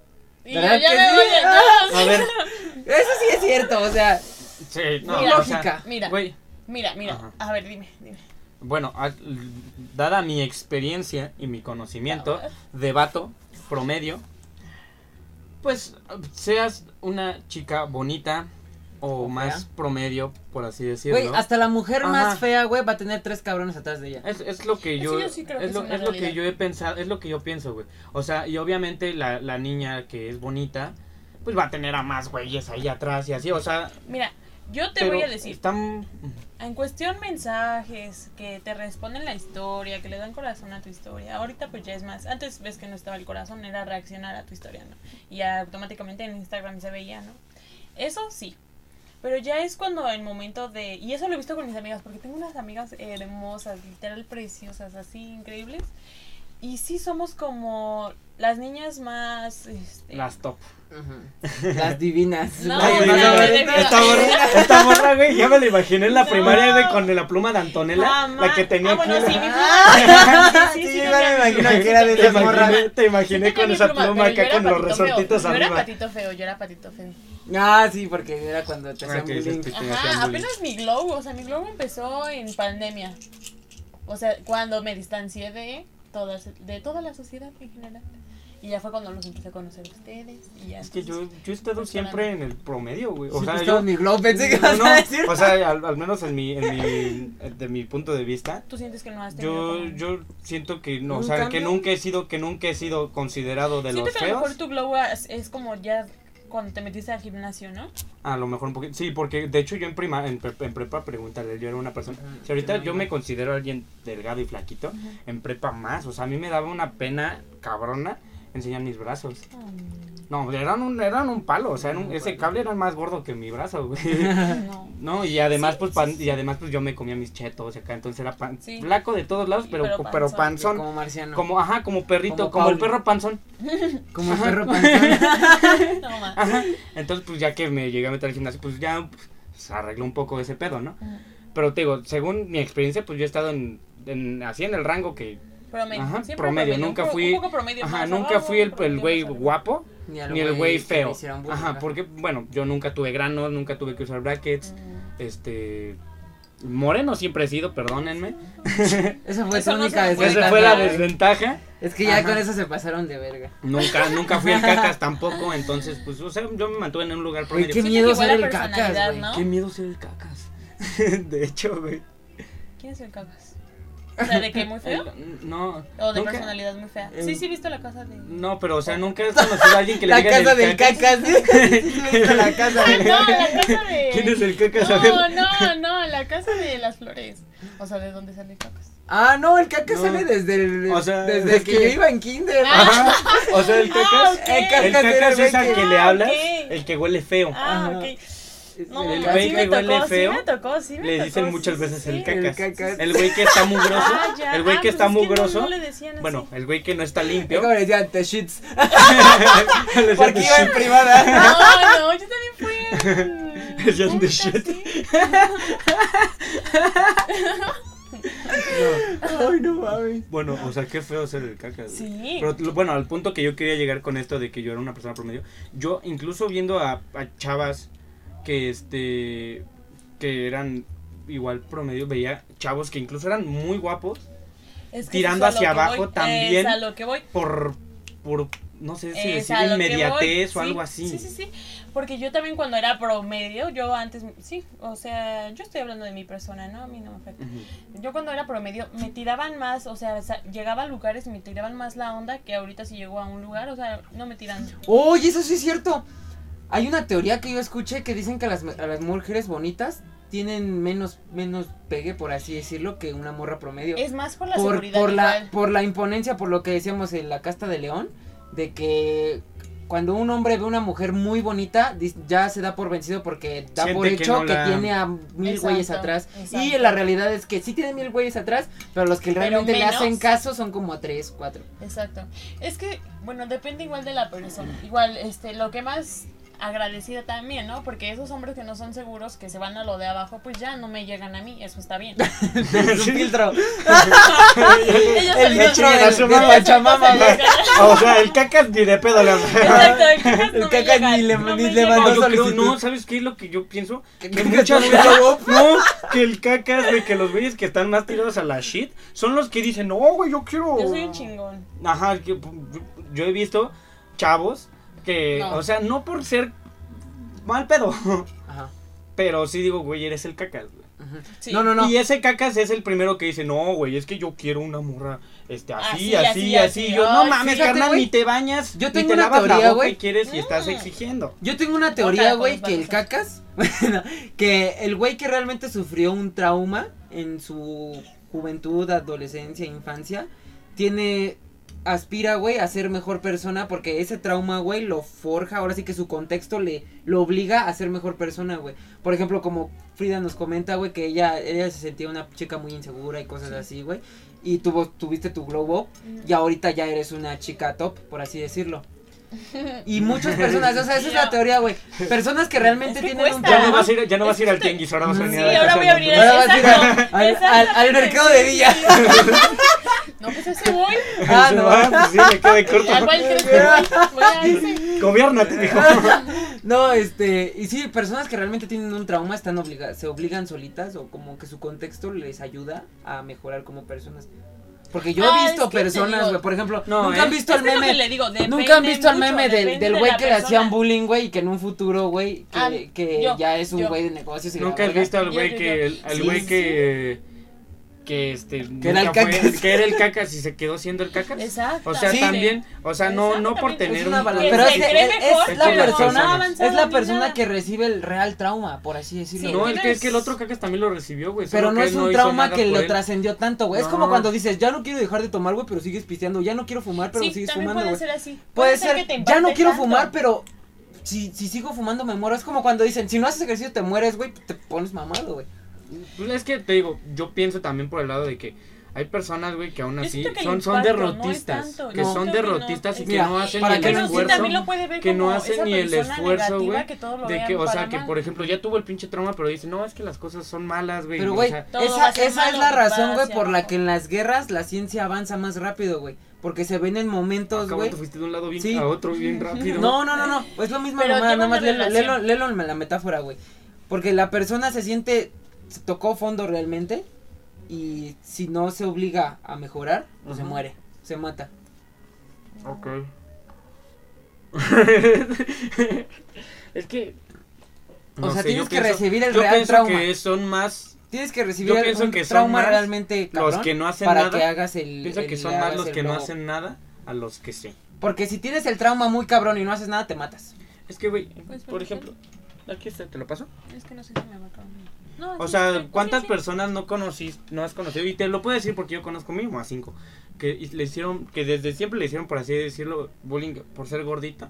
[0.44, 1.16] Y yo ¿verdad ya que me sí?
[1.16, 2.22] voy a- A ver.
[2.86, 5.84] Eso sí es cierto, o sea, Sí, no, Mira, o sea, lógica.
[5.86, 6.34] Mira, Güey,
[6.68, 7.14] mira, mira.
[7.16, 7.32] Ajá.
[7.40, 8.18] A ver, dime, dime.
[8.62, 9.12] bueno, a-
[9.96, 12.40] dada mi experiencia y mi conocimiento
[12.74, 13.32] de vato
[13.70, 14.20] promedio,
[15.62, 15.96] pues
[16.34, 18.48] seas una chica bonita
[19.00, 19.76] o O más fea.
[19.76, 21.20] promedio, por así decirlo.
[21.20, 22.12] güey, hasta la mujer Ajá.
[22.12, 24.22] más fea, güey, va a tener tres cabrones atrás de ella.
[24.26, 26.02] Es, es lo que Eso yo, yo sí creo que es, lo, es una es
[26.02, 27.86] lo que yo he pensado, es lo que yo pienso, güey.
[28.14, 30.94] O sea, y obviamente la, la niña que es bonita,
[31.44, 33.92] pues va a tener a más güeyes ahí atrás y así, o sea.
[34.08, 34.32] Mira,
[34.72, 35.52] yo te voy a decir.
[35.52, 36.08] Están,
[36.58, 41.36] En cuestión mensajes, que te responden la historia, que le dan corazón a tu historia.
[41.36, 42.26] Ahorita pues ya es más.
[42.26, 44.96] Antes ves que no estaba el corazón, era reaccionar a tu historia, ¿no?
[45.30, 47.32] Y automáticamente en Instagram se veía, ¿no?
[47.96, 48.56] Eso sí.
[49.26, 50.98] Pero ya es cuando el momento de...
[50.98, 54.94] Y eso lo he visto con mis amigas, porque tengo unas amigas hermosas, literal preciosas,
[54.94, 55.82] así increíbles.
[56.62, 59.66] Y sí somos como las niñas más...
[59.66, 60.58] Este, las top.
[61.76, 62.60] Las divinas.
[62.62, 63.00] No, Ay,
[63.78, 66.30] esta morra, esta morra, güey, ya me la imaginé en la No.
[66.30, 69.34] primaria, güey, con la pluma de Antonella, la que tenía Ah, bueno, aquí.
[69.34, 72.32] sí, mi Ah, Sí, sí, sí, sí, yo me mi imagino que era de te
[72.32, 72.70] morras.
[72.70, 75.52] imaginé, te imaginé con esa pluma acá con los resortitos feo.
[75.52, 75.80] Yo era arriba.
[75.82, 77.12] patito feo, yo era patito feo.
[77.54, 79.62] Ah, sí, porque era cuando te Ah, hacían que bullying.
[79.62, 80.30] que Ajá, bullying.
[80.30, 83.14] apenas mi glow, o sea, mi glow empezó en pandemia.
[84.08, 88.02] O sea, cuando me distancié de todas, de toda la sociedad en general.
[88.62, 90.50] Y ya fue cuando los empecé a conocer a ustedes.
[90.66, 93.30] Y ya Es que yo, entonces- yo he estado Pues, siempre en el promedio, güey.
[93.32, 93.74] O Sí, sea, pues, yo...
[93.74, 95.26] todo mi glow, pensé que No, no, a decir.
[95.30, 98.78] o sea, al, al menos en mi, en mi, de mi punto de vista, ¿Tú
[98.80, 101.62] sientes que no has tenido yo, yo siento que no, o ¿Un sea, que cambio?
[101.62, 104.48] nunca he sido, que nunca he sido considerado de Siento los que a lo mejor
[104.48, 104.58] feos.
[104.58, 106.08] tu glow es, es como ya
[106.56, 107.90] cuando te metiste al gimnasio, ¿no?
[108.24, 110.74] A lo mejor un poquito, sí, porque de hecho yo en prima, en, pre- en
[110.74, 113.10] prepa, pregúntale, yo era una persona, si ahorita sí, yo no, me no.
[113.10, 114.94] considero alguien delgado y flaquito,
[115.28, 118.20] en prepa más, o sea, a mí me daba una pena cabrona
[118.54, 119.42] enseñar mis brazos.
[120.30, 123.36] No, eran un, eran un palo, o sea, un- ese cable era más gordo que
[123.36, 124.00] mi brazo, güey.
[124.66, 124.88] No.
[125.00, 127.94] No, y además, Sí, pues, pan- y además, pues, yo me comía mis chetos acá,
[127.94, 128.82] entonces era pan, Sí.
[128.82, 130.78] flaco de todos lados, pero, pero pero, panzón.
[130.78, 131.36] Como marciano.
[131.36, 133.40] como, ajá, como perrito, Como como, el perro panzón,
[134.14, 134.92] Como el perro panzón.
[136.36, 136.64] Ajá,
[136.96, 140.06] entonces, pues, ya que me llegué a meter al gimnasio, pues, ya, pues, se arregló
[140.06, 140.96] un poco ese pedo, ¿no?
[141.54, 144.84] Pero, te digo, según mi experiencia, pues, yo he estado en, en así en el
[144.84, 145.38] rango que,
[145.72, 146.02] Promedio.
[146.04, 150.20] ajá, promedio, un nunca fui, Un poco promedio ajá, nunca fui el, güey guapo, Ni,
[150.20, 153.78] al ni el güey le feo, bullying, ajá, porque, bueno, yo nunca tuve granos, nunca
[153.78, 155.22] tuve que usar brackets, Mm.
[155.22, 155.96] este...
[156.64, 158.34] Moreno siempre he sido, perdónenme.
[159.26, 160.50] Esa fue no única puede Esa desventaja.
[160.50, 161.60] fue la desventaja.
[161.82, 162.24] Es que ya Ajá.
[162.30, 163.52] con eso se pasaron de verga.
[163.62, 167.24] Nunca, nunca fui el cacas tampoco, entonces, pues, o sea, yo me mantuve en un
[167.24, 167.74] lugar promedio.
[167.74, 168.98] qué miedo ser el cacas.
[169.36, 170.50] Qué miedo ser el cacas.
[170.98, 172.02] de hecho, güey.
[172.80, 173.45] ¿Quién es el cacas?
[174.18, 174.64] O sea, ¿de qué?
[174.66, 175.04] ¿Muy feo?
[175.18, 175.86] El- no.
[176.00, 177.12] ¿O de nunca- personalidad muy fea?
[177.14, 178.16] Eh, Sí, sí, he visto la casa de...
[178.16, 180.58] No, pero, o sea, nunca he conocido a alguien que le La digan casa el
[180.58, 181.20] del cacas.
[181.26, 181.34] ¿sí?
[181.34, 184.10] Sí, sí, he visto la casa Ah, del no, la casa de...
[184.14, 184.90] ¿Quién es el cacas?
[184.90, 187.40] No, no, no, la casa de las flores.
[187.80, 188.92] O sea, ¿de dónde sale el cacas?
[189.08, 190.04] Ah, no, el cacas No.
[190.04, 192.66] sale desde el, O sea, desde es que, que- yo iba en kinder.
[192.66, 193.14] Ajá.
[193.54, 194.08] O sea, el cacas.
[194.12, 194.50] Ah, ok.
[194.50, 196.36] El cacas El cacas es al el que que- le Ah, hablas, ok.
[196.72, 197.52] el que huele feo.
[197.54, 198.00] Ah, Ajá.
[198.00, 198.06] ok.
[198.90, 201.14] No, El sí güey me que huele tocó, feo, sí me tocó, sí me Le
[201.18, 202.10] tocó, dicen sí, muchas sí, veces sí.
[202.10, 202.60] el cacas.
[202.60, 203.00] El cacas.
[203.00, 203.94] El güey que está mugroso.
[203.98, 204.56] Ah, ya.
[204.56, 205.62] El güey Ah, que pues está es no- mugroso.
[205.62, 206.22] No, le decían así.
[206.22, 207.62] Bueno, el güey que no está Es limpio.
[207.62, 208.62] como le decían, te shits.
[210.18, 211.24] Porque iba en privada.
[212.00, 213.86] No, no, yo también fui en...
[213.86, 214.56] Decían ¿Cómo the shit.
[214.56, 214.84] así?
[219.22, 220.30] Ay, no mames.
[220.30, 221.90] Bueno, o sea, qué feo ser el güey.
[221.90, 222.38] Sí.
[222.40, 224.94] Pero bueno, al punto que yo quería llegar con esto de que yo era una
[224.94, 227.90] persona promedio, yo incluso viendo a, a chavas
[228.46, 229.66] que este
[230.20, 230.86] que eran
[231.28, 234.20] igual promedio, veía chavos que incluso eran muy guapos
[234.92, 236.66] Es que tirando hacia abajo voy, también.
[236.68, 237.20] Es a lo que voy.
[237.34, 237.76] por
[238.24, 238.48] por
[238.80, 241.10] no sé si Es decir inmediatez voy, o sí, algo así.
[241.10, 241.52] Sí, sí, sí.
[241.94, 246.12] Porque yo también cuando era promedio, yo antes, sí, o sea, yo estoy hablando de
[246.12, 246.82] mi persona, ¿no?
[246.82, 247.46] A mí no me afecta.
[248.02, 250.20] Yo cuando era promedio me tiraban más, o sea,
[250.52, 253.42] llegaba a lugares y me tiraban más la onda que ahorita si llego a un
[253.42, 254.70] lugar, o sea, no me tiran.
[254.88, 256.04] Oye, eso sí es cierto.
[256.70, 260.02] Hay una teoría que yo escuché que dicen que a las, a las mujeres bonitas
[260.30, 263.96] tienen menos, menos pegue, por así decirlo, que una morra promedio.
[263.98, 267.14] Es más por la por, seguridad por la, por la imponencia, por lo que decíamos
[267.14, 268.10] en la casta de León,
[268.52, 269.42] de que
[269.88, 271.96] cuando un hombre ve una mujer muy bonita,
[272.28, 274.92] ya se da por vencido porque da Siente por que hecho no que, la- tiene
[274.92, 276.28] a mil Exacto, güeyes atrás.
[276.40, 276.58] exacto.
[276.66, 279.74] Y la realidad es que sí tiene mil güeyes atrás, pero los que Pero realmente
[279.74, 281.62] le hacen caso son como a tres, cuatro.
[281.82, 282.22] Exacto.
[282.62, 284.76] Es que, bueno, depende igual de la persona.
[284.84, 286.26] Igual, este, lo que más
[286.60, 287.84] agradecida también, ¿no?
[287.84, 290.58] Porque esos hombres que no son seguros, que se van a lo de abajo, pues
[290.58, 292.16] ya no me llegan a mí, eso está bien.
[292.56, 293.52] Es un filtro.
[295.38, 297.00] El filtro de de, su de mamá.
[297.82, 301.02] O sea, el cacas ni de pedo le Exacto, el cacas El no me cacas
[301.02, 302.56] ni le- no ni le mandó yo solicitud.
[302.56, 304.04] no, ¿sabes qué es lo que yo pienso?
[304.20, 308.38] Que muchas no veces, que el cacas, güey, que los güeyes que están más tirados
[308.38, 310.80] a la shit, son los que dicen, no, güey, yo quiero...
[310.80, 311.66] Yo soy un chingón.
[311.84, 312.40] Ajá, que,
[313.14, 313.72] yo he visto
[314.18, 314.70] chavos
[315.06, 315.56] que, No.
[315.56, 316.52] o sea, no por ser
[317.46, 317.90] mal pedo,
[318.48, 318.70] Ajá.
[319.16, 320.86] pero sí digo, güey, eres el cacas, güey.
[321.40, 321.52] Sí.
[321.54, 321.88] No, no, no.
[321.88, 324.80] Y ese cacas es el primero que dice, no, güey, es que yo quiero una
[324.82, 326.86] morra, este, así, Así, así, así, así.
[326.88, 326.96] así.
[326.96, 329.42] Yo, no Ay, mames, fíjate, carnal, ni te bañas, Yo ni tengo te una lavas
[329.44, 329.92] la teoría, boca güey.
[329.92, 330.70] y quieres y estás Mm.
[330.72, 331.36] exigiendo.
[331.42, 333.44] Yo tengo una teoría, güey, que el cacas,
[334.38, 338.02] que el güey que realmente sufrió un trauma en su
[338.32, 340.28] juventud, adolescencia, infancia,
[340.76, 341.38] tiene,
[341.86, 345.94] aspira, güey, a ser mejor persona porque ese trauma, güey, lo forja, ahora sí que
[345.94, 348.76] su contexto le, lo obliga a ser mejor persona, güey.
[349.04, 352.74] Por ejemplo, como Frida nos comenta, güey, que ella, ella se sentía una chica muy
[352.74, 354.02] insegura y cosas así, güey.
[354.44, 355.88] Y tuvo, tuviste tu glow up
[356.28, 358.82] y ahorita ya eres una chica top, por así decirlo.
[359.86, 361.76] Y muchas personas, o sea, esa es la teoría, güey.
[362.10, 363.50] Personas que realmente Es que tienen un cuesta.
[363.50, 363.78] Ya no trauma.
[363.80, 365.56] vas a ir, ya no vas a ir al tianguis, ahora vas a venir Sí,
[365.56, 366.28] ahora voy a los abrir demás.
[366.28, 368.76] Ahora vas a ir a- Exacto, al, al- mercado de Villa.
[370.20, 370.96] No, pues ese voy.
[371.28, 371.66] Ah, no.
[371.66, 372.94] va, pues sí, me quedé corto.
[372.94, 374.10] ¿A cuál crees que voy?
[374.14, 375.00] Voy a ese.
[375.02, 375.80] Gobiérnate, mijo.
[376.64, 380.96] No, este, y sí, personas que realmente tienen un trauma están obligadas, se obligan solitas
[380.96, 384.28] o como que su contexto les ayuda a mejorar como personas.
[384.92, 387.32] Porque yo Ah, he visto es que personas, güey, por ejemplo, No, nunca han ¿eh?
[387.36, 387.92] visto Es el que es lo meme.
[387.92, 390.26] que le digo, Nunca han visto el meme del, depende del de güey la que
[390.26, 390.70] le hacían persona.
[390.70, 393.82] bullying, güey, y que en un futuro, güey, que, Ah, que yo, ya es un
[393.82, 393.90] yo.
[393.90, 396.46] güey de negocios y Nunca has visto al güey que el al Sí, güey sí.
[396.48, 397.22] que
[398.06, 399.60] que este Que era el cacas.
[399.62, 401.40] que era el cacas y se quedó siendo el cacas.
[401.42, 401.90] Exacto.
[401.90, 402.20] O sea, Sí.
[402.20, 405.58] también, o sea, no no por tener Es una un Pero es es- mejor, es
[405.58, 409.50] la persona- Es la persona que recibe el real trauma, por así decirlo.
[409.50, 411.48] Sí, No, es que, tienes- es que el otro cacas también lo recibió, güey.
[411.52, 413.82] Pero no es un trauma que lo trascendió tanto, güey.
[413.82, 416.42] Es como cuando dices, ya no quiero dejar de tomar, güey, pero sigues pisteando.
[416.42, 418.00] Ya no quiero fumar, pero sí, sigues fumando, puede güey.
[418.00, 418.40] ser así.
[418.54, 419.84] Puede ser, que ya no quiero tanto.
[419.84, 420.44] fumar, pero
[421.04, 422.36] si, si sigo fumando me muero.
[422.36, 425.46] Es como cuando dicen, si no haces ejercicio te mueres, güey, te pones mamado, güey.
[426.18, 428.56] Pues es que te digo, yo pienso también por el lado de que
[428.94, 431.66] hay personas, güey, que aún así que son, son impacto derrotistas.
[431.66, 434.02] que son siento que no, derrotistas y que Mira, no hacen ni que el sí,
[434.04, 434.28] esfuerzo.
[434.30, 436.80] también lo puede ver que no hacen ni el esfuerzo, güey.
[437.28, 438.06] De que, o sea, que mal.
[438.08, 440.66] por ejemplo ya tuvo el pinche trauma, pero dice, no, es que las cosas son
[440.66, 441.20] malas, güey.
[441.20, 443.86] Pero, o güey, sea, Todo esa, esa es la razón, güey, por la que en
[443.86, 446.16] las guerras la ciencia avanza más rápido, güey.
[446.42, 447.90] Porque se ven en momentos, güey.
[447.90, 448.78] te fuiste de un lado bien Sí.
[448.78, 449.82] a otro bien rápido.
[449.82, 450.46] No, no, no, no.
[450.64, 453.36] Es lo mismo, nada más léelo, la metáfora, güey.
[453.90, 455.32] Porque la persona se siente,
[455.68, 457.04] se tocó fondo realmente.
[457.70, 461.50] Y si no se obliga a mejorar, pues se muere, se mata.
[462.66, 462.88] Ok.
[466.74, 467.16] es que.
[468.22, 470.00] O sea, sé, tienes que pienso- recibir el yo real pienso trauma.
[470.00, 470.98] que son más.
[471.10, 474.24] Tienes que recibir Yo un que son trauma realmente los cabrón que no hacen para
[474.26, 474.38] nada.
[474.38, 475.02] que hagas el.
[475.04, 477.54] Pienso que el- son hagas más los el que no hacen nada a los que
[477.54, 477.74] sí.
[478.00, 480.56] Porque si tienes el trauma muy cabrón y no haces nada, te matas.
[480.88, 482.14] Es que, güey, Pues, por por ejemplo,
[482.72, 483.48] aquí está, ¿te lo paso?
[483.76, 484.65] Es que no sé si me va a acabar.
[485.18, 486.34] No, O sí, sea, sí, ¿cuántas sí, sí.
[486.34, 488.06] personas no conocís, no has conocido?
[488.06, 489.94] Y te lo puedo decir porque yo conozco mínimo a cinco.
[490.38, 494.50] Que le hicieron, que desde siempre le hicieron, por así decirlo, bullying por ser gordita.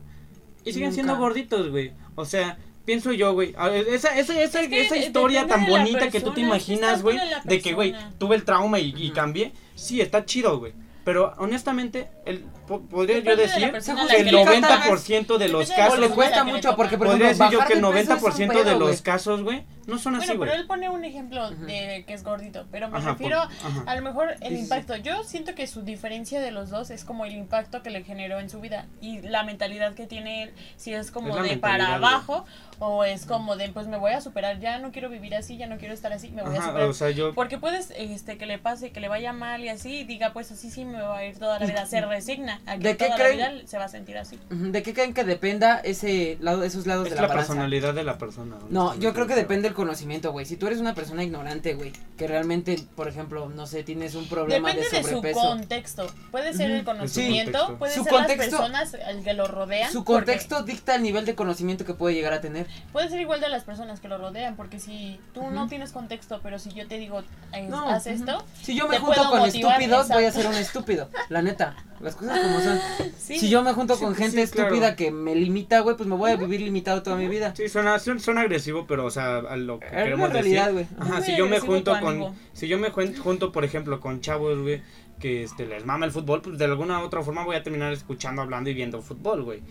[0.64, 1.28] Y siguen siendo Nunca.
[1.28, 1.92] gorditos, güey.
[2.16, 3.54] O sea, pienso yo, güey.
[3.88, 6.48] Esa, esa, esa, Es que esa de- historia tan de bonita que tú te persona,
[6.48, 7.18] imaginas, güey.
[7.18, 8.14] de De que, güey, persona.
[8.18, 9.54] tuve el trauma y, y cambié.
[9.76, 10.74] Sí, está chido, güey.
[11.04, 15.38] Pero honestamente, el, po- podría yo de decir persona la que el que le 90%
[15.38, 17.60] de los de O casos, le persona güey, cuesta mucho porque, por podría ejemplo, decir
[17.60, 20.28] yo que el de peso es un 90% de los casos, güey, no son así,
[20.28, 23.40] Bueno, pero él pone un ejemplo de que es gordito, pero me Ajá, refiero
[23.74, 24.96] por- a lo mejor el Sí, sí, impacto.
[24.96, 28.40] Yo siento que su diferencia de los dos es como el impacto que le generó
[28.40, 31.96] en su vida y la mentalidad que tiene él, si es como Es de para
[31.96, 32.46] abajo
[32.80, 35.68] o es como de pues me voy a superar, ya no quiero vivir así, ya
[35.68, 36.88] no quiero estar así, me voy a superar.
[36.90, 40.00] o sea, yo Porque puedes este que le pase, que le vaya mal y así,
[40.00, 42.74] y diga pues así sí me va a ir toda la vida, se resigna a
[42.78, 43.40] que ¿De qué toda creen?
[43.40, 44.40] la vida se va a sentir así.
[44.50, 48.04] ¿De qué creen que dependa ese lado, esos lados es de la, la, personalidad de
[48.04, 48.56] la persona.
[48.70, 50.46] No, yo creo que depende del conocimiento, güey.
[50.46, 54.28] Si tú eres una persona ignorante, güey, que realmente, por ejemplo, no sé, tienes un
[54.28, 55.40] problema Depende de de, su sobrepeso.
[55.48, 56.08] contexto.
[56.32, 59.92] Puede ser el conocimiento, puede Su ser contexto- las personas el que lo rodean.
[59.92, 62.68] Su contexto dicta el nivel de conocimiento que puede llegar a tener.
[62.92, 66.40] Puede ser igual de las personas que lo rodean, porque si tú no tienes contexto,
[66.42, 67.22] pero si yo te digo,
[67.54, 70.48] eh, No, haz esto, Si yo me Te junto con motivar, estúpidos, voy a ser
[70.48, 71.10] un estúpido.
[71.30, 72.80] La neta, las cosas como son.
[73.20, 73.40] sí.
[73.40, 74.70] Si yo me junto Sí, con sí, gente claro.
[74.70, 77.54] estúpida que me limita, güey, pues me voy a vivir limitado toda mi vida.
[77.56, 80.88] Sí, suena, suena, agresivo, pero, o sea, a lo que Es la queremos realidad, decir.
[80.98, 81.10] güey.
[81.10, 84.60] Ajá, si yo me junto con, si yo me jun- junto, por ejemplo, con chavos,
[84.62, 84.82] güey,
[85.20, 87.92] que este, les mama el fútbol, pues de alguna u otra forma voy a terminar
[87.94, 89.62] escuchando, hablando y viendo fútbol, güey.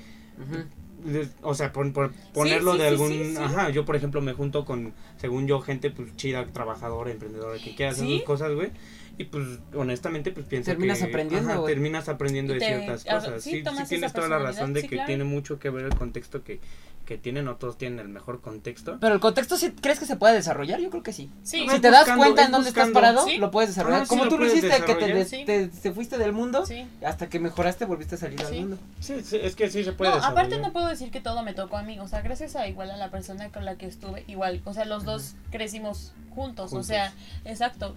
[1.06, 3.08] Les- O sea, por, por ponerlo sí, de algún...
[3.10, 3.36] sí, sí.
[3.38, 7.74] Ajá, yo, por ejemplo, me junto con, según yo, gente, pues, chida, trabajadora, emprendedora, que
[7.74, 8.16] quiera hacer Sí.
[8.16, 8.70] sus cosas, güey.
[9.18, 11.04] Y, pues, honestamente, pues, pienso Terminas que...
[11.04, 13.42] aprendiendo, ajá, terminas aprendiendo de ciertas cosas.
[13.44, 15.06] sí, Sí, sí, tomas tienes toda la razón de que claro.
[15.06, 16.58] tiene mucho que ver el contexto que,
[17.04, 18.98] que tienen, no todos tienen el mejor contexto.
[19.00, 20.80] Pero el contexto, ¿sí ¿crees que se puede desarrollar?
[20.80, 21.30] Yo creo que sí.
[21.42, 23.36] Si te das cuenta en dónde estás parado, Sí.
[23.38, 24.02] lo puedes desarrollar.
[24.02, 25.16] Ah, Como tú lo hiciste, que te, desarrollar.
[25.16, 25.44] des- Sí.
[25.44, 26.86] te, te fuiste del mundo, sí.
[27.04, 28.78] hasta que mejoraste volviste a salir al mundo.
[29.00, 30.60] Sí, sí, es que sí se puede No, aparte desarrollar.
[30.68, 32.96] no puedo decir que todo me tocó a mí, o sea, gracias a igual a
[32.96, 36.86] la persona con la que estuve, igual, o sea, los dos crecimos juntos, Juntos.
[36.86, 37.12] o sea,
[37.44, 37.94] exacto,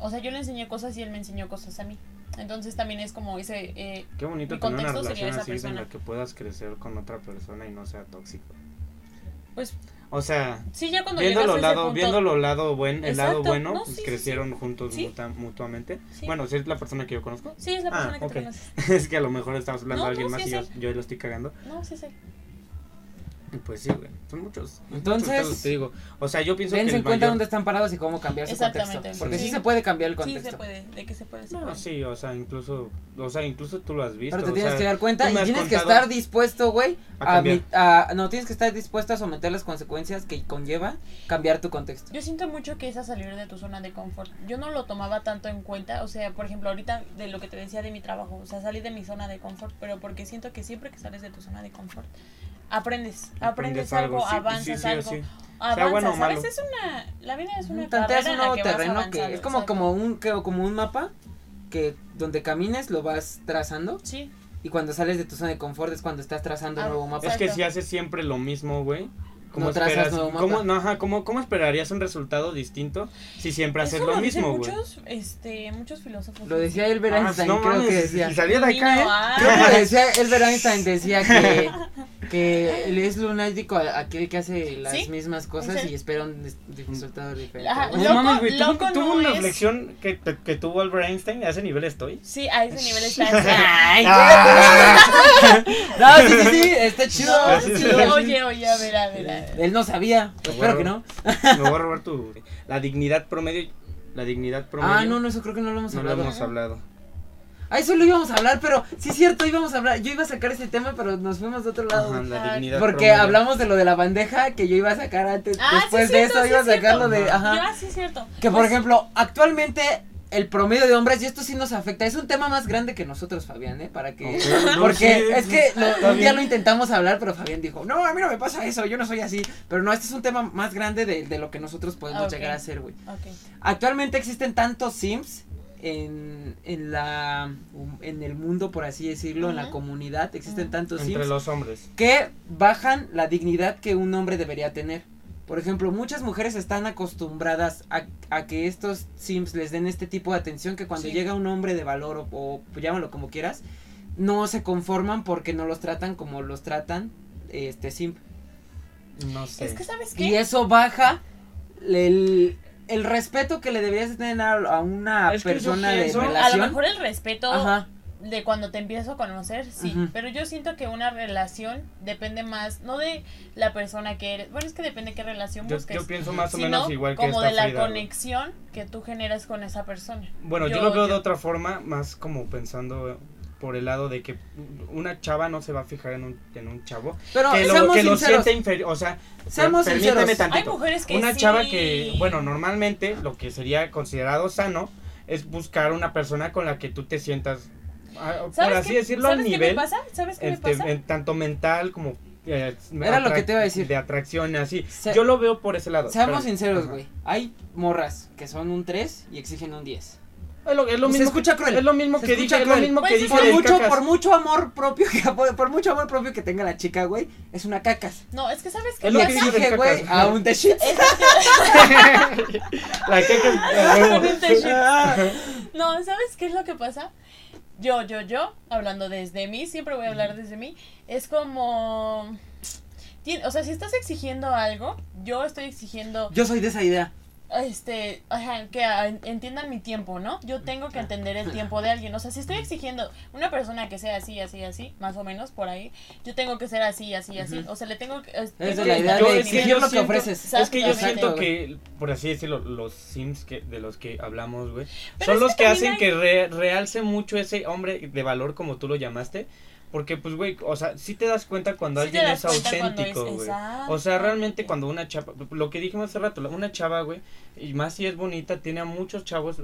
[0.00, 1.96] o sea, yo le enseñé cosas y él me enseñó cosas a mí,
[2.36, 5.80] entonces también es como ese, eh, Qué bonito Mi tener una relación así en persona.
[5.82, 8.44] la que puedas crecer con otra persona y no sea tóxico.
[9.54, 9.74] pues
[10.10, 13.72] O sea, sí, ya cuando ese lado, punto, viéndolo lado buen, el lado Exacto, bueno,
[13.74, 15.06] no, pues sí, sí, crecieron juntos Sí.
[15.06, 15.98] mutua- mutuamente.
[16.24, 17.54] Bueno, si es la persona que yo conozco.
[17.58, 18.32] Sí, es la Ah, persona que ok.
[18.32, 18.72] te conoces.
[18.90, 20.92] es que a lo mejor estamos hablando No, de alguien no, más y yo, yo
[20.92, 21.52] lo estoy cagando.
[21.66, 22.06] No, sí, sí.
[23.64, 24.10] Pues sí, güey.
[24.30, 24.82] Son muchos.
[24.92, 25.92] Entonces, muchos casos, te digo.
[26.18, 28.52] O sea, yo pienso que en cuenta mayor- dónde están parados y cómo cambiar su
[28.54, 28.94] Exactamente.
[28.96, 29.24] contexto.
[29.24, 29.44] Porque sí.
[29.46, 29.50] Sí.
[29.50, 30.50] se puede cambiar el Sí, contexto.
[30.50, 31.76] se puede, de que se puede, se No, puede.
[31.76, 34.36] sí, o sea, incluso, o sea, incluso tú lo has visto.
[34.36, 37.42] Pero te o tienes sea, que dar cuenta y tienes que estar dispuesto, güey, A
[37.72, 40.96] a, a- no tienes que estar dispuesto a someter las consecuencias que conlleva
[41.26, 42.12] cambiar tu contexto.
[42.12, 44.30] Yo siento mucho que es a salir de tu zona de confort.
[44.46, 47.48] Yo no lo tomaba tanto en cuenta, o sea, por ejemplo, ahorita de lo que
[47.48, 50.26] te decía de mi trabajo, o sea, salí de mi zona de confort, pero porque
[50.26, 52.06] siento que siempre que sales de tu zona de confort,
[52.70, 55.22] aprendes, aprendes, algo, sí, avanzas sí, sí, algo, sí.
[55.58, 56.36] avanzas, bueno o malo.
[56.36, 56.58] ¿sabes?
[56.58, 59.66] Es una, la vida es una Tanteas un en la nuevo terreno que es como,
[59.66, 61.10] como un como un mapa
[61.70, 64.30] que donde camines lo vas trazando Sí.
[64.62, 67.06] y cuando sales de tu zona de confort es cuando estás trazando un Ah, nuevo
[67.06, 67.26] mapa.
[67.26, 69.10] Es que si haces siempre lo mismo, güey.
[69.58, 70.12] ¿Cómo No trazas esperas?
[70.12, 70.40] nuevo mapa.
[70.40, 74.70] ¿cómo, no, ajá, ¿cómo, ¿Cómo esperarías un resultado distinto si siempre haces lo mismo, güey?
[74.70, 76.46] muchos, este, muchos filósofos.
[76.48, 78.30] Lo decía Albert Ah, Einstein, no creo mames, que decía.
[78.30, 79.04] y salía de acá, ¿eh?
[79.08, 79.36] ah.
[79.38, 81.70] Creo que decía Albert Einstein decía que
[82.28, 85.08] que él es lunático aquel que hace las ¿Sí?
[85.08, 86.44] mismas cosas ¿En y espera un
[86.86, 87.70] resultado diferente.
[87.70, 87.90] Ajá.
[87.92, 89.34] Loco- mames, güey, tuvo, loco tuvo no una es.
[89.36, 92.20] reflexión que, que, que tuvo Albert Einstein, a ese nivel estoy.
[92.22, 93.24] Sí, a ese nivel está.
[93.94, 95.64] Ay, Ah.
[95.98, 97.32] no, sí, sí, sí, está chido.
[98.06, 99.47] No, oye, oye, a ver, a ver, a ver.
[99.56, 101.02] Él no sabía, pues espero que no.
[101.24, 102.32] Me voy a robar tu...
[102.66, 103.70] La dignidad promedio...
[104.14, 104.94] La dignidad promedio...
[104.94, 106.28] Ah, no, no, eso creo que no lo hemos No lo hablado.
[106.28, 106.78] hemos hablado.
[107.70, 110.00] Ah, eso lo íbamos a hablar, pero sí es cierto, íbamos a hablar.
[110.00, 112.12] Yo iba a sacar ese tema, pero nos fuimos de otro lado.
[112.14, 113.22] Ajá, la Ah, dignidad Porque promedio.
[113.22, 115.58] hablamos de lo de la bandeja que yo iba a sacar antes.
[115.60, 117.30] Ah, Después sí, de cierto, eso sí, iba a sacar lo de.
[117.30, 117.54] Ajá.
[117.54, 118.26] Ya, sí, es cierto.
[118.40, 119.82] Que por Pues, ejemplo, actualmente
[120.30, 123.06] el promedio de hombres, y esto sí nos afecta, es un tema más grande que
[123.06, 123.88] nosotros, Fabián, ¿eh?
[123.92, 124.38] Para que...
[124.74, 128.04] No, Porque sí, es que lo- un día lo intentamos hablar, pero Fabián dijo, no,
[128.04, 129.42] a mí no me pasa eso, yo no soy así.
[129.68, 132.50] Pero no, este es un tema más grande de, de lo que nosotros podemos llegar
[132.50, 132.94] a ser, güey.
[133.60, 135.44] Actualmente existen tantos sims
[135.82, 137.52] en, en la
[138.02, 141.88] en el mundo, por así decirlo, en la comunidad, existen tantos Entre sims los hombres.
[141.96, 145.02] que bajan la dignidad que un hombre debería tener.
[145.48, 150.32] Por ejemplo, muchas mujeres están acostumbradas a, a que estos sims les den este tipo
[150.32, 151.14] de atención que cuando Sí.
[151.14, 153.62] llega un hombre de valor o, o llámalo como quieras,
[154.18, 157.10] no se conforman porque no los tratan como los tratan
[157.48, 158.18] este simp.
[159.32, 159.64] No sé.
[159.64, 160.38] Es que, ¿sabes Y qué?
[160.40, 161.22] eso baja
[161.86, 165.90] el, el respeto que le deberías de tener a, a una Es que yo persona
[165.92, 166.60] de pienso- a lo relación.
[166.60, 167.88] mejor el respeto Ajá.
[168.20, 169.94] De cuando te empiezo a conocer, sí.
[170.12, 173.22] Pero yo siento que una relación depende más, no de
[173.54, 174.50] la persona que eres.
[174.50, 175.94] Bueno, es que depende qué relación Yo, busques.
[175.96, 178.84] yo pienso más o sino menos igual que como esta de la Frida, conexión que
[178.86, 180.28] tú generas con esa persona.
[180.42, 183.20] Bueno, yo, Yo- lo veo de otra forma, más como pensando
[183.60, 184.36] por el lado de que
[184.90, 187.92] una chava no se va a fijar en un, en un chavo Pero que lo,
[187.92, 190.38] que lo siente inferior, o sea, Seamos per- permíteme sinceros.
[190.38, 190.70] tantito.
[190.70, 191.40] Hay mujeres que una sí.
[191.40, 194.88] chava que, bueno, normalmente lo que sería considerado sano
[195.26, 197.68] es buscar una persona con la que tú te sientas,
[198.18, 199.96] por ¿Sabes así qué- decirlo, al ¿sabes qué nivel, me pasa?
[200.12, 200.90] ¿Sabes qué este, me pasa?
[200.90, 202.14] en tanto mental como
[202.46, 203.86] eh, Era lo que atrac- te iba a decir.
[203.86, 204.84] de atracción así.
[204.88, 206.10] Se- Yo lo veo por ese lado.
[206.10, 207.06] Seamos pero- sinceros, güey.
[207.24, 210.18] Hay morras que son un 3 y exigen un 10.
[210.66, 211.78] Es lo, es lo Se mismo escucha que, cruel.
[211.78, 212.84] Es lo mismo Se que escucha dije, es lo cruel.
[212.86, 213.88] mismo Pues que sí, Por mucho, cacas.
[213.88, 215.22] por mucho amor propio que
[215.56, 218.24] por mucho amor propio que tenga la chica, güey, es una cacas.
[218.32, 219.50] No, es que sabes qué Es lo que pasa?
[219.50, 220.72] dije güey, a un the shit.
[220.72, 220.98] Es
[223.08, 225.74] La cacas- Un te shit.
[225.74, 227.10] No, ¿sabes qué es lo que pasa?
[227.78, 230.76] Yo, yo, yo, hablando desde mí, siempre voy a hablar desde mí,
[231.06, 232.36] es como...
[233.44, 237.12] O sea, si estás exigiendo algo, yo estoy exigiendo, Yo soy de esa idea.
[237.50, 238.82] Este, ajá, que
[239.24, 240.38] entiendan mi tiempo, ¿no?
[240.42, 242.14] Yo tengo que entender el tiempo de alguien.
[242.14, 245.50] O sea, si estoy exigiendo una persona que sea así, así, así, más o menos
[245.50, 245.90] por ahí,
[246.24, 247.64] yo tengo que ser así, así, así.
[247.68, 248.30] O sea, le tengo que...
[248.32, 250.52] Es tengo la que idea de que exigir yo lo que siento- ofreces.
[250.54, 254.70] Es que yo siento que, por así decirlo, los sims que, de los que hablamos,
[254.72, 254.86] güey,
[255.24, 258.88] son los que hacen hay- que re- realce mucho ese hombre de valor, como tú
[258.88, 259.46] lo llamaste.
[259.90, 262.44] Porque, pues, güey, o sea, sí te das cuenta cuando Sí alguien es
[262.92, 263.46] auténtico, güey.
[263.88, 267.20] O sea, realmente cuando una chava, lo que dijimos hace rato, una chava, güey,
[267.56, 269.56] y más si es bonita, tiene a muchos chavos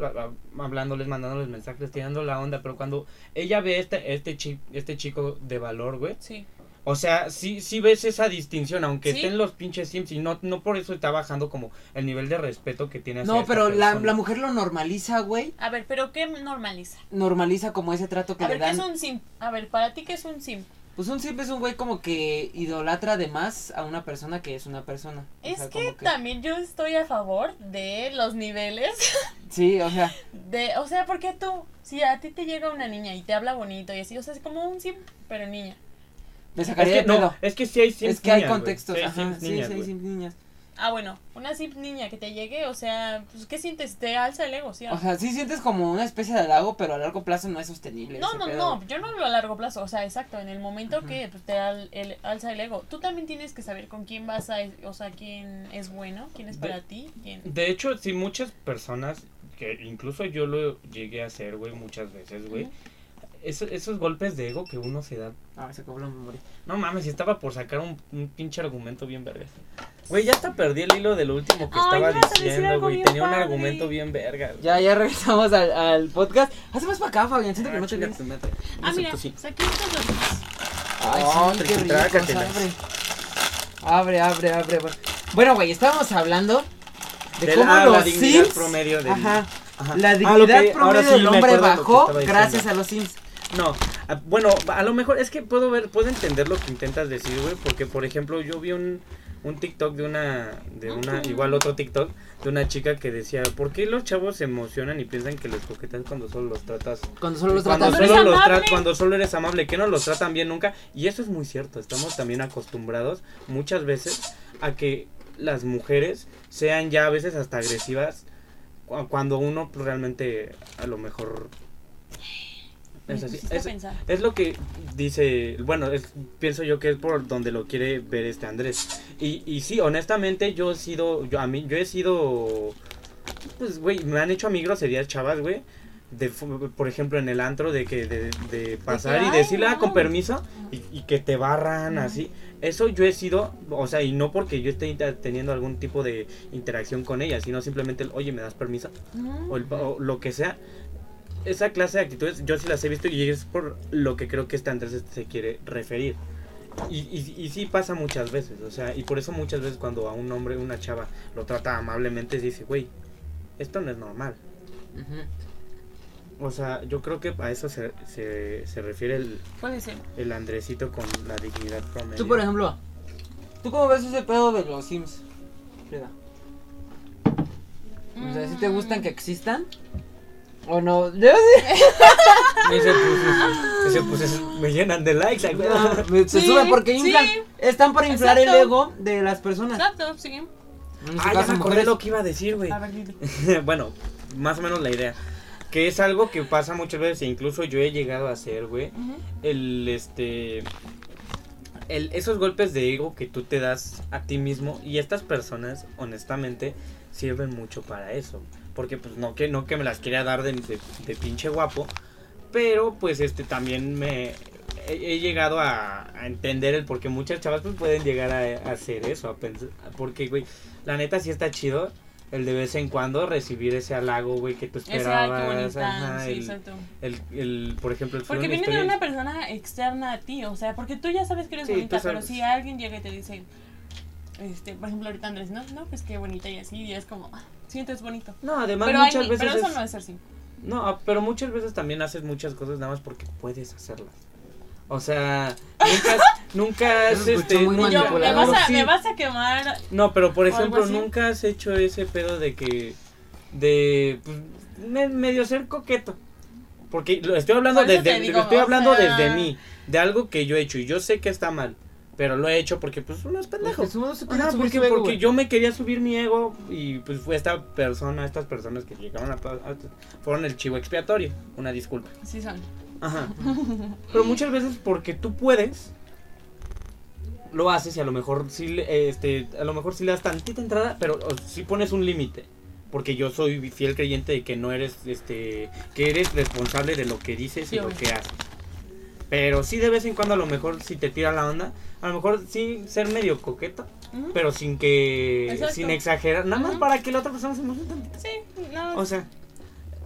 [0.59, 5.37] hablándoles, mandándoles mensajes, tirando la onda, pero cuando ella ve este, este, chi- este chico
[5.43, 6.47] de valor, güey, Sí.
[6.85, 9.17] O sea, sí, sí ves esa distinción, aunque Sí.
[9.19, 12.39] estén los pinches Sims y no, no por eso está bajando como el nivel de
[12.39, 15.55] respeto que tiene hacia No, pero la, mujer lo normaliza, güey.
[15.59, 16.99] A ver, pero ¿qué normaliza?
[17.11, 19.21] Normaliza como ese trato que A le ver, ¿qué es un sim?
[19.41, 20.63] A ver, para ti, ¿qué es un sim?
[20.97, 24.55] Pues un simp es un güey como que idolatra de más a una persona que
[24.55, 25.25] es una persona.
[25.43, 28.91] O Es sea, que, como también yo estoy a favor de los niveles.
[29.51, 30.13] Sí, o sea,
[30.51, 33.55] De, o sea, porque tú, si a ti te llega una niña y te habla
[33.55, 34.95] bonito y así, o sea, es como un sim,
[35.29, 35.77] pero niña.
[36.55, 37.21] Me Es sacaría que, de pedo.
[37.21, 39.39] no, es que sí hay Sims es que hay niñas, contextos, Sí hay ajá, Sims
[39.41, 40.35] sí, niñas, sí, hay simp niñas.
[40.77, 43.95] Ah, bueno, una sim niña que te llegue, o sea, pues, ¿qué sientes?
[43.95, 44.87] Te alza el ego, ¿sí?
[44.89, 47.69] o sea, sí sientes como una especie de halago, pero a largo plazo no es
[47.69, 48.19] sostenible.
[48.19, 48.57] No, no, pedo.
[48.81, 51.45] no, yo no hablo a largo plazo, o sea, exacto, en el momento que pues,
[51.45, 54.57] te al- el- alza el ego, tú también tienes que saber con quién vas a,
[54.83, 57.41] o sea, quién es bueno, quién es De- para ti, quién...
[57.45, 59.23] De hecho, sí, muchas personas,
[59.57, 62.67] que incluso yo lo llegué a hacer, güey, muchas veces, güey.
[63.45, 65.33] Eso- esos golpes de ego que uno se da.
[65.57, 66.41] Ah, se cobró memoria.
[66.67, 69.45] No mames, estaba por sacar un, un pinche argumento bien verga.
[70.09, 73.03] Güey, ya hasta perdí el hilo de lo último que Ay, estaba diciendo, güey.
[73.03, 73.45] Tenía un padre.
[73.45, 74.53] argumento bien verga.
[74.63, 76.53] Ya, ya regresamos al, al podcast.
[76.73, 77.55] Haz más para acá, Fabián.
[77.55, 78.51] Siento que Ah, no te tu madre.
[78.83, 79.33] Ah, mira, tú sí.
[79.37, 79.63] saqué.
[81.01, 81.95] Ay, No, sí, qué rico,
[83.87, 84.21] abre.
[84.21, 84.79] Abre, abre, abre.
[85.35, 86.63] Bueno, güey, estábamos hablando
[87.41, 88.55] de De cómo la, los la dignidad Sims.
[88.55, 89.47] promedio del- Ajá.
[89.79, 89.97] Ajá.
[89.97, 92.87] La Ah, dignidad que- ahora promedio sí del hombre de que bajó gracias a los
[92.87, 93.15] Sims.
[93.57, 93.75] No,
[94.09, 97.39] ah, bueno, a lo mejor es que puedo ver, puedo entender lo que intentas decir,
[97.41, 99.01] güey, porque por ejemplo yo vi un,
[99.45, 102.11] un TikTok de una, de una, igual otro TikTok
[102.43, 105.61] de una chica que decía, ¿por qué los chavos se emocionan y piensan que los
[105.61, 107.01] coquetas cuando solo los tratas?
[107.21, 108.65] Cuando solo los cuando tratas solo Pero es los amable.
[108.67, 110.75] tra- cuando solo eres amable, que no los tratan bien nunca.
[110.95, 115.07] Y eso es muy cierto, estamos también acostumbrados muchas veces a que
[115.39, 118.25] las mujeres sean ya a veces hasta agresivas
[118.87, 121.64] cu- cuando uno pues, realmente a lo mejor Me
[123.09, 123.39] es así.
[124.21, 124.57] lo que
[124.97, 129.03] dice, bueno, es- pienso yo que es por donde lo quiere ver este Andrés.
[129.21, 132.71] Y, y sí, honestamente yo he sido, yo a mí, yo he sido,
[133.59, 135.63] pues güey, me han hecho a mí groserías chavas, güey.
[136.11, 139.73] De, por ejemplo, en el antro, de que de, de pasar y ay, decirle, ah,
[139.73, 139.79] no.
[139.81, 142.31] con permiso, y, y que te barran así.
[142.61, 146.29] Eso yo he sido, o sea, y no porque yo esté teniendo algún tipo de
[146.53, 148.91] interacción con ella, sino simplemente, el, oye, ¿me das permiso?
[149.51, 150.57] O, el- o lo que sea.
[151.45, 154.49] Esa clase de actitudes yo sí las he visto y es por lo que creo
[154.49, 156.17] que este Andrés se quiere referir.
[156.91, 160.09] Y, y, y sí pasa muchas veces, o sea, y por eso muchas veces cuando
[160.09, 161.07] a un hombre, una chava,
[161.37, 162.89] lo trata amablemente, dice, güey,
[163.61, 164.35] esto no es normal.
[166.41, 169.95] O sea, yo creo que a eso se, se, se refiere el, Puede ser.
[170.17, 172.17] el Andresito con la dignidad promedio.
[172.17, 172.77] Tú, por ejemplo,
[173.63, 175.23] ¿tú cómo ves ese pedo de los Sims?
[175.89, 176.11] Frida?
[178.17, 179.67] O sea, ¿sí te gustan que existan?
[180.69, 181.15] ¿O no?
[181.15, 181.75] Yo sí.
[182.73, 185.69] Ese, pues, ese, pues, me llenan de likes, güey.
[186.11, 187.07] Me- Se Sí, sube porque sí.
[187.09, 187.27] inflan.
[187.59, 189.79] Están para inflar el ego de las personas.
[189.79, 190.33] Exacto, sí.
[190.35, 190.49] En
[191.21, 191.85] Ah, ya caso, me acordé mujeres.
[191.87, 192.71] lo que iba a decir, güey.
[192.71, 193.15] A ver, dile.
[193.65, 193.91] bueno,
[194.39, 195.15] más o menos la idea.
[195.71, 198.87] Que es algo que pasa muchas veces, e incluso yo he llegado a hacer, güey.
[198.89, 199.17] Ujú.
[199.43, 200.65] El, este...
[201.89, 205.85] El, esos golpes de ego que tú te das a ti mismo y estas personas,
[205.99, 206.75] honestamente,
[207.13, 208.41] sirven mucho para eso.
[208.75, 211.87] Porque pues no que, no que me las quiera dar de, de- de pinche guapo,
[212.53, 214.33] pero pues este también me...
[214.89, 218.69] He, he llegado a, a entender el por qué muchas chavas pues pueden llegar a,
[218.69, 220.45] a hacer eso, a pensar, porque güey,
[220.85, 221.91] la neta sí está chido
[222.33, 225.77] el de vez en cuando recibir ese halago, güey, que tú esperabas.
[225.77, 226.73] ajá, sí, el, exacto.
[227.01, 230.75] el, el, por ejemplo, el Porque viene de una persona externa a ti, o sea,
[230.75, 233.43] porque tú ya sabes que eres Sí, bonita, pero si alguien llega y te dice,
[234.41, 237.31] este, por ejemplo, ahorita Andrés, no, no, pues qué bonita y así, y es como,
[237.75, 238.35] sientes bonito.
[238.43, 240.17] No, además Pero, muchas veces pero eso es- no es así.
[240.63, 244.09] No, ah, pero muchas veces también haces muchas cosas nada más porque puedes hacerlas.
[244.89, 246.17] O sea, nunca,
[246.55, 248.49] nunca has, este, muy nunca- Y yo, me manipulador.
[248.49, 248.73] vas, a, sí.
[248.73, 249.79] me vas a quemar.
[249.91, 252.95] No, pero por ejemplo, nunca has hecho ese pedo de que,
[253.53, 254.39] de, pues,
[254.89, 256.17] me- medio ser coqueto.
[256.91, 260.57] Porque lo estoy hablando desde, digo, estoy hablando sea- desde mí, de algo que yo
[260.57, 261.77] he hecho y yo sé que está mal,
[262.17, 263.83] pero lo he hecho porque pues uno es pendejo.
[263.83, 265.19] Porque uno se quiere Ajá, subir porque, su ego, porque güey.
[265.19, 269.31] yo me quería subir mi ego y pues fue esta persona, estas personas que llegaron
[269.31, 269.77] a, a-
[270.23, 272.09] fueron el chivo expiatorio, una disculpa.
[272.25, 272.57] Sí, son.
[273.01, 273.29] Ajá.
[274.13, 275.91] Pero muchas veces porque tú puedes
[277.53, 280.23] lo haces y a lo mejor sí le- este a lo mejor sí le das
[280.23, 282.45] tantita entrada, pero si pones un límite.
[282.91, 287.19] Porque yo soy fiel creyente de que no eres este que eres responsable de lo
[287.19, 288.33] que dices Sí, y lo que haces.
[289.35, 292.07] Pero sí de vez en cuando a lo mejor si te tira la onda, a
[292.07, 294.31] lo mejor sí ser medio coqueto, Ujú.
[294.33, 295.75] pero sin que Exacto.
[295.75, 298.17] sin exagerar, nada más para que la otra persona se emocione tantito.
[298.21, 298.29] Sí,
[298.73, 298.95] no.
[298.97, 299.25] O sea,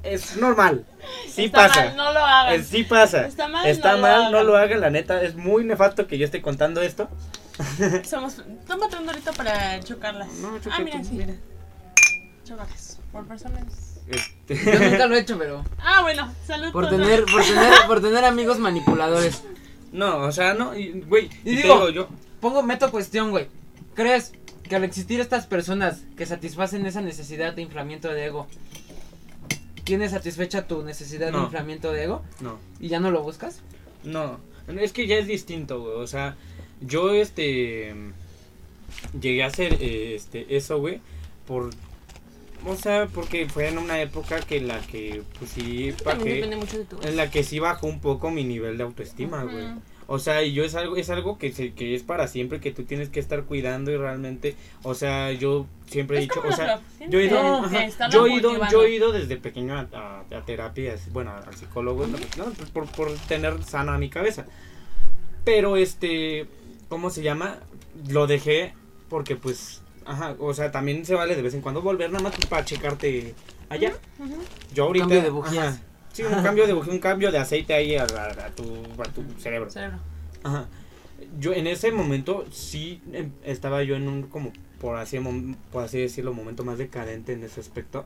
[0.02, 0.86] es normal.
[1.30, 1.84] Sí está pasa.
[1.84, 2.55] mal, no lo hagan.
[2.55, 3.26] Eh, sí pasa.
[3.26, 4.46] Está mal, Está no lo mal, no hagan.
[4.46, 5.22] lo hagan, la neta.
[5.22, 7.10] Es muy nefasto que yo esté contando esto.
[8.09, 10.28] Somos, tómate un dorito para chocarlas.
[10.40, 11.10] No, ah, mira, sí.
[11.12, 11.34] mira.
[12.44, 12.98] Chocarlas.
[13.12, 13.97] Por personas.
[14.10, 15.64] Este, Yo nunca lo he hecho, pero.
[15.78, 16.72] Ah, bueno, salud.
[16.72, 19.43] Por tener, por tener, por tener amigos manipuladores.
[19.93, 21.28] no, o sea, no, y, güey.
[21.44, 22.09] Y Y, digo- digo yo.
[22.40, 23.48] Pongo, meto cuestión, güey.
[23.94, 24.32] ¿Crees
[24.68, 28.47] que al existir estas personas que satisfacen esa necesidad de inflamiento de ego,
[29.85, 33.60] tienes satisfecha tu necesidad de inflamiento de ego No, y ya no lo buscas?
[34.05, 34.39] no.
[34.68, 35.94] Es que ya es distinto, güey.
[35.97, 36.36] O sea,
[36.82, 37.94] yo este.
[39.18, 41.01] Llegué a hacer eh, este, eso, güey.
[41.47, 41.70] Por.
[42.66, 46.56] O sea, porque fue en una época que en la que, pues sí, que.
[46.56, 47.01] mucho de tu.
[47.02, 49.66] En la que sí bajó un poco mi nivel de autoestima, güey.
[50.10, 52.70] O sea, y yo es algo, es algo que, se, que es para siempre, que
[52.70, 56.51] tú tienes que estar cuidando y realmente, o sea, yo siempre he Es dicho, o
[56.51, 56.80] sea,
[57.10, 60.20] yo he ido, que ajá, yo he ido, yo he ido desde pequeño a, a,
[60.35, 62.16] a terapias, bueno, al psicólogo, ¿no?
[62.16, 64.47] Pues por, por tener sana mi cabeza.
[65.44, 66.47] Pero este,
[66.89, 67.59] ¿cómo se llama?
[68.09, 68.72] Lo dejé
[69.10, 72.35] porque pues, ajá, o sea, también se vale de vez en cuando volver nada más
[72.48, 73.35] para checarte
[73.68, 73.93] allá.
[74.74, 75.66] Yo ahorita, Cambio de bujías.
[75.74, 75.82] ajá,
[76.12, 78.64] Sí, un cambio de bujía, un cambio de aceite ahí a, a- a tu,
[78.98, 79.70] a tu cerebro.
[79.70, 79.98] Cerebro.
[80.43, 80.66] Ajá.
[81.39, 85.18] Yo en ese momento sí em, estaba yo en un como por así
[85.70, 88.05] por así decirlo momento más decadente en ese aspecto.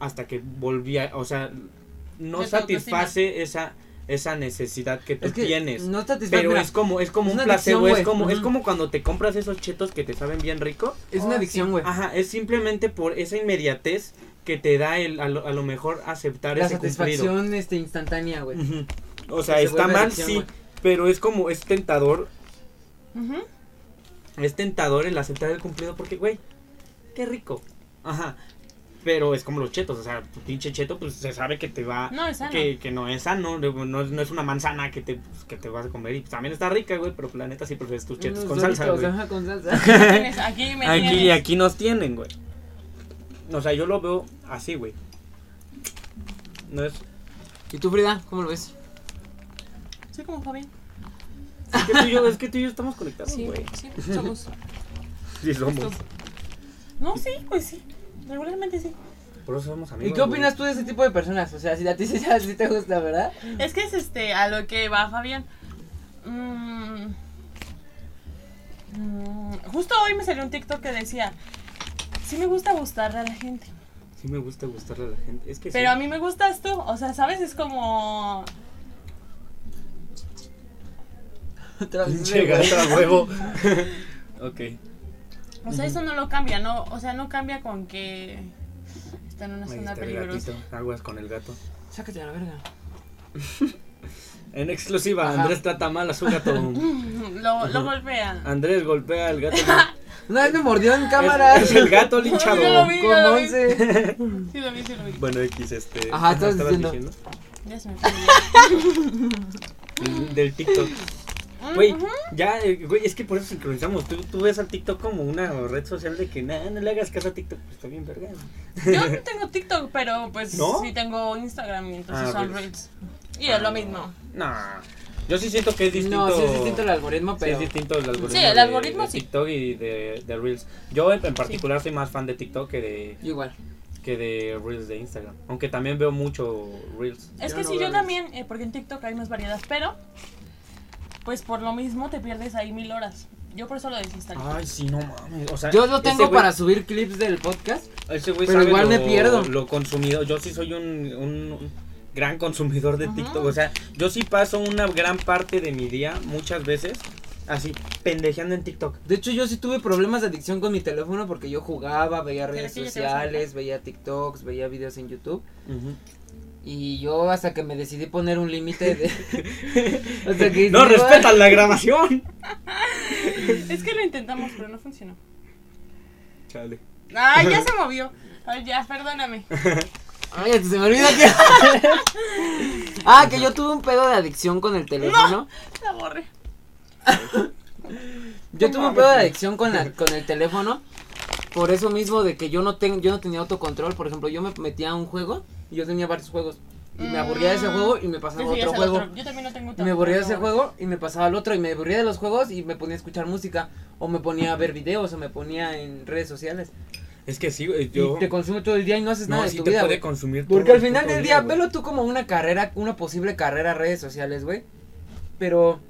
[0.00, 1.50] hasta que volvía, o sea,
[2.18, 3.72] no satisface esa
[4.08, 5.82] esa necesidad que tú Es que tienes.
[5.84, 8.62] no Pero mira, es como es como es un adicción, placebo, es como es como
[8.62, 10.94] cuando te compras esos chetos que te saben bien rico.
[11.10, 11.70] es una Oh, adicción, sí.
[11.72, 11.84] güey.
[11.86, 14.14] Ajá, es simplemente por esa inmediatez
[14.44, 16.94] que te da el a lo, a lo mejor aceptar La ese cumplido.
[16.96, 18.86] satisfacción este instantánea, güey.
[19.28, 20.42] O sea, Se está mal, adicción, sí,
[20.82, 22.28] pero es como, es tentador,
[23.16, 23.42] Ujú.
[24.40, 26.38] es tentador el aceptar el cumplido porque, güey,
[27.16, 27.60] qué rico.
[28.04, 28.36] Ajá.
[29.06, 31.84] Pero es como los chetos, o sea, tu pinche cheto, pues se sabe que te
[31.84, 32.10] va.
[32.10, 32.50] No, es sano.
[32.50, 35.56] Que, que no es sano, no, es, no es una manzana que te, pues, que
[35.56, 38.04] te vas a comer y pues, también está rica, güey, pero la neta sí prefieres
[38.04, 39.28] tus chetos con salsa, güey.
[39.28, 39.76] con salsa.
[40.48, 41.38] Aquí me Aquí, tienes.
[41.40, 42.28] aquí nos tienen, güey.
[43.52, 44.92] O sea, yo lo veo así, güey.
[46.72, 46.94] No es.
[47.70, 48.20] ¿Y tú, Frida?
[48.28, 48.74] ¿Cómo lo ves?
[50.10, 50.66] Sí, como Fabián.
[51.72, 53.64] Es que tú y yo, es que tú y yo estamos conectados, Sí, güey.
[53.72, 54.48] sí, somos.
[55.44, 55.92] Sí, somos.
[56.98, 57.82] No, sí, pues sí.
[58.28, 58.92] Regularmente sí.
[59.44, 60.16] Por eso somos ¿Y amigos.
[60.16, 61.52] qué opinas tú de ese tipo de personas?
[61.52, 63.32] O sea, si a ti sí, sí te gusta, ¿verdad?
[63.58, 65.44] Es que es este a lo que va Fabián.
[66.24, 67.14] Mm,
[68.96, 71.32] mm, justo hoy me salió un TikTok que decía,
[72.26, 73.68] sí me gusta gustarle a la gente,
[74.20, 75.50] Sí me gusta gustarle a la gente.
[75.50, 75.94] Es que pero sí.
[75.94, 77.40] a mí me gustas tú, o sea, ¿sabes?
[77.40, 78.44] Es como...
[81.78, 82.50] Pinche
[82.96, 83.28] huevo.
[84.40, 84.60] ok.
[85.66, 88.38] O sea, eso no lo cambia, no, o sea, no cambia con que
[89.28, 90.52] está en una zona el peligrosa.
[90.52, 90.76] gatito.
[90.76, 91.54] Aguas con el gato.
[91.90, 92.54] Sácate a la verga.
[94.52, 95.42] En exclusiva, Ajá.
[95.42, 96.54] Andrés trata mal a su gato.
[97.34, 98.40] Lo, lo golpea.
[98.46, 99.56] Andrés golpea al gato.
[100.30, 101.56] Una vez me mordió en cámara.
[101.56, 102.56] Es, es el gato linchado.
[102.62, 103.00] Yo lo vi.
[103.00, 103.42] Con lo vi.
[103.44, 104.16] 11.
[104.52, 105.12] Sí lo vi, sí lo vi.
[105.18, 106.08] Bueno, X, este.
[106.10, 107.10] Ajá, ¿cómo estabas diciendo.
[107.66, 108.10] Ya se me fue.
[110.06, 110.88] el Del, del TikTok.
[111.74, 112.06] Güey, Ujú.
[112.32, 114.06] ya, eh, güey, es que por eso sincronizamos.
[114.06, 117.10] Tú, tú ves al TikTok como una red social de que nada, no le hagas
[117.10, 117.58] caso a TikTok.
[117.58, 118.28] Pues está bien, verga.
[118.84, 120.80] Yo no tengo TikTok, pero pues ¿No?
[120.82, 122.90] sí tengo Instagram y entonces Ah, son Reels.
[123.32, 123.40] Reels.
[123.40, 124.12] Y es lo mismo.
[124.34, 124.52] No.
[125.28, 126.28] Yo sí siento que es distinto.
[126.28, 127.52] No, sí es distinto el algoritmo, Sí, pero.
[127.54, 128.28] es distinto el algoritmo.
[128.30, 129.20] Sí, el de- algoritmo de sí.
[129.20, 130.66] TikTok y de, de Reels.
[130.92, 133.52] Yo en, en particular soy más fan de TikTok que de, Igual.
[134.04, 135.34] que de Reels de Instagram.
[135.48, 137.32] Aunque también veo mucho Reels.
[137.40, 137.92] Es Yo que no sí, yo Reels.
[137.92, 139.96] también, eh, porque en TikTok hay más variedad, pero
[141.26, 143.26] pues por lo mismo te pierdes ahí mil horas.
[143.54, 144.40] Yo por eso lo desinstalé.
[144.44, 145.50] Ay, sí, no mames.
[145.52, 147.86] O sea, Yo lo tengo para subir clips del podcast.
[148.10, 149.42] Ese güey pero sabe igual lo, me pierdo.
[149.44, 150.22] Lo consumido.
[150.22, 150.82] Yo sí soy un,
[151.14, 151.70] un-
[152.14, 153.14] gran consumidor de Ajá.
[153.14, 153.44] TikTok.
[153.44, 156.98] O sea, yo sí paso una gran parte de mi día, muchas veces,
[157.46, 157.72] así,
[158.02, 158.96] pendejeando en TikTok.
[159.06, 162.46] De hecho, yo sí tuve problemas de adicción con mi teléfono porque yo jugaba, veía
[162.46, 165.42] redes sociales, veía TikToks, veía videos en YouTube.
[166.68, 169.06] Y yo hasta que me decidí poner un límite de...
[170.28, 172.24] hasta que No respetan la grabación.
[173.68, 175.14] Es que lo intentamos, pero no funcionó.
[176.48, 176.80] Chale.
[177.14, 178.10] Ay, ya se movió.
[178.46, 179.44] Ay, ya, perdóname.
[180.36, 181.90] Ay, hasta se me olvidó que...
[183.04, 185.46] ah, que yo tuve un pedo de adicción con el teléfono.
[185.84, 186.24] La borré.
[188.52, 190.82] Yo tuve un pedo de adicción con, la- con el teléfono.
[191.54, 193.94] Por eso mismo de que yo no tengo, yo no tenía autocontrol.
[193.94, 196.58] Por ejemplo, yo me metía a un juego y yo tenía varios juegos.
[196.98, 197.72] Y me aburría de ese Mm.
[197.72, 198.94] juego y me pasaba a Sí, sí, otro juego.
[198.96, 199.14] otro.
[199.14, 201.54] Yo también no tengo Y me aburría de ese juego y me pasaba al otro
[201.54, 203.68] y me aburría de los juegos y me ponía a escuchar música
[203.98, 206.70] o me ponía a ver videos o me ponía en redes sociales.
[207.26, 208.16] Es que sí, yo.
[208.16, 209.70] Y te consume todo el día y no haces no, nada de sí tu te
[209.70, 210.00] vida, puede güey.
[210.00, 211.58] consumir todo Porque al final del día, güey.
[211.58, 214.62] velo tú como una carrera, una posible carrera a redes sociales, güey.
[215.38, 215.80] Pero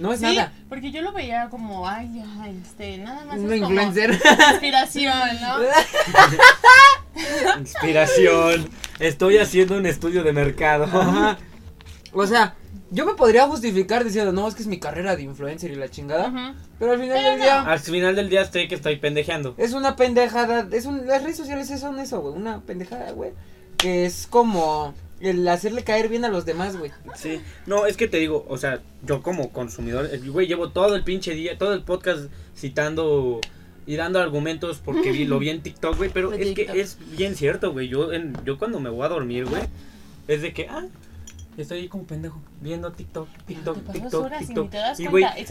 [0.00, 0.52] no es Sí, nada.
[0.68, 4.20] porque yo lo veía como, ay, ya, este, nada más Una es como influencer.
[4.52, 5.56] inspiración, ¿no?
[7.60, 8.68] Inspiración.
[8.98, 10.84] Estoy haciendo un estudio de mercado.
[10.84, 11.38] Ajá.
[12.12, 12.54] O sea,
[12.90, 15.88] yo me podría justificar diciendo, no, es que es mi carrera de influencer y la
[15.88, 16.28] chingada.
[16.28, 16.54] Ujú.
[16.78, 17.44] Pero al final Pero del no.
[17.44, 19.54] día Al final del día estoy que estoy pendejeando.
[19.58, 20.66] es una pendejada.
[20.72, 22.34] Es un, las redes sociales son eso, güey.
[22.34, 23.32] Una pendejada, güey.
[23.76, 26.90] Que es como el hacerle caer bien a los demás, güey.
[27.14, 30.94] Sí, no, es que te digo, o sea, yo como consumidor, eh, güey, llevo todo
[30.96, 33.40] el pinche día, todo el podcast citando
[33.86, 36.74] y dando argumentos porque vi, lo vi en TikTok, güey, pero es TikTok.
[36.74, 39.62] que es bien cierto, güey, yo, en, yo cuando me voy a dormir, güey,
[40.28, 40.86] es de que, ah,
[41.62, 44.64] estoy ahí como pendejo, viendo TikTok, TikTok, te TikTok, horas y TikTok.
[44.64, 45.04] ni te das Y,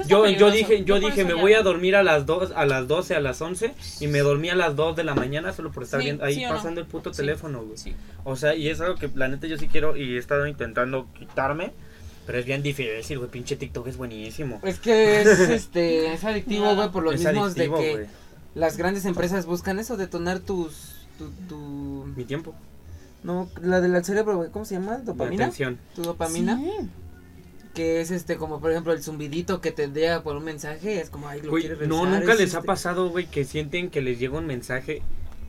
[0.08, 2.88] yo, yo dije, Yo dije, me ya voy a dormir a las dos, a las
[2.88, 5.84] 12, a las 11 y me dormí a las 2 de la mañana solo por
[5.84, 6.56] estar Sí, viendo ahí sí o no.
[6.56, 7.18] pasando el puto Sí.
[7.22, 7.78] teléfono, güey.
[7.78, 7.94] Sí.
[8.24, 11.08] O sea, y es algo que la neta yo sí quiero y he estado intentando
[11.18, 11.72] quitarme.
[12.26, 13.32] Pero es bien difícil, güey.
[13.32, 14.60] Pinche TikTok es buenísimo.
[14.64, 17.26] Es que es, este, es adictivo, güey, por mismos
[17.56, 18.06] adictivo, de que
[18.54, 22.54] las grandes empresas buscan eso, detonar tus, tu, tu, Mi tiempo.
[23.24, 24.98] No, la del cerebro, ¿cómo se llama?
[25.00, 25.46] Mi ¿Dopamina?
[25.46, 25.78] atención.
[25.96, 26.72] Tu dopamina, Sí.
[27.74, 31.10] que es este, como por ejemplo el zumbidito que te dé por un mensaje, es
[31.10, 33.90] como, ay, lo quieres no, revisar, nunca es les ha este- pasado, güey, que sienten
[33.90, 35.02] que les llega un mensaje,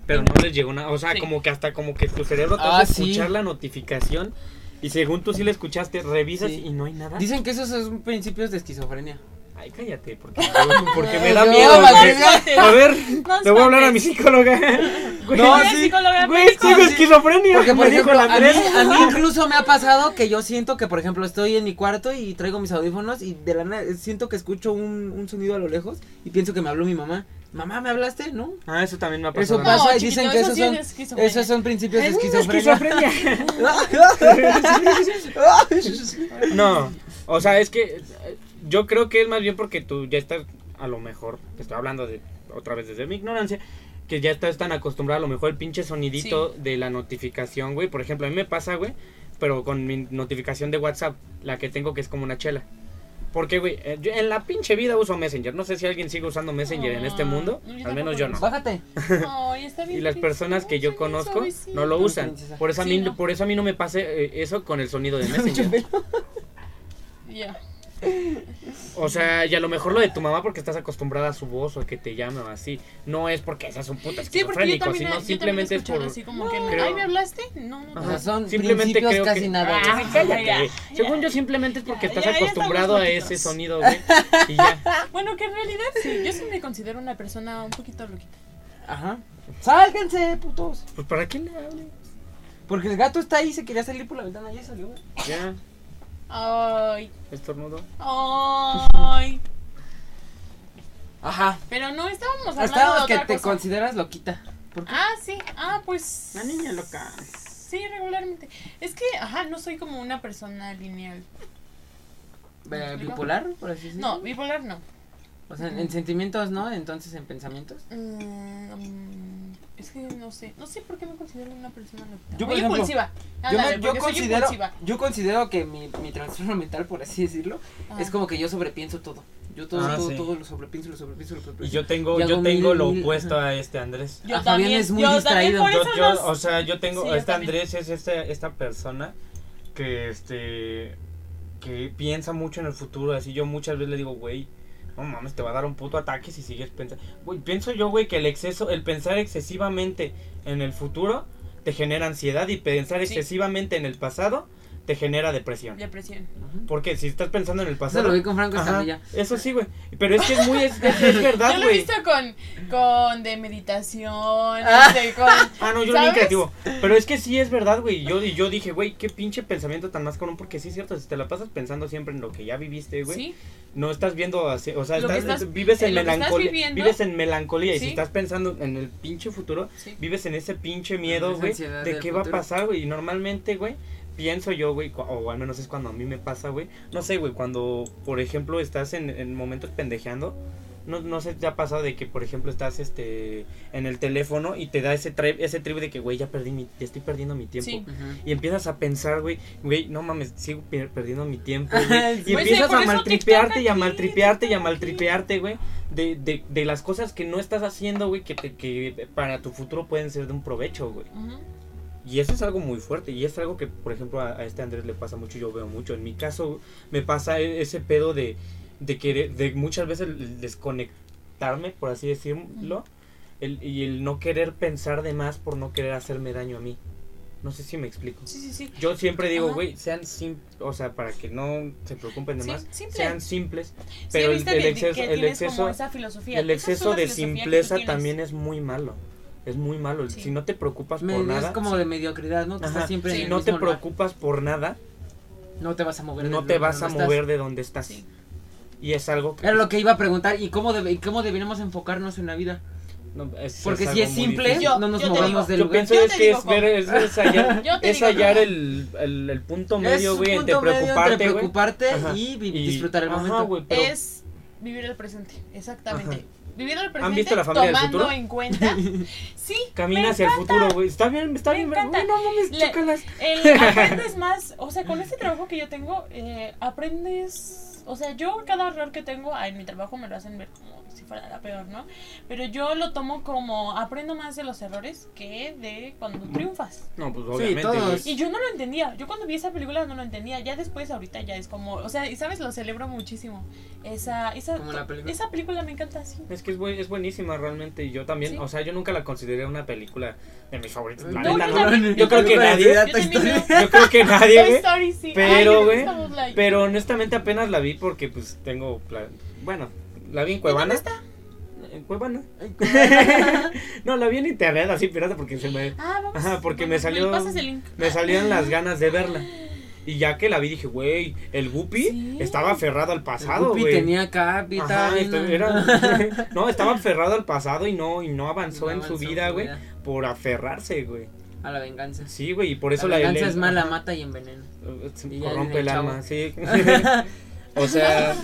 [0.06, 0.90] pero no les llegó nada.
[0.90, 1.20] O sea, Sí.
[1.20, 3.02] como que hasta como que tu cerebro te Ah, hace sí.
[3.10, 4.32] escuchar la notificación
[4.82, 6.62] y según tú sí la escuchaste, revisas Sí.
[6.66, 7.18] y no hay nada.
[7.18, 9.18] Dicen que esos son principios de esquizofrenia.
[9.60, 10.40] Ay, cállate, porque,
[10.94, 11.72] porque me da miedo.
[12.58, 12.96] A ver,
[13.26, 14.58] No le voy a hablar a mi psicóloga.
[15.26, 15.76] Güey, No, sí.
[15.84, 17.56] psicóloga, Güey, tengo esquizofrenia.
[17.58, 18.56] Porque, por ejemplo, a mí, Andrés.
[18.74, 21.74] a mí incluso me ha pasado que yo siento que, por ejemplo, estoy en mi
[21.74, 25.54] cuarto y traigo mis audífonos y de la nada siento que escucho un, un sonido
[25.54, 27.26] a lo lejos y pienso que me habló mi mamá.
[27.52, 28.32] Mamá, ¿me hablaste?
[28.32, 28.52] ¿No?
[28.66, 29.64] Ah, eso también me ha Eso pasado.
[29.64, 31.30] pasa No, y chiquito, dicen que eso esos sí son, es esquizofrenia.
[31.30, 33.10] esos son principios de Es una esquizofrenia.
[36.54, 36.90] No,
[37.26, 38.00] o sea, es que
[38.68, 40.44] yo creo que es más bien porque tú ya estás,
[40.78, 42.20] a lo mejor, te estoy hablando de
[42.54, 43.58] otra vez desde mi ignorancia,
[44.08, 47.88] que ya estás tan acostumbrado a lo mejor el pinche sonidito de la notificación, güey.
[47.88, 48.92] Por ejemplo, a mí me pasa, güey,
[49.38, 52.62] pero con mi notificación de WhatsApp, la que tengo que es como una chela.
[53.32, 55.54] Porque, güey, eh, en la pinche vida uso Messenger.
[55.54, 57.62] No sé si alguien sigue usando Messenger en este Ah, mundo.
[57.84, 58.40] Al menos yo no.
[58.40, 58.80] Bájate.
[59.28, 62.34] Ay, está bien Y las personas que yo conozco no lo usan.
[62.58, 63.14] Por eso a Sí, mí, no.
[63.14, 65.84] por eso a mí no me pase eh, eso con el sonido de Messenger.
[67.28, 67.56] Ya.
[68.97, 71.47] O sea, y a lo mejor lo de tu mamá porque estás acostumbrada a su
[71.47, 72.81] voz o a que te llame o así.
[73.06, 76.02] No es porque seas un puta Sí, esquizofrénico, también, sino yo simplemente es por...
[76.02, 77.43] así como que, creo- ay, ¿me hablaste?
[77.55, 78.18] No, no, no.
[78.18, 79.48] son Simplemente creo casi que...
[79.48, 79.81] nada.
[79.85, 80.44] Ah, cállate.
[80.44, 80.70] Ya, ya.
[80.97, 83.98] Según yo simplemente es porque Ya, estás ya, ya estamos acostumbrado a ese sonido, güey.
[84.48, 84.78] Y ya.
[85.12, 88.36] Bueno, que en realidad sí, yo sí me considero una persona un poquito loquita.
[88.86, 89.18] Ajá.
[89.60, 90.85] Sálganse, putos.
[90.94, 91.85] Pues para quién le hable.
[92.68, 94.89] Porque el gato está ahí, se quería salir por la ventana, ya salió.
[95.27, 95.55] Ya,
[96.31, 97.81] Ay, estornudo.
[97.98, 99.40] ay.
[101.23, 101.59] Ajá.
[101.69, 103.43] Pero no estábamos hablando Estábamos de que te cosa.
[103.43, 104.40] consideras loquita.
[104.73, 104.93] ¿Por qué?
[104.94, 105.36] Ah, sí.
[105.57, 106.31] Ah, pues.
[106.35, 107.12] La niña loca.
[107.69, 108.48] Sí, regularmente.
[108.81, 111.23] Es que, ajá, no soy como una persona lineal.
[112.70, 114.07] Eh, ¿Bipolar, por así decirlo?
[114.07, 114.78] No, bipolar no.
[115.48, 116.70] O sea, en, en sentimientos, ¿no?
[116.70, 117.82] Entonces, en pensamientos.
[117.90, 119.30] Mm, mm,
[119.81, 120.55] es que no sé.
[120.59, 122.36] No sé por qué me considero una persona loquita.
[122.39, 123.11] Yo, por ejemplo, impulsiva.
[123.51, 124.73] Yo, me- yo considero, impulsiva.
[124.85, 127.59] yo considero que mi, mi trastorno mental, por así decirlo,
[127.90, 128.01] Ah.
[128.01, 129.23] es como que yo sobrepienso todo.
[129.57, 130.16] Yo todo, Ah, todo, sí.
[130.16, 131.73] todo lo sobrepienso, lo sobrepienso, lo sobrepienso.
[131.73, 133.48] Y yo tengo, Y yo tengo mil, lo mil, opuesto ajá.
[133.48, 134.23] a este Andrés.
[134.24, 135.65] Yo Ah, Fabián también, es muy yo distraído.
[135.70, 137.32] Yo, yo, o sea, yo tengo, Sí, este.
[137.32, 139.12] Andrés es este, esta persona
[139.74, 140.94] que, este,
[141.61, 144.47] que piensa mucho en el futuro, así yo muchas veces le digo, güey,
[144.96, 147.02] no mames, te va a dar un puto ataque si sigues pensando.
[147.24, 150.12] Güey, pienso yo, güey, que el exceso, el pensar excesivamente
[150.44, 151.26] en el futuro
[151.64, 153.14] te genera ansiedad y pensar Sí.
[153.14, 154.48] excesivamente en el pasado
[154.90, 155.76] te genera depresión.
[155.76, 156.26] Depresión.
[156.66, 158.08] Porque si estás pensando en el Eso pasado...
[158.08, 159.00] lo vi con Franco Ajá, Escamilla.
[159.14, 159.66] eso sí, güey.
[160.00, 161.76] Pero es que es muy, es, es- es verdad, Yo lo he güey.
[161.78, 162.34] visto con,
[162.68, 164.92] con de meditación, Ah.
[164.92, 165.28] este, con...
[165.60, 166.14] Ah, no, yo bien ¿sabes?
[166.14, 166.52] creativo.
[166.80, 168.02] Pero es que sí es verdad, güey.
[168.04, 170.36] Yo, y yo dije, güey, qué pinche pensamiento tan más común.
[170.36, 173.04] Porque sí es cierto, si te la pasas pensando siempre en lo que ya viviste,
[173.04, 173.16] güey.
[173.16, 173.34] Sí,
[173.76, 176.50] No estás viendo así, o sea, Lo estás- estás- vives en lo melancolía.
[176.50, 176.74] viviendo.
[176.82, 177.76] Vives en melancolía.
[177.76, 179.94] Y si estás pensando en el pinche futuro, sí.
[180.00, 181.52] vives en ese pinche miedo, güey.
[181.52, 182.82] De qué va a pasar, güey.
[182.82, 183.76] Y normalmente, güey.
[184.16, 186.68] Pienso yo, güey, cu- o al menos es cuando a mí me pasa, güey.
[186.92, 190.34] No sé, güey, cuando, por ejemplo, estás en, en momentos pendejeando.
[190.86, 194.56] No, no sé, te ha pasado de que, por ejemplo, estás este en el teléfono
[194.56, 197.02] y te da ese tri- ese trip de que, güey, ya perdí mi, ya estoy
[197.02, 197.70] perdiendo mi tiempo.
[197.70, 197.84] Sí.
[198.24, 202.20] Y empiezas a pensar, güey, güey, no mames, sigo per- perdiendo mi tiempo, güey.
[202.20, 205.58] Y Pues, empiezas a maltripearte y a maltripearte y a maltripearte, güey.
[205.94, 209.50] De, de, de las cosas que no estás haciendo, güey, que, te, que para tu
[209.50, 211.06] futuro pueden ser de un provecho, güey.
[211.14, 211.38] Ujú.
[212.10, 213.12] Y eso es algo muy fuerte.
[213.12, 215.66] Y es algo que, por ejemplo, a, a este Andrés le pasa mucho, yo veo
[215.66, 215.94] mucho.
[215.94, 216.60] En mi caso,
[216.90, 218.36] me pasa e- ese pedo de,
[218.80, 222.84] de querer, de muchas veces desconectarme, por así decirlo.
[223.40, 226.76] El, y el no querer pensar de más por no querer hacerme daño a mí.
[227.42, 228.20] No sé si me explico.
[228.26, 228.70] Sí, sí, sí.
[228.78, 232.66] Yo siempre digo, güey, sean simples, o sea, para que no se preocupen de más,
[232.70, 232.96] simple.
[232.96, 233.72] sean simples.
[234.12, 236.38] Pero el, el exceso, el exceso, como esa filosofía.
[236.40, 238.94] el exceso de simpleza también es muy malo.
[239.46, 240.08] Es muy malo.
[240.10, 240.20] Sí.
[240.20, 242.56] Si no te preocupas Me- por es nada, como de mediocridad, ¿no?
[242.56, 243.60] Estás siempre si en no te lugar.
[243.80, 244.76] preocupas por nada,
[245.60, 246.26] No te vas a mover.
[246.26, 247.02] no de te donde vas a estás.
[247.02, 247.86] mover de donde estás.
[247.86, 248.04] Sí.
[248.82, 250.40] Y es algo que Era lo que iba a preguntar.
[250.40, 252.60] ¿Y cómo, debe, y cómo deberíamos enfocarnos en la vida?
[253.14, 254.58] no, es- Porque es si es simple.
[254.60, 255.78] Yo- no nos movemos del Yo lugar.
[255.80, 259.40] pienso Yo es te que es ver, es, es hallar, es hallar el, el, el
[259.42, 263.08] punto Es medio, un güey, entre punto medio preocuparte, entre preocuparte y, Y- disfrutar el
[263.08, 263.44] ajá, momento.
[263.46, 264.22] güey, pero- Es
[264.60, 266.16] vivir el presente, exactamente.
[266.16, 266.24] Ajá.
[266.68, 268.10] El presente visto La familia del futuro?
[268.10, 268.76] en cuenta.
[269.36, 270.86] Sí, Camina me hacia el futuro, güey.
[270.86, 271.70] Está bien, está Me bien.
[271.70, 273.00] No mames, Le- chócalas.
[273.18, 278.12] El, aprendes más, o sea, con este trabajo que yo tengo, eh, aprendes, o sea,
[278.12, 281.04] yo cada error que tengo, ah, en mi trabajo me lo hacen ver como si
[281.04, 281.86] fuera la peor, ¿no?
[282.28, 286.90] Pero yo lo tomo como aprendo más de los errores que de cuando triunfas.
[286.96, 287.62] No, pues Sí, obviamente.
[287.62, 288.02] todos.
[288.02, 288.02] güey.
[288.04, 288.94] Y yo no lo entendía.
[288.96, 290.40] Yo cuando vi esa película no lo entendía.
[290.40, 291.74] Ya después, ahorita ya es como.
[291.74, 293.44] O sea, y sabes, lo celebro muchísimo.
[293.84, 295.12] Esa, esa, Como la película.
[295.12, 296.18] esa película me encanta así.
[296.28, 298.38] Es que es, buen- es buenísima realmente y yo también, Sí.
[298.38, 300.16] o sea, yo nunca la consideré una película
[300.50, 301.06] de mis favoritos.
[301.06, 301.54] No, yo no.
[301.54, 305.12] también, Yo creo que nadie, Yo creo- que nadie, sí.
[305.14, 305.84] Pero, güey,
[306.34, 309.08] Pero honestamente apenas la vi porque pues tengo, pla-
[309.44, 309.68] bueno,
[310.12, 310.74] la vi en Cuevana.
[311.72, 312.22] En Cuevana.
[313.84, 316.16] no, la vi en internet así pirata porque se me, Ah, vamos.
[316.16, 317.64] Ajá, porque Bueno, me salió- pasas el link.
[317.76, 319.22] me salían las ganas de verla.
[319.86, 322.16] Y ya que la vi dije, güey, el Guppy Sí.
[322.20, 323.72] estaba aferrado al pasado, Guppy güey.
[323.74, 324.88] tenía capita.
[324.88, 328.98] Ajá, este, era- no, estaba aferrado al pasado y no y no avanzó en su
[328.98, 329.48] vida, güey,
[329.84, 331.06] por aferrarse, güey.
[331.42, 332.06] A la venganza.
[332.06, 334.42] Sí, güey, y por eso la la venganza es mala, mata y envenena.
[334.94, 336.34] se Y ya corrompe el el alma, sí.
[337.56, 338.14] o sea,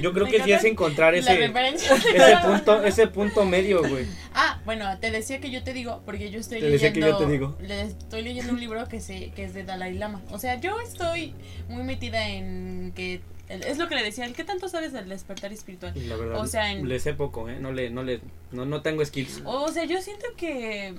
[0.00, 4.06] yo creo Me que sí es encontrar ese ese punto ese punto medio, güey.
[4.34, 7.20] Ah, bueno, te decía que yo te digo, porque yo estoy Te decía que leyendo.
[7.20, 7.56] yo te digo.
[7.60, 10.20] le- estoy leyendo un libro que se, que es de Dalai Lama.
[10.30, 11.34] O sea, yo estoy
[11.68, 15.52] muy metida en que es lo que le decía, el qué tanto sabes del despertar
[15.52, 15.92] espiritual.
[16.08, 18.20] La verdad, O sea, en- le sé poco, eh, no le no le
[18.52, 19.42] no, no tengo skills.
[19.44, 20.94] O sea, yo siento que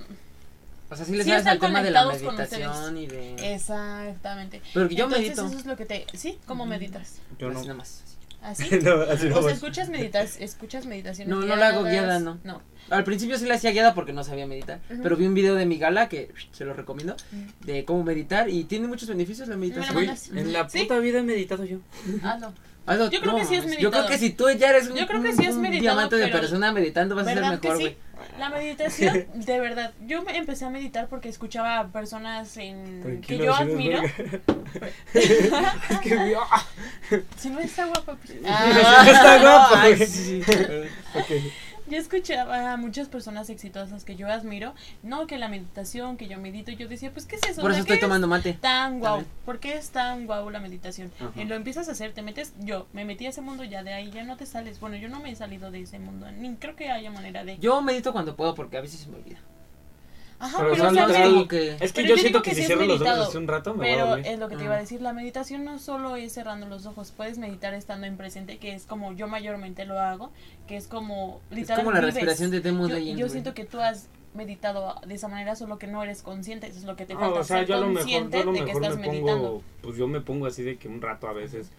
[0.90, 3.54] O sea, sí le Sí sabes al tema de la meditación y de.
[3.54, 4.60] exactamente.
[4.74, 5.46] Pero yo Entonces, medito.
[5.46, 6.38] eso es lo que te ¿Sí?
[6.46, 7.20] ¿Cómo meditas?
[7.38, 7.60] Yo no.
[7.62, 8.11] nada más.
[8.42, 8.64] ¿Así?
[8.82, 12.38] No, así no o sea, escuchas meditas, escuchas meditaciones No, no la hago guiada, no.
[12.44, 12.60] No.
[12.90, 14.80] Al principio sí la hacía guiada porque no sabía meditar.
[15.02, 17.14] Pero vi un video de mi gala que se lo recomiendo.
[17.14, 17.66] Ujú.
[17.66, 19.94] De cómo meditar y tiene muchos beneficios la meditación.
[19.94, 20.28] Güey, mandas.
[20.30, 20.80] en la Sí.
[20.80, 21.78] puta vida he meditado yo.
[22.22, 22.52] Hazlo.
[22.84, 25.06] Hazlo- Yo creo que sí es Yo creo que si tú ya eres un, Yo
[25.06, 27.68] creo que sí es un meditado, diamante de persona meditando vas a ser ¿Verdad que
[27.68, 27.82] mejor, sí?
[27.84, 27.96] güey.
[28.38, 33.38] La meditación, de verdad, yo me empecé a meditar porque escuchaba a personas en que
[33.38, 34.02] yo admiro.
[35.14, 36.66] es que ah,
[37.36, 40.06] Si no está guapa, pues- Ah, está Ay, güey.
[40.06, 41.52] sí, sí.
[41.92, 46.38] Yo escuchaba a muchas personas exitosas que yo admiro, no que la meditación, que yo
[46.38, 47.60] medito, y yo decía, pues ¿qué es eso?
[47.60, 48.54] Por eso estoy ¿qué tomando mate.
[48.54, 49.16] tan guau?
[49.16, 49.36] También.
[49.44, 51.12] ¿Por qué es tan guau la meditación?
[51.20, 51.38] Ajá.
[51.38, 53.92] Y lo empiezas a hacer, te metes, yo me metí a ese mundo, ya de
[53.92, 54.80] ahí ya no te sales.
[54.80, 57.58] Bueno, yo no me he salido de ese mundo, ni creo que haya manera de...
[57.58, 59.40] Yo medito cuando puedo porque a veces se me olvida.
[60.44, 61.06] Ajá, Pero, pero, o sea,
[61.48, 63.28] que- Es que Pero yo yo siento que, que si es cierro los ojos meditado,
[63.28, 64.26] hace un rato me voy a Pero dormir.
[64.26, 64.64] es lo que te Ah.
[64.66, 68.16] iba a decir, la meditación no solo es cerrando los ojos, puedes meditar estando en
[68.16, 70.32] presente, que es como yo mayormente lo hago,
[70.66, 72.14] que es como Es literal como la vives.
[72.14, 75.86] respiración de Demon Yo, yo siento que tú has meditado de esa manera, solo que
[75.86, 77.78] no eres consciente, eso es lo que te No, falta, o sea, ser yo a
[77.78, 79.42] lo mejor, consciente yo lo de que mejor estás me meditando.
[79.48, 81.70] pongo, pues yo me pongo así de que un rato a veces.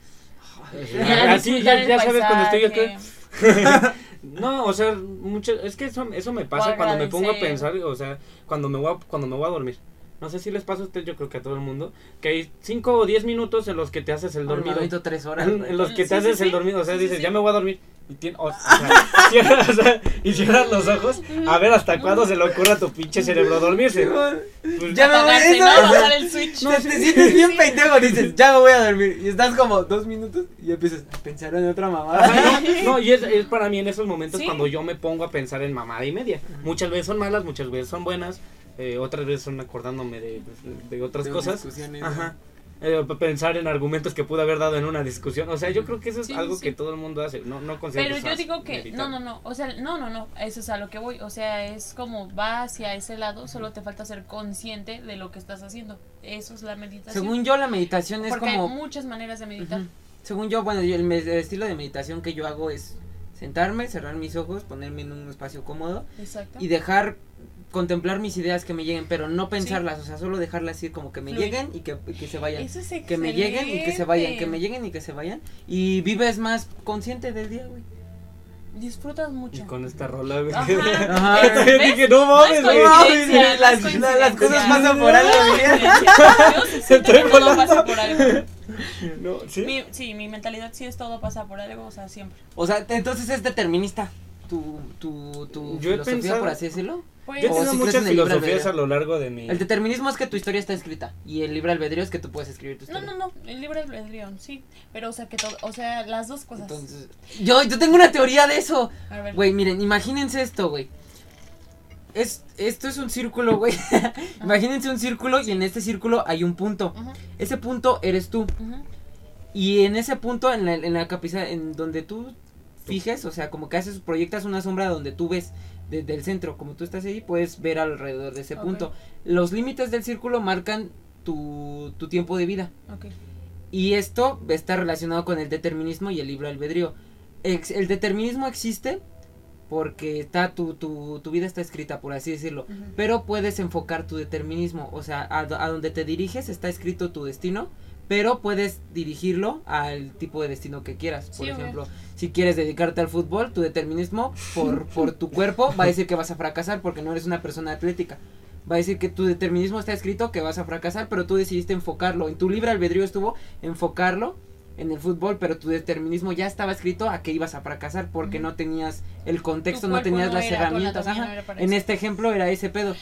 [1.27, 3.93] Así, ya, el ya sabes cuando estoy acá.
[4.23, 7.75] no, o sea, mucho, es que eso, eso me pasa cuando me pongo a pensar,
[7.77, 9.77] o sea, cuando me voy a, cuando me voy a dormir.
[10.21, 12.29] No sé si les pasa a ustedes, yo creo que a todo el mundo, que
[12.29, 15.01] hay 5 o 10 minutos en los que te haces el Dormido.
[15.01, 15.49] tres horas.
[15.49, 16.45] En, los que te Sí, haces sí.
[16.45, 17.23] el dormido, o sea, Sí, sí, dices, sí.
[17.23, 17.79] ya me voy a dormir.
[18.21, 22.25] Y, o- o sea, cierras, o sea, y cierras los ojos a ver hasta cuándo
[22.27, 24.05] se le ocurre a tu pinche cerebro dormirse.
[24.07, 25.65] Pues, Ya me voy Apagarse, eso.
[25.65, 25.81] ¿no?
[25.81, 26.61] Bajar el switch.
[26.63, 29.19] No, te sientes bien pendejo, dices, ya me voy a dormir.
[29.23, 32.25] Y estás como dos minutos y empiezas a pensar en otra mamada.
[32.25, 34.45] Ajá, no, no, y es, es para mí en esos momentos Sí.
[34.45, 36.41] cuando yo me pongo a pensar en mamada y media.
[36.63, 38.41] Muchas veces son malas, muchas veces son buenas,
[38.77, 40.41] eh, otras veces son acordándome de,
[40.89, 41.65] de otras De cosas.
[42.01, 42.35] Ajá.
[42.83, 45.47] Eh, pensar en argumentos que pude haber dado en una discusión.
[45.49, 46.61] O sea, yo creo que eso es Sí, algo sí.
[46.63, 47.39] que todo el mundo hace.
[47.41, 48.97] No, no considero Pero yo digo que, meditar.
[48.97, 51.29] no, no, no, o sea, no, no, no, eso es a lo que voy, o
[51.29, 55.39] sea, es como va hacia ese lado, solo te falta ser consciente de lo que
[55.39, 57.23] estás haciendo, eso es la meditación.
[57.23, 58.67] Según yo, la meditación es Porque como.
[58.67, 59.79] hay muchas maneras de meditar.
[59.79, 59.89] Ujú.
[60.23, 62.97] Según yo, bueno, yo, el, el estilo de meditación que yo hago es
[63.33, 66.59] sentarme, cerrar mis ojos, ponerme en un espacio cómodo Exacto.
[66.61, 67.15] y dejar
[67.73, 71.11] contemplar mis ideas que me lleguen, pero no pensarlas, o sea, solo dejarlas ir como
[71.11, 72.61] que me lleguen y que, y que se vayan.
[72.61, 75.11] Eso es Que me lleguen y que se vayan, que me lleguen y que se
[75.11, 75.41] vayan.
[75.67, 77.81] Y vives más consciente del día, güey.
[78.75, 79.67] Disfrutas Y mucho.
[79.67, 80.53] con esta rola, güey.
[80.53, 81.41] Ajá.
[81.41, 81.63] Ajá.
[81.63, 82.77] Dije, no mames, es güey.
[82.77, 82.83] no
[83.59, 84.17] las, coincidencia.
[84.17, 86.71] las cosas pasan por algo, güey.
[86.71, 87.85] sí siento Estoy volando.
[87.85, 88.45] por algo.
[89.21, 89.61] No, ¿sí?
[89.65, 92.39] Mi, sí, mi mentalidad sí es todo pasa por algo, o sea, siempre.
[92.55, 94.11] O sea, entonces es determinista.
[94.53, 97.03] Tu, tu, tu Yo he filosofía, pensado- por así decirlo.
[97.25, 99.49] Pues, Yo he tenido muchas filosofías a lo largo de mi...
[99.49, 101.13] El determinismo es que tu historia está escrita.
[101.25, 103.17] Y el libre albedrío es que tú puedes escribir tu no, historia.
[103.17, 106.43] no, no, el libre albedrío, sí, pero o sea, que todo, o sea, las dos
[106.45, 106.69] cosas.
[106.69, 107.07] Entonces,
[107.41, 108.91] yo, yo tengo una teoría de eso.
[109.09, 109.33] a ver.
[109.33, 110.89] Güey, miren, imagínense esto, güey.
[112.13, 113.73] Es, esto es un círculo, güey.
[114.43, 116.93] imagínense un círculo y en este círculo hay un punto.
[117.39, 118.45] Ese punto eres tú.
[119.53, 122.33] Y en ese punto, en la, en la capiza, en donde tú
[122.83, 125.51] fijes, o sea, como que haces, proyectas una sombra donde tú ves
[125.89, 128.91] desde el centro, como tú estás ahí, puedes ver alrededor de ese punto.
[129.25, 130.89] Los límites del círculo marcan
[131.23, 132.71] tu, tu tiempo de vida.
[132.93, 133.05] Ok.
[133.71, 136.93] Y esto está relacionado con el determinismo y el libre albedrío.
[137.43, 139.01] Ex- el determinismo existe
[139.69, 142.67] porque está tu, tu, tu vida está escrita, por así decirlo.
[142.95, 147.23] Pero puedes enfocar tu determinismo, o sea, a, a donde te diriges está escrito tu
[147.25, 147.69] destino,
[148.07, 151.27] pero puedes dirigirlo al tipo de destino que quieras.
[151.35, 151.87] Por Sí, ejemplo,
[152.23, 156.15] si quieres dedicarte al fútbol, tu determinismo por, por tu cuerpo va a decir que
[156.15, 158.17] vas a fracasar porque no eres una persona atlética.
[158.71, 161.73] Va a decir que tu determinismo está escrito que vas a fracasar, pero tú decidiste
[161.73, 162.29] enfocarlo.
[162.29, 164.37] En tu libre albedrío estuvo enfocarlo
[164.77, 168.39] en el fútbol, pero tu determinismo ya estaba escrito a que ibas a fracasar porque
[168.39, 171.05] no tenías el contexto, no tenías no las herramientas.
[171.07, 171.27] ajá.
[171.45, 172.95] no En este ejemplo era ese pedo.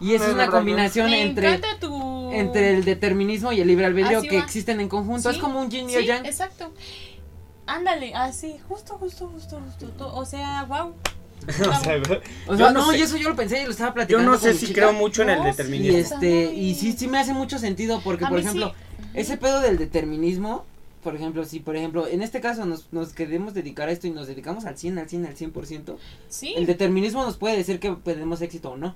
[0.00, 2.32] Y esa es una combinación Me entre, tu...
[2.32, 4.42] entre el determinismo y el libre albedrío Así que va.
[4.42, 5.28] existen en conjunto.
[5.30, 6.24] Sí, Es como un yin y Sí, yang.
[6.24, 6.72] exacto.
[7.66, 9.86] Ándale, así, justo, justo, justo, justo.
[9.96, 10.94] tú- O sea, wow.
[11.48, 12.00] O sea,
[12.46, 12.98] O sea, yo no no, sé.
[12.98, 14.24] y eso yo lo pensé y lo estaba yo platicando.
[14.24, 14.82] no con sé si chica.
[14.82, 15.48] creo mucho en el No, sí.
[15.48, 15.98] Y determinismo.
[15.98, 18.44] este, y sí, sí me hace mucho sentido porque, A por sí.
[18.46, 18.72] ejemplo,
[19.14, 20.64] ese pedo del determinismo,
[21.02, 24.10] por ejemplo, si por ejemplo, en este caso nos, nos queremos dedicar a esto y
[24.10, 25.96] nos dedicamos al 100, al 100, al 100%,
[26.28, 26.54] Sí.
[26.56, 28.94] el determinismo nos puede decir que tenemos éxito o no.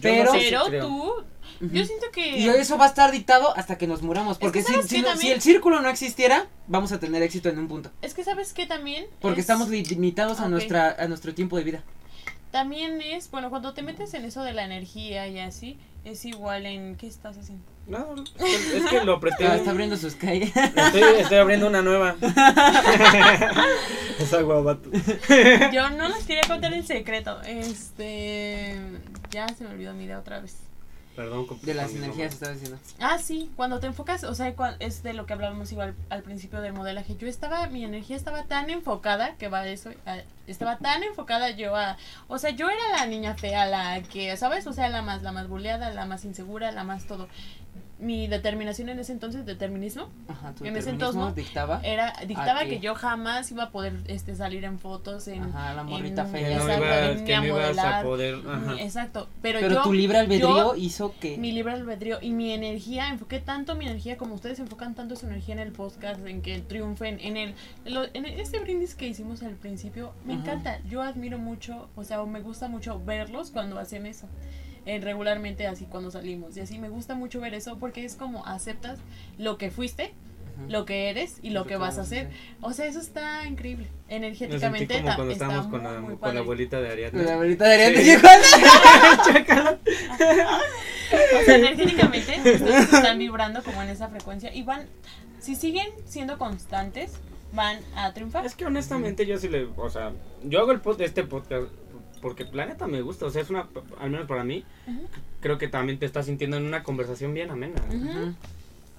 [0.00, 0.86] Pero- no sé Pero creo.
[0.88, 1.12] tú,
[1.60, 2.38] yo siento que...
[2.38, 4.96] Y eso va a estar dictado hasta que nos muramos, porque que si, ¿sabes si,
[4.96, 5.26] qué no- también?
[5.28, 8.52] si el círculo no existiera, vamos a tener éxito en un punto, Es que sabes
[8.52, 9.06] que también...
[9.20, 11.82] porque es- estamos limitados a nuestra a nuestro tiempo de vida.
[12.50, 16.66] También es, bueno, cuando te metes en eso de la energía y así, es igual
[16.66, 16.96] en...
[16.96, 17.64] ¿Qué estás haciendo?
[17.86, 19.46] No, es que lo apreté.
[19.46, 20.52] Ah, está abriendo sus calles.
[20.56, 22.16] Estoy, estoy abriendo una nueva.
[24.18, 24.90] Esa guabato.
[25.72, 27.42] Yo no les quería contar el secreto.
[27.42, 28.80] Este...
[29.30, 30.63] Ya se me olvidó mi idea otra vez.
[31.16, 31.46] Perdón.
[31.62, 32.78] De las energías estaba diciendo.
[32.98, 36.22] Ah, sí, cuando te enfocas, o sea, cua- es de lo que hablábamos igual al
[36.22, 37.16] principio del modelaje.
[37.16, 41.50] Yo estaba, mi energía estaba tan enfocada, que va a eso, a- estaba tan enfocada
[41.50, 41.96] yo a,
[42.26, 44.66] o sea, yo era la niña fea, la que, ¿sabes?
[44.66, 47.28] O sea, la más, la más buleada, la más insegura, la más todo.
[48.04, 51.80] Mi determinación en ese entonces, determinismo, Ajá, tu En ese entonces, dictaba.
[51.82, 55.42] era, dictaba que- que yo jamás iba a poder este, salir en fotos, en...
[55.44, 56.58] Ajá, la morrita en- Que fea.
[56.58, 58.04] no, Exacto, ibas, que no mi ibas a modelar.
[58.04, 58.34] poder.
[58.46, 58.76] Ajá.
[58.80, 59.82] Exacto, pero, Pero yo...
[59.82, 61.38] tu libre albedrío yo- hizo que.
[61.38, 65.26] mi libre albedrío y mi energía, enfoqué tanto mi energía como ustedes enfocan tanto su
[65.26, 67.54] energía en el podcast, en que triunfen, en el,
[67.86, 70.42] en, lo- en este brindis que hicimos al principio, me Ajá.
[70.42, 74.28] encanta, yo admiro mucho, o sea, me gusta mucho verlos cuando hacen eso,
[74.86, 78.46] eh, regularmente así cuando salimos, y así me gusta mucho ver eso porque es como
[78.46, 78.98] aceptas
[79.38, 80.12] lo que fuiste,
[80.68, 82.30] lo que eres y lo que vas a hacer,
[82.60, 86.34] o sea, eso está increíble, energéticamente como cuando está estábamos con muy, la, muy con
[86.34, 87.24] la abuelita de Ariadne.
[87.24, 88.14] La abuelita de Ariadne Sí.
[91.14, 94.86] O sea, energéticamente ustedes están vibrando como en esa frecuencia y van,
[95.38, 97.12] si siguen siendo constantes,
[97.52, 98.46] van a triunfar.
[98.46, 100.12] Es que honestamente yo sí le, o sea,
[100.42, 101.68] yo hago el pod, este podcast
[102.24, 103.68] porque Planeta me gusta, o sea, es una,
[104.00, 104.64] al menos para mí,
[105.40, 107.82] creo que también te estás sintiendo en una conversación bien amena.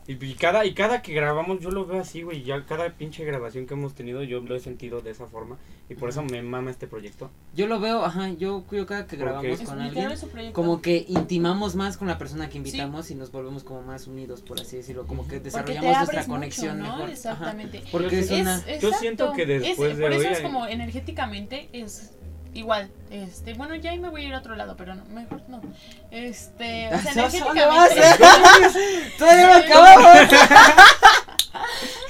[0.08, 3.26] Y, y cada, y cada que grabamos yo lo veo así, güey, ya cada pinche
[3.26, 5.58] grabación que hemos tenido yo lo he sentido de esa forma
[5.90, 7.32] y por eso me mama este proyecto.
[7.56, 10.54] Yo lo veo, ajá, yo, yo cada que ¿Por grabamos con alguien, es su proyecto.
[10.54, 14.44] como que intimamos más con la persona que invitamos y nos volvemos como más unidos,
[14.44, 16.84] por así decirlo, como que desarrollamos nuestra conexión ¿no?
[16.84, 17.02] mejor.
[17.06, 17.12] Ajá.
[17.12, 17.82] Exactamente.
[17.92, 18.64] Porque es Yo una...
[18.78, 22.12] Yo siento que después es, de por eso hoy es como energéticamente es
[22.56, 22.90] igual.
[23.12, 25.62] Este, bueno, ya ahí me voy a ir a otro lado, pero no, mejor no.
[26.10, 27.92] Este, o sea, ¿A dónde vas?
[27.92, 29.12] energéticamente.
[29.18, 30.30] ¡Todavía no acabamos!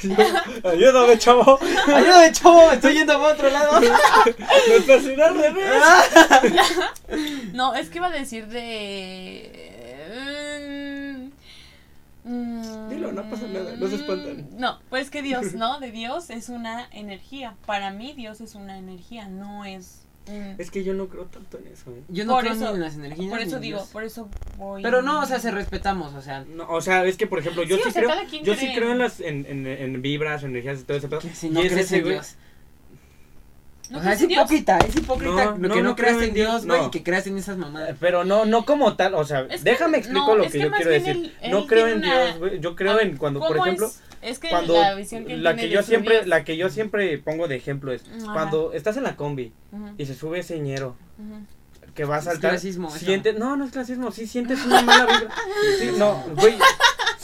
[0.64, 1.60] Ayúdame, chavo.
[1.88, 2.68] ¡Ayúdame, chavo!
[2.68, 3.82] ¡Me estoy yendo para otro lado!
[3.82, 5.84] Me persiné al revés.
[7.54, 9.72] No, es que iba a decir de.
[12.24, 14.48] mm, mm, Dilo, no pasa nada, no se espantan.
[14.58, 15.80] No, pues que Dios, ¿no?
[15.80, 17.56] De Dios es una energía.
[17.66, 20.05] Para mí, Dios es una energía, no es.
[20.28, 22.02] Un- Es que yo no creo tanto en eso, ¿eh?
[22.10, 23.30] Yo no Por creo eso- ni en las energías.
[23.30, 23.90] Por eso digo, Dios.
[23.90, 24.82] por eso voy.
[24.84, 26.44] Pero no, o sea, se respetamos, o sea.
[26.46, 28.72] No, o sea, es que por ejemplo, yo Sí, sí, o sea, creo, yo sí
[28.76, 31.20] creo en las en, en, en vibras, energías y todo ese pedo.
[31.20, 32.36] que si Y no es crees ese en güey- Dios.
[33.90, 34.32] ¿No o sea, es Dios?
[34.32, 36.88] hipócrita, es hipócrita No, lo no, que no, no creas en Dios, güey, no.
[36.88, 37.92] y que creas en esas mamadas.
[37.92, 40.52] Eh, Pero no, no como tal, o sea, Es que- déjame explico no, lo es
[40.52, 41.34] que, que yo quiero decir.
[41.52, 42.60] no creo en una- Dios, güey.
[42.60, 44.02] Yo creo Ah, en cuando, por ¿cómo ejemplo, es?
[44.22, 46.70] Es que cuando la visión que la tiene que yo siempre, Dios- la que yo
[46.70, 48.34] siempre pongo de ejemplo es Ajá.
[48.34, 49.54] cuando estás en la combi
[50.00, 50.96] y se sube ese ñero
[51.94, 53.06] que va a Es saltar, clasismo, eso.
[53.06, 55.36] sientes, no, no es clasismo, sí sientes una mala vibra.
[55.80, 56.56] Sí, no, güey,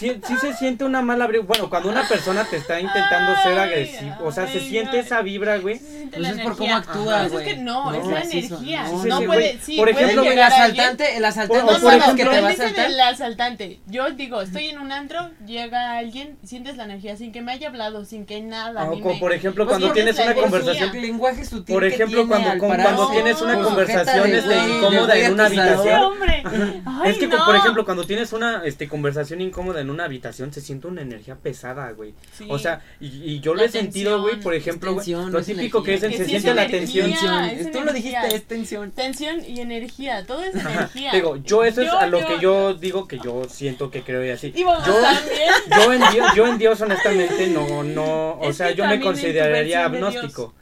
[0.01, 1.45] sí, sí se siente una mala vibra.
[1.45, 5.05] Bueno, cuando una persona te está intentando ser agresivo, o sea, se siente ay.
[5.05, 5.79] esa vibra, güey.
[6.13, 7.47] Pues es por cómo actúa, Pues güey.
[7.47, 8.83] es que no, No, es la energía.
[8.83, 11.91] no, No, sí, puede, sí, Por puede ejemplo, el asaltante, el asaltante, Por- No, por
[11.93, 12.89] no, ejemplo- no, que te va a dice asaltar.
[12.89, 13.79] del asaltante.
[13.87, 17.67] Yo digo, estoy en un antro, llega alguien, sientes la energía sin que me haya
[17.69, 18.81] hablado, sin que nada.
[18.83, 20.43] Ah, como me- por ejemplo, Pues cuando tienes una energía.
[20.43, 26.11] conversación El lenguaje sutil Por ejemplo, cuando, tienes una conversación incómoda en una habitación.
[27.05, 30.87] es que, por ejemplo, cuando tienes una este, conversación incómoda en una habitación se siente
[30.87, 32.13] una energía pesada, güey.
[32.37, 32.45] Sí.
[32.49, 35.45] O sea, y, y yo lo he sentido, güey, por ejemplo, güey, tensión, lo es
[35.45, 37.03] típico que es, Que se sí siente la energía.
[37.05, 37.43] tensión.
[37.45, 38.91] es Tú lo dijiste, es tensión.
[38.91, 40.71] tensión y energía, todo es Ajá.
[40.73, 41.11] energía.
[41.13, 44.01] Digo, yo eso es Yo- a lo yo- que yo digo que yo siento que
[44.03, 44.51] creo y así.
[44.55, 45.49] Y Yo, también.
[45.77, 49.85] yo en Dios, yo en Dios honestamente no, no, o Es sea, yo me consideraría
[49.85, 50.53] agnóstico.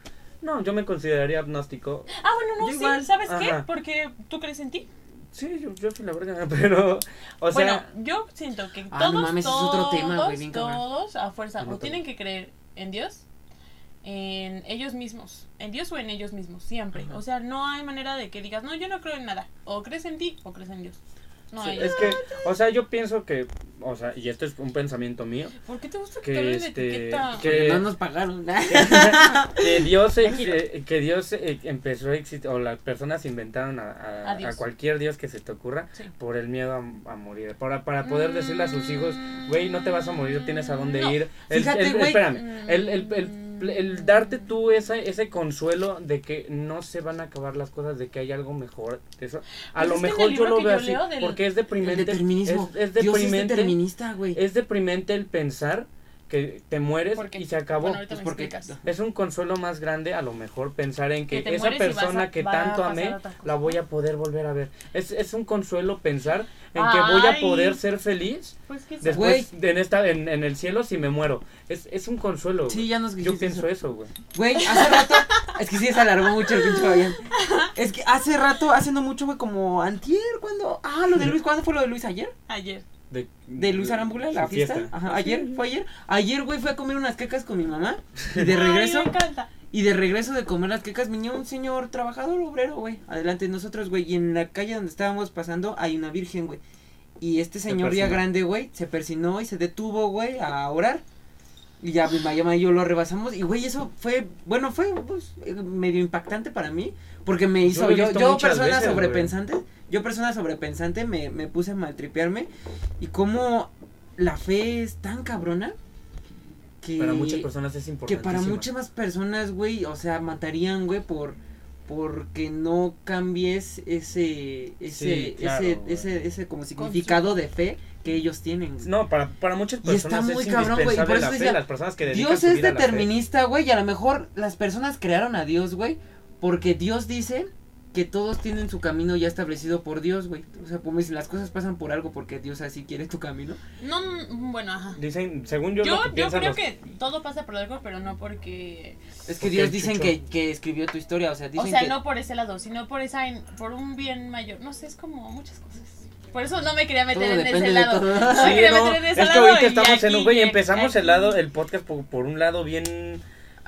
[0.41, 2.05] No, yo me consideraría agnóstico.
[2.23, 3.05] Ah, bueno, no, Yo sí, igual.
[3.05, 3.53] ¿sabes qué?
[3.67, 4.87] Porque tú crees en ti.
[5.31, 6.99] Sí, yo, yo soy la verga, pero,
[7.39, 10.73] o bueno, yo siento que Ah, no todos, es todos, otro tema, güey, bien cabrón.
[10.75, 13.25] todos a fuerza o tienen que creer en Dios,
[14.03, 17.03] en ellos mismos, en Dios o en ellos mismos, siempre.
[17.03, 17.17] Ajá.
[17.17, 19.47] O sea, no hay manera de que digas, no, yo no creo en nada.
[19.65, 20.95] O crees en ti o crees en Dios.
[21.51, 21.79] No sí, hay.
[21.79, 22.09] es que,
[22.45, 23.47] o sea, yo pienso que,
[23.81, 26.67] o sea, y esto es un pensamiento mío, ¿Por qué te gusta que, de este,
[26.69, 27.37] etiqueta?
[27.41, 28.45] que- No nos pagaron.
[29.55, 34.31] que Dios eh, que Dios eh, empezó a existir o las personas inventaron a, a-
[34.31, 34.53] A Dios.
[34.53, 36.03] a cualquier Dios que se te ocurra Sí.
[36.17, 36.77] por el miedo a,
[37.11, 39.15] a morir para para poder decirle a sus hijos
[39.47, 41.11] güey no te vas a morir tienes a dónde No.
[41.11, 42.07] ir el, Fíjate, el- güey.
[42.07, 43.48] espérame el, el, el, Mm.
[43.61, 47.97] El darte tú ese ese consuelo de que no se van a acabar las cosas
[47.97, 49.41] de que hay algo mejor eso
[49.73, 52.69] a Pues lo mejor el yo lo veo así del- porque es El deprimente determinismo.
[52.75, 54.35] es, es Dios es deprimente determinista, güey.
[54.37, 55.85] es deprimente el pensar
[56.29, 58.49] que te mueres y se acabó Bueno, Pues porque-
[58.85, 62.43] es un consuelo más grande a lo mejor pensar en que, esa persona a- que
[62.43, 64.69] tanto amé la voy a poder volver a ver.
[64.93, 66.45] Es, es un consuelo pensar
[66.75, 70.43] en que voy a poder ser feliz Pues que después de en esta en, en
[70.43, 71.41] el cielo si me muero.
[71.67, 72.69] Es, es un consuelo.
[72.69, 73.87] Sí, ya nos Yo dijiste pienso eso.
[73.89, 74.09] eso, güey.
[74.37, 75.15] Güey, hace rato.
[75.59, 77.13] es que sí, se alargó mucho el pinche Fabián.
[77.75, 80.79] Es que hace rato, hace no mucho, güey, como antier, cuando.
[80.83, 82.05] Ah, lo de Luis, ¿cuándo fue lo de Luis?
[82.05, 82.29] ¿Ayer?
[82.47, 82.83] ayer.
[83.11, 84.87] De, De Luis Arámbula, la fiesta.
[84.91, 85.85] Ajá, ayer, fue ayer.
[86.07, 87.97] Ayer, güey, fui a comer unas quecas con mi mamá.
[88.35, 88.99] Y de regreso.
[88.99, 89.49] Ay, me encanta.
[89.71, 92.99] Y de regreso de comer las quecas venía un señor trabajador obrero, güey.
[93.07, 94.03] Adelante de nosotros, güey.
[94.11, 96.59] Y en la calle donde estábamos pasando hay una virgen, güey.
[97.19, 101.01] Y este señor ya grande, güey, se persinó y se detuvo, güey, a orar.
[101.81, 103.35] Y ya mi mamá y yo lo rebasamos.
[103.35, 106.93] Y, güey, eso fue, bueno, fue pues, eh, medio impactante para mí.
[107.25, 109.53] Porque me hizo, yo, persona veces, sobrepensante,
[109.91, 112.47] yo persona sobrepensante me, me puse a maltripearme.
[112.99, 113.69] Y cómo
[114.17, 115.73] la fe es tan cabrona.
[116.81, 118.23] Que Para muchas personas es que importante.
[118.23, 121.33] para muchas más personas, güey, o sea, matarían, güey, por
[121.89, 128.13] porque no cambies ese ese Sí, claro, ese, ese ese como significado de fe que
[128.13, 128.75] ellos tienen.
[128.75, 128.87] güey.
[128.87, 131.51] No, para, para muchas Y está personas muy es cabrón, güey, por eso la fe,
[131.51, 135.45] las personas que Dios es determinista, güey, y a lo mejor las personas crearon a
[135.45, 135.97] Dios, güey,
[136.39, 137.47] porque Dios dice
[137.93, 140.43] que todos tienen su camino ya establecido por Dios, güey.
[140.63, 143.55] O sea, dicen, las cosas pasan por algo porque Dios así quiere tu camino.
[143.81, 144.95] No, mm, bueno, ajá.
[144.99, 147.99] Dicen, según yo, Yo, lo que yo creo los- que todo pasa por algo, pero
[147.99, 148.95] no porque...
[149.27, 151.87] Es que Dios dicen que, que escribió tu historia, o sea, dicen o sea, que
[151.87, 153.23] no por ese lado, sino por esa
[153.57, 154.59] por un bien mayor.
[154.61, 155.81] No sé, es como muchas cosas.
[156.31, 157.99] Por eso no me quería meter Todo en ese de lado.
[158.01, 158.19] todo.
[158.19, 160.15] No me Sí, quería no, meter en ese es que lado ahorita y estamos en
[160.15, 163.19] un güey, y empezamos el lado, el podcast por, por un lado bien,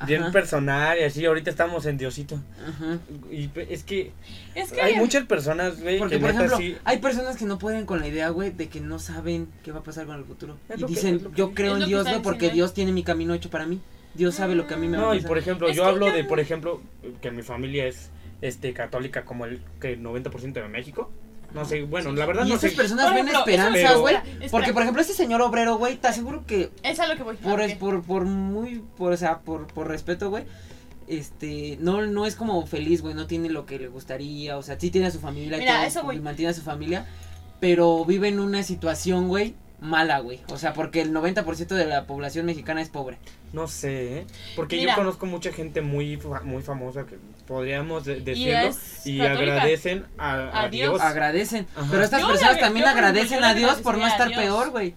[0.07, 2.39] bien personal y así, ahorita estamos en Diosito.
[2.67, 2.97] Ajá.
[3.31, 4.11] Y es que
[4.55, 6.75] Es que hay muchas personas, güey, Porque, que por ejemplo, sí.
[6.83, 9.79] hay personas que no pueden con la idea, güey, de que no saben qué va
[9.79, 10.57] a pasar con el futuro.
[10.69, 12.49] Es y dicen, que- yo creo en Dios, güey, porque.
[12.49, 13.79] Dios tiene mi camino hecho para mí.
[14.13, 15.27] Dios sabe lo que a mí me va a No, y pasar.
[15.29, 16.81] por ejemplo, Es yo hablo yo de, no- por ejemplo,
[17.21, 18.09] que mi familia es
[18.41, 21.11] este católica como el que 90% de México.
[21.53, 22.77] No sé, bueno, la verdad y no esas sé.
[22.77, 24.15] personas Por ven ejemplo, esperanza, pero- güey.
[24.51, 27.35] Porque, por ejemplo, ese señor obrero, güey, te aseguro que Es a lo que voy.
[27.37, 30.45] por, es- por, por muy, por, o sea, por, por respeto, güey,
[31.07, 34.79] este, no, no es como feliz, güey, no tiene lo que le gustaría, o sea,
[34.79, 37.05] sí tiene a su familia y Mira, todo, eso mantiene a su familia,
[37.59, 42.05] pero vive en una situación, güey, mala, güey, o sea, porque el 90% de la
[42.05, 43.17] población mexicana es pobre.
[43.51, 44.25] No sé, ¿eh?
[44.55, 44.93] porque Mira.
[44.93, 47.17] yo conozco mucha gente muy fa- muy famosa que
[47.51, 50.91] podríamos de- Y decirlo es y, agradecen a, a A Dios.
[50.93, 51.01] Dios.
[51.01, 51.87] Agradecen, Ajá.
[51.91, 54.39] pero estas Yo personas también agradecen a Dios por no estar Dios.
[54.39, 54.95] peor, güey.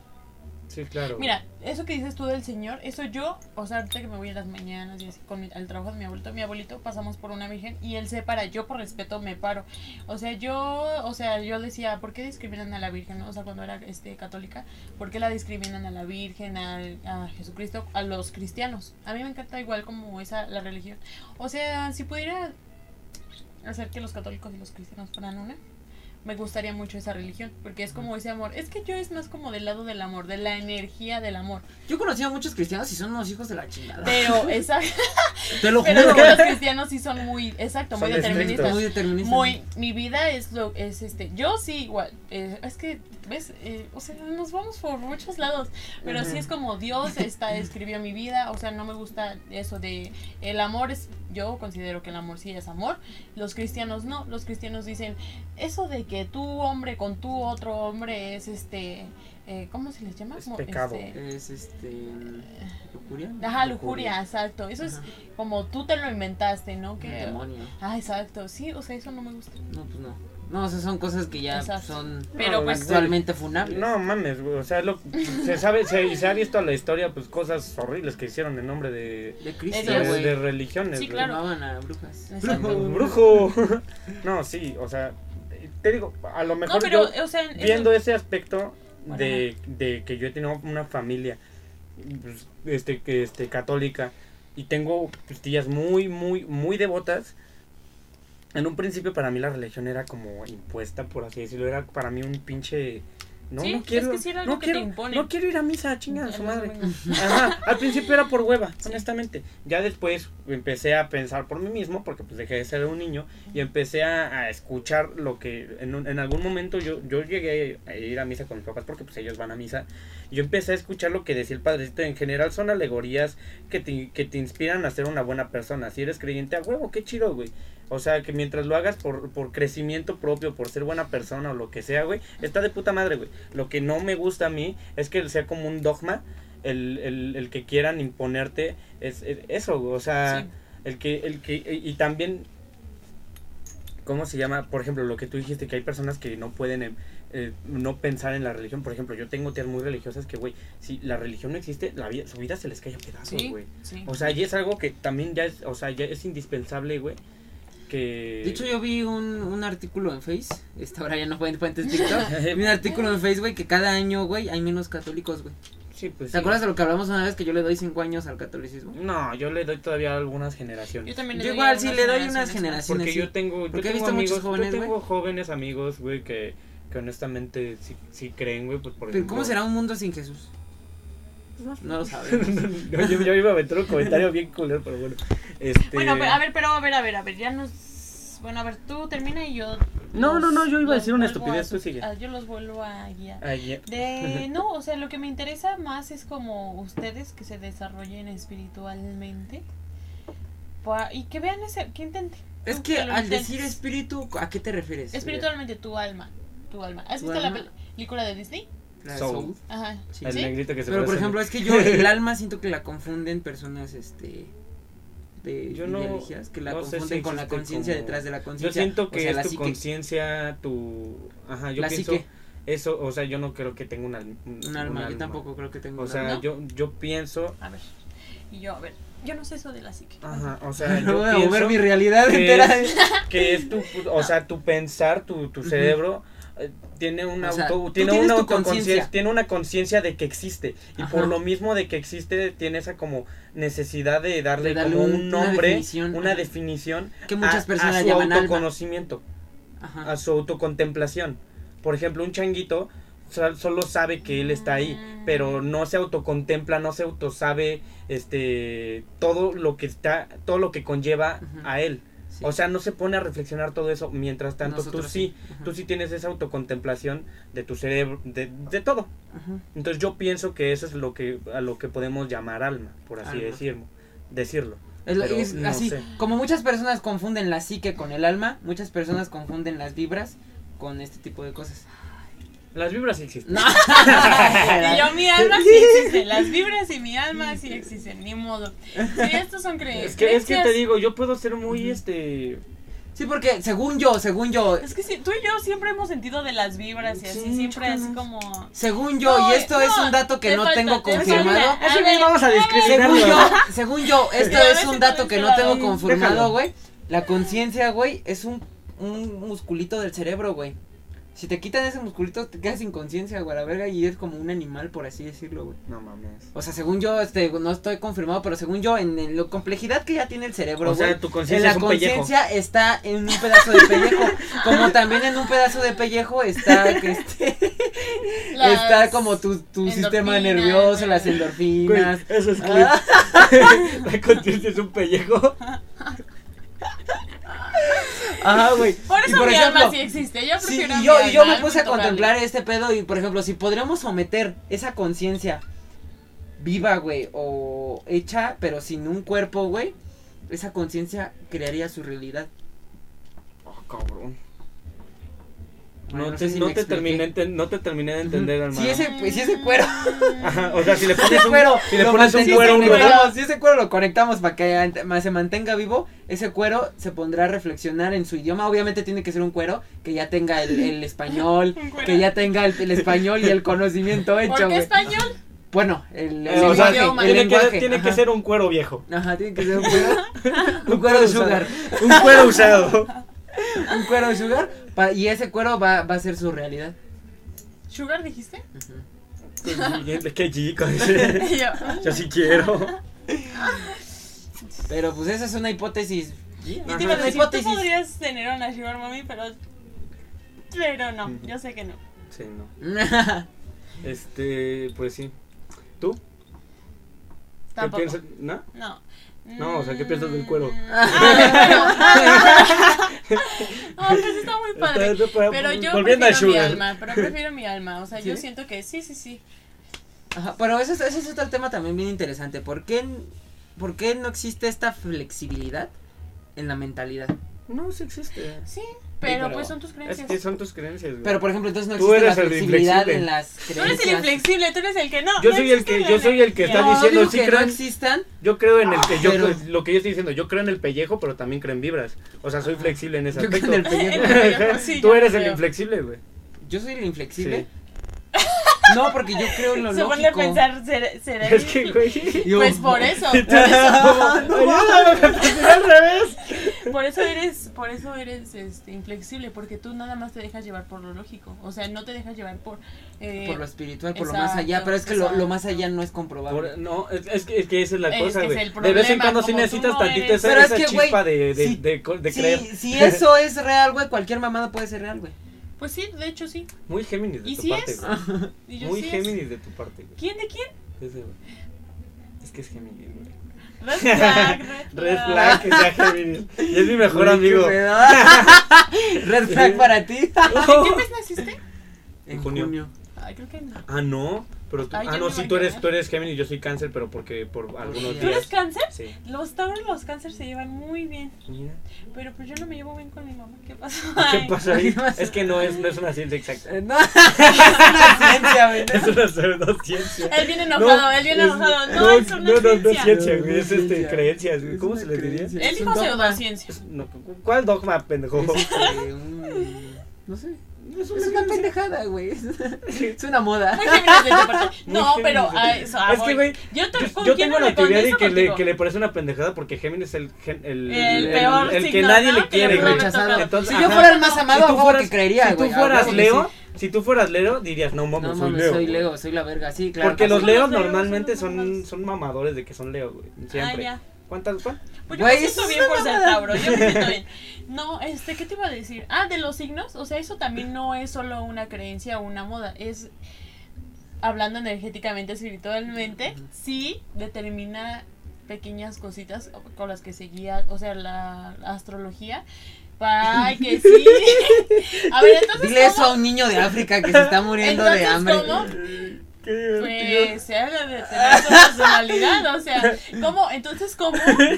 [0.75, 1.19] Sí, claro.
[1.21, 4.31] Mira, eso que dices tú del Señor, eso yo, o sea, ahorita que me voy
[4.31, 7.17] a las mañanas y así con mi- al trabajo de mi abuelito, mi abuelito pasamos
[7.17, 9.65] por una virgen y él se para, yo por respeto me paro.
[10.09, 13.19] O sea, yo, o sea, yo decía, ¿por qué discriminan a la virgen?
[13.19, 13.29] no?
[13.29, 14.65] O sea, cuando era este católica,
[14.99, 18.95] ¿por qué la discriminan a la virgen, a, Jesucristo, a los cristianos?
[19.05, 20.99] A mí me encanta igual como esa la religión.
[21.39, 22.51] O sea, si pudiera
[23.65, 25.55] hacer que los católicos y los cristianos fueran una,
[26.25, 28.53] me gustaría mucho esa religión, porque es como ese amor.
[28.55, 31.63] Es que yo es más como del lado del amor, de la energía del amor.
[31.89, 34.05] Yo he conocido a muchos cristianos y son unos hijos de la chingada.
[34.05, 34.89] Pero, exacto,
[35.61, 36.15] Te lo pero juro.
[36.15, 38.73] que los cristianos sí son muy, exacto, muy deterministas.
[38.73, 39.31] Muy deterministas.
[39.31, 43.89] Muy, mi vida es lo, es este, yo sí igual, eh, es que, ves, Eh,
[43.95, 45.69] o sea, nos vamos por muchos lados,
[46.05, 49.79] pero sí es como Dios está, escribió mi vida, o sea, no me gusta eso
[49.79, 52.99] de, el amor es, yo considero que el amor sí es amor,
[53.37, 55.17] los cristianos no, los cristianos dicen,
[55.57, 59.07] eso de que tu hombre con tu otro hombre es este,
[59.47, 60.39] eh, ¿cómo se les llama?
[60.39, 60.95] Es pecado.
[60.95, 61.91] este, Es este.
[62.93, 63.33] ¿Lujuria?
[63.43, 63.67] Ajá, Lujuria.
[63.67, 64.69] lujuria, exacto.
[64.69, 65.01] Eso es
[65.37, 66.99] como tú te lo inventaste, ¿no?
[66.99, 67.65] Que, demonio.
[67.81, 68.49] ah, exacto.
[68.49, 69.53] Sí, o sea, eso no me gusta.
[69.75, 70.35] No, pues no.
[70.51, 71.95] No, o sea, son cosas que ya Exacto.
[71.95, 73.79] son Pero No, pues actualmente funables.
[73.79, 74.57] No mames, güey.
[74.57, 75.01] O sea, lo,
[75.45, 78.67] se sabe, se, se ha visto a la historia, pues cosas horribles que hicieron en
[78.67, 81.01] nombre de, De Cristo, de, religiones.
[81.01, 81.35] Sí, claro.
[81.35, 82.31] Quemaban a brujas.
[82.31, 82.79] Exacto.
[82.91, 83.53] Brujo.
[84.25, 85.13] No, sí, o sea,
[85.85, 88.73] te digo, a lo mejor no, pero, yo o sea, eso- viendo ese aspecto
[89.05, 91.37] de, de que yo he tenido una familia
[92.23, 94.11] pues, este que este católica
[94.57, 97.35] y tengo pues, tías muy muy muy devotas
[98.55, 102.11] en un principio para mí la religión era como impuesta por así decirlo era para
[102.11, 103.03] mí un pinche
[103.55, 105.49] no Sí, no es quiero que sí era algo no que te quiero no quiero
[105.49, 106.73] ir a misa chinga a su madre.
[107.13, 109.43] Ajá, al principio era por hueva, honestamente.
[109.65, 113.27] Ya después empecé a pensar por mí mismo, porque pues dejé de ser un niño,
[113.55, 117.79] y empecé a, a escuchar lo que en, un- en algún momento yo, yo llegué
[117.87, 119.87] a ir a misa con mis papás, porque pues ellos van a misa,
[120.31, 122.03] y yo empecé a escuchar lo que decía el padrecito.
[122.03, 123.37] En general son alegorías
[123.71, 125.91] que te, que te inspiran a ser una buena persona.
[125.91, 127.51] Si eres creyente, a huevo, qué chido, güey.
[127.91, 131.55] O sea, que mientras lo hagas por, por crecimiento propio, por ser buena persona o
[131.55, 133.29] lo que sea, güey, está de puta madre, güey.
[133.53, 136.23] Lo que no me gusta a mí es que sea como un dogma
[136.63, 140.49] el, el, el que quieran imponerte es, es eso, güey, o sea, Sí.
[140.85, 142.45] el que, el que, y, y también,
[144.05, 144.69] ¿cómo se llama?
[144.71, 146.91] Por ejemplo, lo que tú dijiste, que hay personas que no pueden eh,
[147.33, 150.55] eh, no pensar en la religión, por ejemplo, yo tengo tías muy religiosas que, güey,
[150.81, 153.49] si la religión no existe, la vida, su vida se les cae a pedazos, Sí,
[153.51, 153.65] güey.
[153.83, 154.05] sí.
[154.07, 157.17] O sea, y es algo que también ya es, o sea, ya es indispensable, güey,
[157.95, 158.43] que...
[158.45, 160.49] De hecho, yo vi un, un artículo en Face.
[160.79, 162.29] Esta ahora ya no pueden fuentes TikTok.
[162.57, 165.55] vi un artículo en Face, güey, que cada año, güey, hay menos católicos, güey.
[165.95, 166.41] sí, pues, ¿Te sí.
[166.41, 168.93] acuerdas de lo que hablamos una vez que yo le doy cinco años al catolicismo?
[169.01, 171.11] No, yo le doy todavía algunas generaciones.
[171.11, 172.87] Yo también le Yo doy igual sí le doy unas generaciones.
[173.05, 173.19] Porque sí.
[173.21, 175.07] yo tengo, yo Porque he tengo visto muchos amigos, jóvenes, yo tengo güey.
[175.07, 176.55] jóvenes amigos, güey, que,
[176.91, 179.35] que honestamente sí, sí creen, güey, pues por Pero ejemplo.
[179.37, 180.49] ¿cómo será un mundo sin Jesús?
[181.83, 182.49] No lo sabemos.
[182.91, 185.15] No, yo, yo iba a meter un comentario bien culero, pero bueno.
[185.61, 185.91] Este...
[185.97, 187.71] Bueno, a ver, pero a ver, a ver, a ver, ya nos...
[188.43, 189.79] Bueno, a ver, tú termina y yo...
[190.13, 192.03] No, los- no, no, yo iba a decir una estupidez, a tú sigue.
[192.03, 193.41] ah, yo los vuelvo a guiar.
[193.59, 193.79] Ya.
[193.81, 198.29] De, no, o sea, lo que me interesa más es como ustedes que se desarrollen
[198.29, 199.63] espiritualmente
[200.85, 202.39] pa- y que vean ese, que intenten.
[202.67, 203.31] Es que al intentes.
[203.49, 205.15] decir espíritu, ¿a qué te refieres?
[205.15, 206.31] Espiritualmente tu alma,
[206.71, 207.03] tu alma.
[207.09, 207.65] ¿Has ¿Tu visto la alma?
[207.97, 208.69] película de Disney?
[209.05, 209.33] La Soul.
[209.45, 209.55] soul.
[209.69, 209.99] Ajá.
[210.11, 210.25] Sí.
[210.25, 210.43] El ¿Sí?
[210.43, 213.41] negrito que se Pero por ejemplo, es que yo el alma siento que la confunden
[213.41, 214.47] personas, este...
[215.43, 218.31] De Yo no- religiosas, que la no confunden si con la conciencia como- detrás de
[218.31, 218.83] la Yo conciencia.
[218.83, 221.19] siento o que sea, la es tu conciencia, tu...
[221.49, 222.13] Ajá, yo La pienso...
[222.13, 222.25] psique.
[222.67, 225.71] Eso, o sea, yo no creo que tenga un, al- Un alma, yo tampoco creo
[225.71, 226.35] que tenga O un sea, alma.
[226.37, 226.41] ¿No?
[226.41, 227.55] yo, yo pienso...
[227.61, 227.81] A ver.
[228.51, 228.95] Y yo, a ver,
[229.27, 230.17] yo no sé eso de la psique.
[230.23, 232.79] Ajá, o sea, No yo voy a mover mi realidad que entera.
[232.79, 232.97] es,
[233.29, 236.23] que es tu, o sea, tu pensar, tu, tu cerebro
[236.99, 240.75] tiene una O sea, auto, tú tiene una autoconciencia, tiene una conciencia de que existe
[240.97, 241.11] y Ajá.
[241.11, 245.05] por lo mismo de que existe tiene esa como necesidad de darle, De darle como
[245.07, 249.23] un- un una nombre, definición, una definición Que muchas a- personas a su llaman autoconocimiento,
[249.81, 250.13] Ajá.
[250.13, 251.39] a su autocontemplación.
[251.83, 252.89] Por ejemplo, un changuito
[253.31, 259.05] so- solo sabe que él está ahí, pero no se autocontempla, no se autosabe este
[259.19, 262.01] todo lo que está todo lo que conlleva a él.
[262.39, 262.45] Sí.
[262.45, 265.35] O sea, no se pone a reflexionar todo eso, mientras tanto Nosotros tú sí,
[265.65, 269.07] tú sí tienes esa autocontemplación de tu cerebro, de, de todo.
[269.35, 269.59] Ajá.
[269.77, 273.21] Entonces yo pienso que eso es lo que a lo que podemos llamar alma, por
[273.21, 273.43] así Alma.
[273.45, 273.85] decirlo,
[274.31, 274.77] decirlo.
[275.07, 276.03] Es, lo- Pero es no así, sé.
[276.17, 280.37] como muchas personas confunden la psique con el alma, muchas personas confunden las vibras
[280.79, 281.87] con este tipo de cosas.
[282.75, 283.55] Las vibras sí existen.
[283.55, 283.61] No.
[284.95, 286.25] Y yo, mi alma sí existe.
[286.25, 288.23] Las vibras y mi alma sí existen.
[288.25, 288.73] Ni modo.
[288.95, 291.91] Sí, estos son cre Es que es que te creencias- digo, yo puedo ser muy
[291.91, 292.59] este
[293.15, 296.43] Sí, porque según yo, según yo, Es que sí, tú y yo siempre hemos sentido
[296.43, 298.41] de las vibras y así, Sí, siempre así como...
[298.73, 301.61] según yo, No, y esto es un dato que te no falta, tengo te confirmado.
[301.61, 301.87] falta.
[301.87, 303.15] Eso bien vamos a discriminarlo.
[303.15, 306.75] Según yo, según yo, esto es un dato que no tengo confirmado, güey.
[307.09, 308.61] La conciencia, güey, es un,
[308.99, 310.75] un musculito del cerebro, güey.
[311.35, 314.37] Si te quitan ese musculito, te quedas sin conciencia, güey, la verga, y es como
[314.37, 315.77] un animal, por así decirlo, güey.
[315.89, 316.31] No mames.
[316.53, 320.05] O sea, según yo, este, no estoy confirmado, pero según yo, en, en la complejidad
[320.05, 322.17] que ya tiene el cerebro, O sea, tu en conciencia la es un pellejo.
[322.19, 324.23] conciencia está en un pedazo de pellejo,
[324.63, 327.59] como también en un pedazo de pellejo está, que este,
[328.55, 332.21] Las está como tu, tu sistema nervioso, las Güey, endorfinas.
[332.29, 333.01] eso es Ah.
[333.51, 334.07] clip.
[334.13, 335.57] La conciencia es un pellejo.
[338.43, 338.93] Ajá, güey.
[338.95, 340.47] Por Y eso mi alma sí existe.
[340.47, 343.03] Yo Sí, a mi yo, y alma, yo me puse a contemplar este pedo y,
[343.03, 345.61] por ejemplo, si podríamos someter esa conciencia
[346.61, 349.95] viva, güey, o hecha, pero sin un cuerpo, güey,
[350.51, 352.49] esa conciencia crearía su realidad.
[353.65, 354.44] Oh, cabrón.
[356.15, 358.81] No, te, si no, terminé, no te terminé de entender, hermano.
[358.81, 359.85] Si ese, pues, si ese cuero,
[360.45, 363.59] Ajá, o sea, si le pones un, cuero, si le pones un cuero si ese
[363.59, 368.25] cuero lo conectamos para que se mantenga vivo, ese cuero se pondrá a reflexionar en
[368.25, 368.69] su idioma.
[368.69, 371.75] Obviamente tiene que ser un cuero que ya tenga el, el español,
[372.07, 375.37] que ya tenga el, el español y el conocimiento hecho, ¿Por qué español?
[375.75, 379.05] Bueno, el, el Eh, o sea, el tiene, que, tiene que ser un cuero viejo.
[379.11, 380.07] Ajá, tiene que ser un cuero,
[380.87, 381.67] un cuero de sugar,
[382.01, 383.07] Un cuero usado.
[383.97, 386.95] Un cuero de sugar, pa- y ese cuero va, va a ser su realidad.
[387.89, 388.63] ¿Sugar dijiste?
[390.35, 390.85] Qué chico.
[390.89, 392.87] yo, Yo sí quiero.
[394.89, 396.33] Pero pues esa es una hipótesis.
[396.65, 397.67] Yo Ajá, te iba a una decir, tú hipótesis.
[397.73, 399.43] podrías tener una sugar mommy, pero...
[400.73, 401.95] Pero no, yo sé que no.
[402.31, 403.47] Sí, no.
[404.05, 405.31] Este, pues sí.
[406.01, 406.13] ¿Tú?
[406.13, 406.21] ¿Qué
[407.77, 407.97] Tampoco.
[408.03, 408.23] piensas?
[408.41, 408.63] ¿No?
[408.75, 409.01] No.
[409.45, 410.71] No, o sea, ¿qué piensas del cuero?
[410.91, 412.31] Ah.
[413.97, 415.13] No, pues está muy padre.
[415.13, 416.71] Está- está- Pero yo volviendo a prefiero mi Sugar.
[416.71, 418.03] alma, pero prefiero mi alma.
[418.03, 419.41] O sea, yo siento que sí, sí, sí.
[420.35, 422.61] Pero pero ese, es- ese es otro tema también bien interesante.
[422.61, 423.05] ¿Por qué,
[423.79, 425.89] ¿Por qué no existe esta flexibilidad
[426.57, 427.29] en la mentalidad?
[427.69, 428.61] No, sí existe.
[428.67, 428.83] Sí,
[429.25, 430.27] pero, pero pues son tus Es creencias.
[430.29, 431.23] que son tus creencias, güey.
[431.25, 433.19] Pero por ejemplo, entonces no Tú existe la eres el flexibilidad inflexible.
[433.19, 433.87] en las Tú creencias.
[433.87, 435.33] eres el inflexible, tú eres el que no.
[435.43, 437.61] Yo no soy el que- yo soy el que está No, diciendo, sí que creo
[437.61, 438.23] no existan.
[438.43, 440.69] Yo creo en el que yo Pero- lo que yo estoy diciendo, yo creo en
[440.69, 442.17] el pellejo, pero también creo en vibras.
[442.43, 443.75] O sea, soy flexible en ese Yo creo aspecto.
[443.75, 444.25] en el pellejo.
[444.25, 445.53] En el pellejo, sí, Tú eres el creo.
[445.53, 446.19] inflexible, güey.
[446.69, 447.61] Yo soy el inflexible.
[447.61, 447.67] Sí.
[448.95, 450.41] No, porque yo creo en lo Se pone a lógico.
[450.41, 452.11] pensar, ¿seré, será Es que, güey.
[452.55, 456.37] Pues por eso, por eso, pusiste al revés.
[456.91, 460.85] Por eso eres, por eso eres este, inflexible, porque tú nada más te dejas llevar
[460.85, 462.79] por lo lógico, o sea, no te dejas llevar por,
[463.21, 464.83] eh, Por lo espiritual, por lo más allá.
[464.85, 466.71] Pero es que lo, lo más allá no es comprobable.
[466.71, 468.71] Por- no, es, es que, es que esa es la Es cosa, güey.
[468.71, 471.07] De vez en cuando sí necesitas no tantito eres- esa, Pero es esa que, güey,
[471.07, 472.61] chispa de, de, de, co- de si, creer.
[472.77, 475.33] si eso es real, güey, cualquier mamada puede ser real, güey.
[475.79, 476.67] Pues sí, de hecho sí.
[476.89, 478.01] Muy Géminis de ¿Y tu si parte, es?
[478.01, 478.85] güey.
[478.87, 479.11] Muy sí es.
[479.11, 480.17] Géminis de tu parte, güey.
[480.17, 480.69] ¿Quién de quién?
[481.01, 481.35] Ese, güey.
[482.43, 483.34] Es que es Géminis, güey.
[483.85, 484.61] Red flag,
[484.95, 486.45] Red flag que sea Géminis.
[486.59, 487.69] Y es mi mejor Güey, amigo.
[489.27, 490.17] Red flag para ti.
[490.19, 491.61] ¿En qué mes naciste?
[492.27, 492.89] En junio.
[493.17, 493.77] Ay, creo que no.
[493.87, 494.47] Ah, no.
[494.75, 497.09] Pero tú, Ay, ah, no, sí, tú eres, tú eres Géminis, yo soy cáncer, pero
[497.09, 498.33] porque por algunos ¿Tú ¿Tú días.
[498.39, 498.83] eres cáncer?
[498.91, 499.15] Sí.
[499.29, 501.31] Los tauros y los cáncer se llevan muy bien.
[501.47, 501.75] Mira.
[502.13, 503.57] Pero pues yo no me llevo bien con mi mamá.
[503.65, 504.09] ¿Qué pasó?
[504.33, 504.49] ¿Qué Ay.
[504.49, 504.93] pasa ahí?
[505.19, 506.77] Es que no es, no es una ciencia exacta.
[506.77, 508.85] Eh, No, es una ciencia, güey.
[508.93, 510.27] Es una pseudociencia.
[510.27, 511.87] Él viene enojado, él viene enojado.
[511.95, 513.05] No, es una no, no, no es ciencia.
[513.05, 513.59] ciencia, güey.
[513.61, 514.09] Es No, no es este, ciencia.
[514.11, 514.75] creencias, güey.
[514.75, 515.43] Es ¿Cómo se le diría?
[515.47, 516.75] Él Es dijo pseudociencia.
[516.91, 517.07] No,
[517.45, 518.41] ¿Cuál dogma, pendejo?
[518.43, 519.15] Es este,
[520.27, 520.57] No sé.
[521.01, 522.31] Es una pendejada, güey.
[522.89, 523.79] Es una moda.
[524.87, 527.61] No, pero a eso, a Es que, güey, Yo, te- Yo, ¿con yo quién tengo
[527.61, 530.61] la teoría de que le, que le parece una pendejada porque Géminis es el, gen-
[530.65, 532.41] el, El peor el que nadie ¿no?
[532.41, 532.95] le quiere, güey.
[532.95, 533.41] Rechazado.
[533.41, 536.51] Entonces, si yo fuera el más amado, Si fueras- que creería, Si tú fueras Leo,
[536.75, 536.79] sí.
[536.79, 538.73] si tú fueras Leo, dirías, no mames, No soy mames, Leo.
[538.75, 538.93] soy güey".
[538.93, 540.11] Leo, soy la verga, sí, claro.
[540.11, 543.27] Porque los Leos normalmente son son, mamadores de que son Leo, güey.
[543.39, 543.89] Ah, Siempre.
[544.29, 544.63] ¿Cuántas?
[544.63, 544.81] ¿Cuál?
[545.07, 546.33] Pues yo Güey, me siento bien por una ser mamada.
[546.35, 547.27] Tauro, yo me siento bien.
[547.69, 549.07] No, este, ¿qué te iba a decir?
[549.09, 552.45] Ah, de los signos, o sea, eso también no es solo una creencia o una
[552.45, 553.11] moda, es
[554.21, 558.05] hablando energéticamente, espiritualmente, sí determina
[558.49, 562.45] pequeñas cositas con las que se guía, o sea, la, la astrología.
[563.01, 564.07] Ay, que sí.
[565.13, 568.07] A ver, entonces, Dile eso a un niño de África que se está muriendo de
[568.07, 568.35] hambre.
[568.35, 568.65] ¿cómo?
[569.45, 570.27] Qué divertido.
[570.31, 573.51] Pues se habla de tener tu personalidad, o sea, ¿cómo?
[573.51, 574.17] Entonces, ¿cómo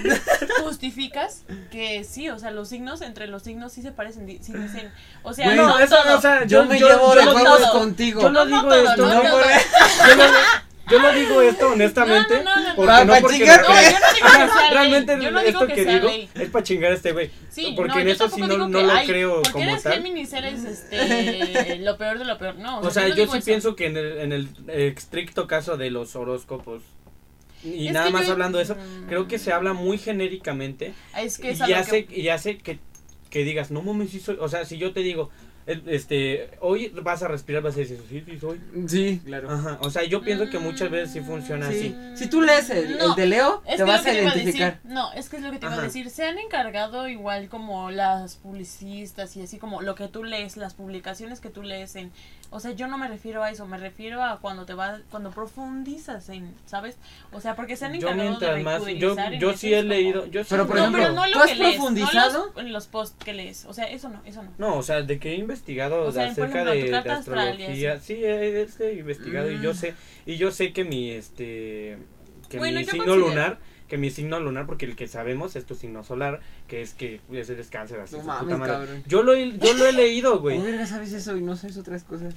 [0.63, 4.93] justificas que sí, o sea, los signos, entre los signos sí se parecen, sí dicen,
[5.23, 6.11] o sea, Güey, no, no, eso todo.
[6.13, 7.73] no, o sea, Yo, yo, me yo, llevo yo de no todo.
[7.73, 8.23] contigo.
[8.23, 9.41] yo No, no digo todo, esto, no no, por-
[10.17, 10.27] lo,
[10.91, 12.77] yo lo digo esto honestamente, No, no, no, no.
[12.77, 14.71] porque no porque No, yo no digo que sea ley.
[14.73, 16.29] Realmente Yo no digo esto que que, sea digo ley.
[16.35, 17.31] es para chingar a este güey.
[17.51, 19.93] Sí, porque no, en eso sí no, no lo creo porque como eres tal.
[19.95, 22.81] Géminis, eres este, lo peor de lo peor, no.
[22.81, 23.45] O sea, yo sí eso.
[23.45, 26.83] pienso que en el, en el estricto caso de los horóscopos,
[27.65, 29.09] y Es nada más yo- hablando de eso, Mm.
[29.09, 32.59] creo que se habla muy genéricamente Es que y es lo hace, que- y hace
[32.59, 32.79] que,
[33.31, 35.31] que digas, no mames, sí soy, o sea, si yo te digo,
[35.67, 38.61] este, hoy vas a respirar, vas a decir, sí, sí soy.
[38.87, 39.51] Sí, claro.
[39.51, 41.95] Ajá, o sea, yo pienso que muchas veces sí funciona Sí.
[42.13, 42.17] así.
[42.25, 44.75] Si tú lees el, No, el de Leo, Es te que vas a identificar.
[44.77, 46.09] decir, no, es que es lo que te iba a decir.
[46.11, 50.75] Se han encargado igual como las publicistas y así como lo que tú lees, las
[50.75, 52.13] publicaciones que tú lees en,
[52.51, 55.31] o sea, yo no me refiero a eso, me refiero a cuando te vas, cuando
[55.31, 56.97] profundizas en, ¿sabes?
[57.33, 59.59] O sea, porque se han Yo encargado mientras de más, yo, recudrizar en yo eso,
[59.59, 61.47] sí he como- leído, yo sí Pero, por no, ejemplo, pero no lo ¿tú has
[61.51, 62.39] que lees, profundizado?
[62.39, 64.51] no los, en los posts que lees, o sea, eso no, eso no.
[64.59, 68.01] No, o sea, de que he investigado O sea, por acerca ejemplo, de, de astrología,
[68.01, 69.77] sí, he, he investigado y yo Mm.
[69.77, 69.95] sé,
[70.27, 71.99] y yo sé que mi, este,
[72.49, 75.65] que Bueno, mi signo considero- lunar que mi signo lunar, porque el que sabemos es
[75.65, 78.17] tu signo solar, que es que es el cáncer, así.
[78.17, 78.73] No mames, puta madre.
[78.73, 79.03] cabrón.
[79.07, 80.57] Yo lo, he- yo lo he leído, güey.
[80.57, 82.35] ¿Cómo verga sabes eso y no sabes otras cosas?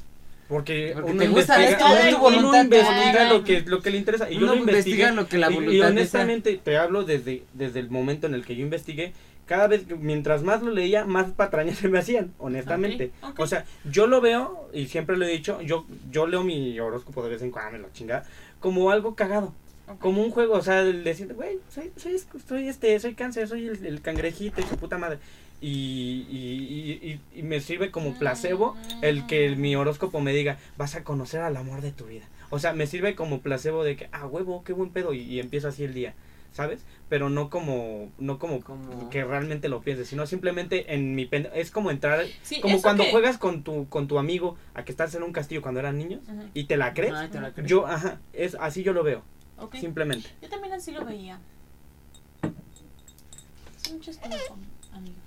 [0.48, 3.62] Porque, Porque uno te gusta investiga, esto, es tu uno voluntad, investiga cada lo que,
[3.62, 4.30] lo que le interesa.
[4.32, 4.80] Y yo Uno lo investigué.
[4.98, 8.44] investiga lo que la voluntad y, honestamente, te hablo desde, desde el momento en el
[8.46, 9.14] que yo investigué.
[9.46, 13.12] Cada vez, mientras más lo leía, más patrañas se me hacían, honestamente.
[13.38, 17.24] O sea, yo lo veo, y siempre lo he dicho, yo, yo leo mi horóscopo
[17.24, 18.26] de vez en cuando, me lo chingada,
[18.60, 19.54] como algo cagado.
[20.00, 23.68] Como un juego, o sea, el decir, güey, soy, soy, soy este, soy cáncer, soy
[23.68, 25.18] el, el cangrejito y su puta madre.
[25.62, 30.58] Y, y, y, y- y me sirve como placebo el que mi horóscopo me diga,
[30.78, 32.26] vas a conocer al amor de tu vida.
[32.50, 35.40] O sea, me sirve como placebo de que, ah, huevo, qué buen pedo, y, y
[35.40, 36.14] empiezo así el día,
[36.54, 36.80] ¿sabes?
[37.10, 41.50] Pero no como, no como, Como- que realmente lo pienses, sino simplemente en mi pen-
[41.54, 44.92] es como entrar, Sí, como cuando que- juegas con tu, con tu amigo a que
[44.94, 46.22] estás en un castillo cuando eran niños
[46.54, 47.14] y te la crees.
[47.14, 47.70] Ay, te la crees.
[47.70, 49.24] Yo, ajá, es así yo lo veo,
[49.80, 50.30] simplemente.
[50.42, 51.40] Yo también así lo veía.
[53.78, 54.60] Son muchas cosas con
[54.94, 55.18] amigos.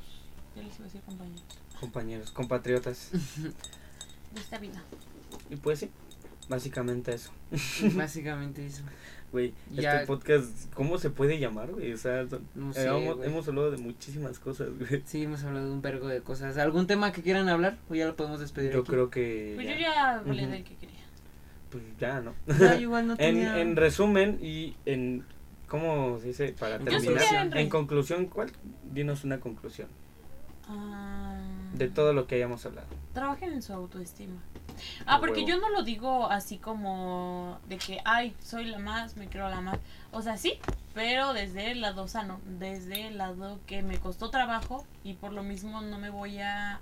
[0.56, 1.42] Yo les iba a decir compañeros.
[1.80, 3.10] Compañeros, compatriotas.
[3.12, 4.82] De esta vida.
[5.50, 5.90] Y pues sí,
[6.48, 7.30] básicamente eso.
[7.94, 8.82] Básicamente eso.
[9.32, 11.92] Güey, Ya- este podcast, ¿cómo se puede llamar, güey?
[11.92, 15.02] O sea, No eh, sé, hemos, hemos hablado de muchísimas cosas, güey.
[15.06, 16.59] Sí, hemos hablado de un vergo de cosas.
[16.59, 17.78] ¿Algún tema que quieran hablar?
[17.88, 18.72] ¿O ya lo podemos despedir?
[18.72, 18.90] Yo aquí?
[18.90, 19.52] creo que...
[19.56, 19.74] Pues ya.
[19.74, 20.52] yo ya hablé Ujú.
[20.52, 21.01] del que quería.
[21.72, 22.34] Pues ya, ¿no?
[22.58, 23.58] Ya, igual no En, tenía...
[23.60, 25.24] en resumen y en...
[25.66, 26.54] ¿Cómo se dice?
[26.58, 27.14] Para En terminar.
[27.14, 27.56] conclusión.
[27.56, 28.52] en conclusión, ¿cuál?
[28.92, 29.88] Dinos una conclusión
[30.68, 31.34] Ah,
[31.74, 32.86] de todo lo que hayamos hablado.
[33.14, 34.36] Trabajen en su autoestima.
[35.06, 35.48] Ah, porque huevo.
[35.48, 39.60] yo no lo digo así como de que, ay, soy la más, me creo la
[39.60, 39.78] más.
[40.12, 40.58] O sea, sí,
[40.94, 45.42] pero desde el lado sano, desde el lado que me costó trabajo y por lo
[45.42, 46.80] mismo no me voy a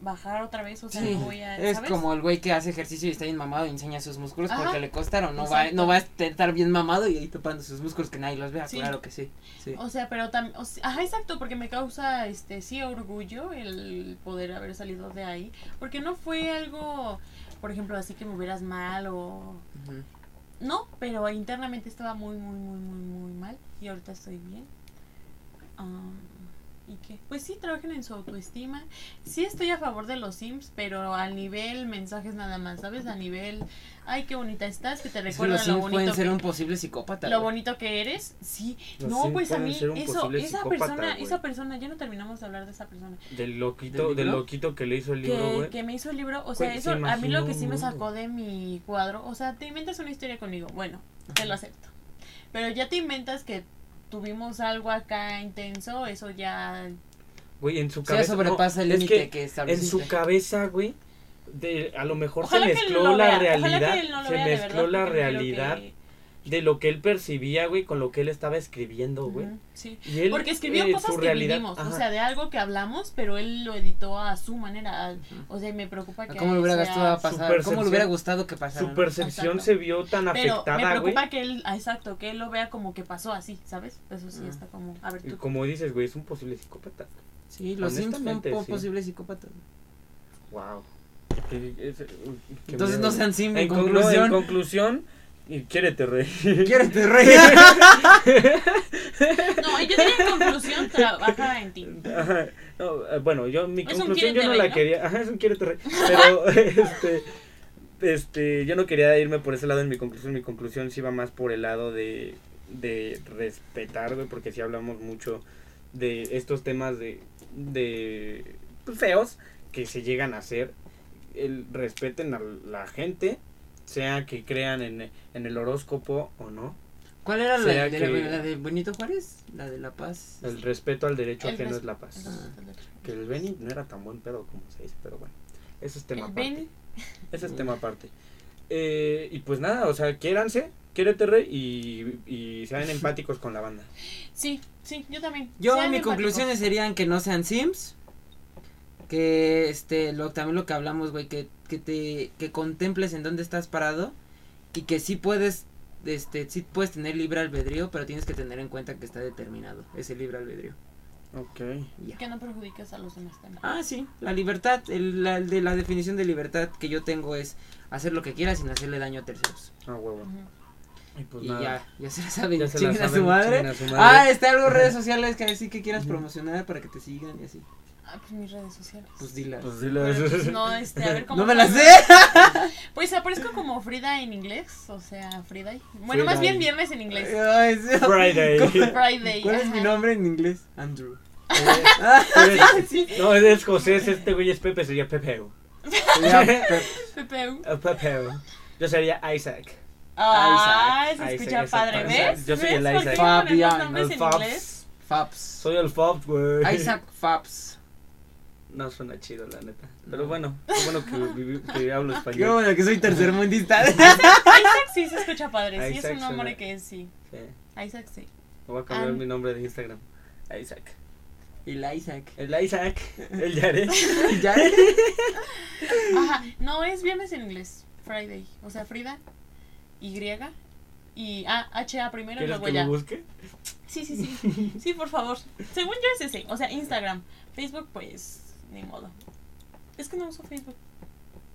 [0.00, 1.56] bajar otra vez, o sea, Sí, no voy a...
[1.56, 1.90] es ¿sabes?
[1.90, 4.62] como el güey que hace ejercicio y está bien mamado y enseña sus músculos Ajá.
[4.62, 5.34] porque le costaron.
[5.34, 8.36] No va, no va a estar bien mamado y ahí topando sus músculos que nadie
[8.36, 8.68] los vea.
[8.68, 8.78] Sí.
[8.78, 9.30] Claro que sí.
[9.62, 9.74] sí.
[9.78, 14.74] O sea, pero también, ajá, exacto, porque me causa, este, sí, orgullo el poder haber
[14.74, 17.18] salido de ahí, porque no fue algo,
[17.60, 19.56] por ejemplo, así que me hubieras mal o,
[20.60, 24.64] no, pero internamente estaba muy, muy, muy, muy, muy mal y ahorita estoy bien.
[25.76, 26.16] Am,
[26.88, 27.18] ¿Y qué?
[27.28, 28.82] Pues sí, trabajen en su autoestima.
[29.22, 33.06] Sí estoy a favor de los Sims, pero al nivel mensajes nada más, ¿sabes?
[33.06, 33.62] A nivel,
[34.06, 36.24] ay, qué bonita estás, que te Es que recuerda los lo Sims bonito pueden ser
[36.26, 37.28] que- un posible psicópata.
[37.28, 38.78] lo bonito que eres, sí.
[39.00, 42.46] Los no, Sims pues a mí, eso, esa persona, esa persona, ya no terminamos de
[42.46, 43.18] hablar de esa persona.
[43.36, 45.70] Del loquito, ¿Del loquito que le hizo el libro, Que, güey.
[45.70, 47.76] que me hizo el libro, o sea, eso se a mí lo que sí me
[47.76, 51.00] sacó de mi cuadro, o sea, te inventas una historia conmigo, bueno,
[51.34, 51.88] te lo acepto.
[52.50, 53.62] Pero ya te inventas que
[54.10, 56.90] tuvimos algo acá intenso, eso ya...
[57.60, 58.32] Güey, en su Sí, ya cabeza.
[58.34, 59.90] sobrepasa el es límite que, En estableciste.
[59.90, 60.94] su cabeza, güey,
[61.52, 63.94] de, a lo mejor Ojalá se que mezcló la realidad.
[63.94, 65.97] que se mezcló la realidad que-
[66.48, 69.46] de lo que él percibía, güey, con lo que él estaba escribiendo, güey.
[69.46, 69.98] Ujú, sí.
[70.04, 71.96] Y él, Porque escribió eh, cosas su que realidad, vivimos, o ajá.
[71.96, 75.08] sea, de algo que hablamos, pero él lo editó a su manera.
[75.10, 75.16] a-
[75.48, 77.62] O sea, y me preocupa ¿A que ¿Cómo le hubiera gustado pasar?
[77.64, 78.88] ¿Cómo le hubiera gustado que pasara?
[78.88, 79.64] Su percepción Exacto.
[79.64, 81.12] se vio tan Pero me afectada, güey.
[81.14, 83.98] preocupa que él, ah, exacto, que él lo vea como que pasó así, ¿sabes?
[84.10, 84.48] Eso sí Ah.
[84.50, 85.38] está como, a ver Y tú.
[85.38, 87.06] como dices, güey, es un posible psicópata.
[87.48, 88.70] Sí, los Sims son sí.
[88.70, 89.50] posibles psicópatas.
[90.50, 90.82] Wow.
[92.68, 94.24] Entonces no sean Sim, en, en, conclusión.
[94.26, 95.17] en conclusión, y
[95.68, 96.24] quiérete, rey.
[96.24, 97.28] Quiérete, rey.
[99.62, 101.86] No, yo diría en conclusión, trabaja en ti.
[102.16, 102.46] Ajá.
[102.78, 104.74] No, eh, bueno, yo mi Es conclusión yo no rey, la ¿no?
[104.74, 107.22] quería, ajá, es un quiérete rey, pero este
[108.00, 111.10] este yo no quería irme por ese lado en mi conclusión, mi conclusión sí va
[111.10, 112.34] más por el lado de
[112.68, 115.42] de respetar, güey, porque sí hablamos mucho
[115.92, 117.20] de estos temas de
[117.56, 118.44] de
[118.84, 119.38] pues, feos
[119.72, 120.72] que se llegan a hacer,
[121.34, 123.38] el respeten a la gente,
[123.88, 126.74] sea que crean en, en el horóscopo o no,
[127.24, 129.44] ¿Cuál era la de, que- la, la de Benito Juárez?
[129.54, 130.38] La de La Paz.
[130.42, 132.24] el respeto al derecho El ajeno es la paz.
[132.26, 132.48] Ah.
[133.02, 135.34] Que el Benny no era tan buen pedo como se dice, pero bueno.
[135.82, 136.50] Ese es tema El aparte.
[136.54, 136.68] Ben,
[137.30, 138.08] Ese es tema aparte.
[138.70, 143.60] Eh, y pues nada, o sea, quiéranse, quiérete re y, y sean empáticos con la
[143.60, 143.82] banda.
[144.32, 145.50] sí, sí, yo también.
[145.58, 147.94] Yo, Sean mis conclusiones serían que no sean Sims.
[149.08, 153.42] Que este, lo, también lo que hablamos, güey, que, que te, que contemples en dónde
[153.42, 154.12] estás parado.
[154.74, 155.64] Y que sí puedes,
[156.04, 159.84] este, sí puedes tener libre albedrío, pero tienes que tener en cuenta que está determinado
[159.96, 160.74] ese libre albedrío.
[161.34, 161.60] Ok.
[162.06, 162.16] Ya.
[162.16, 163.58] Que no perjudiques a los demás también.
[163.62, 167.56] Ah, sí, la libertad, el, la, de la definición de libertad que yo tengo es
[167.90, 169.72] hacer lo que quieras sin hacerle daño a terceros.
[169.86, 170.22] Ah, huevo.
[171.18, 171.60] Y pues y nada.
[171.60, 173.56] ya, ya se la saben, Ya se la chinguen a su madre.
[173.58, 176.88] chinguen a su Ah, está algo redes sociales que así que quieras promocionar para que
[176.88, 177.60] te sigan y así.
[178.10, 179.10] Ah, pues mis redes sociales.
[179.18, 179.58] Pues dila.
[179.60, 180.02] Pues dilo.
[180.02, 181.40] Pero, pues, no, este, a ver cómo.
[181.40, 181.84] no me la se sé.
[182.94, 185.82] Pues aparezco como Frida en inglés, o sea, Friday.
[185.92, 187.28] Bueno, más bien viernes en inglés.
[187.28, 188.68] Friday.
[188.68, 189.42] Friday.
[189.42, 190.60] ¿Cuál es mi nombre en inglés?
[190.76, 191.18] Andrew.
[193.18, 195.50] No, es José, es este güey es Pepe, sería Pepeu.
[197.14, 197.62] Pepeu.
[197.80, 198.30] Pepeu.
[198.80, 199.74] Yo sería Isaac.
[200.16, 202.04] Ah, Isaac, se escucha Isaac, padre.
[202.04, 202.46] ¿ves?
[202.46, 203.78] Yo soy el ¿Ves por Isaac.
[203.78, 204.86] nombres el Fabs.
[205.06, 205.36] Fabs.
[205.36, 206.74] Soy el Fob, güey.
[206.74, 207.77] Isaac Fabs.
[208.74, 209.88] No suena chido, la neta.
[210.10, 212.52] Pero bueno, qué bueno que, viví- que hablo Qué español.
[212.54, 213.88] bueno que soy tercermundista.
[213.90, 217.08] Isaac sí se escucha padre, sí es un nombre suena- que sí.
[217.30, 217.82] Sí.
[217.84, 218.26] Isaac sí.
[218.66, 219.98] Voy a cambiar mi nombre de Instagram.
[220.60, 220.82] Isaac.
[221.66, 222.24] El Isaac.
[222.36, 223.00] El Isaac.
[223.30, 223.90] El Yaret.
[224.42, 224.54] ¿Ya?
[226.16, 228.46] Ajá, no es viernes en inglés, Friday.
[228.62, 229.18] O sea, Frida,
[230.00, 230.18] Y,
[231.14, 232.84] y A, H, A primero y ¿Quieres luego que ya.
[232.84, 233.22] lo busque?
[233.86, 234.72] Sí, sí, sí.
[234.80, 235.38] Sí, por favor.
[235.74, 236.46] Según yo es ese.
[236.48, 237.22] O sea, Instagram.
[237.54, 239.10] Facebook, pues, ni modo.
[239.96, 240.76] Es que no uso Facebook.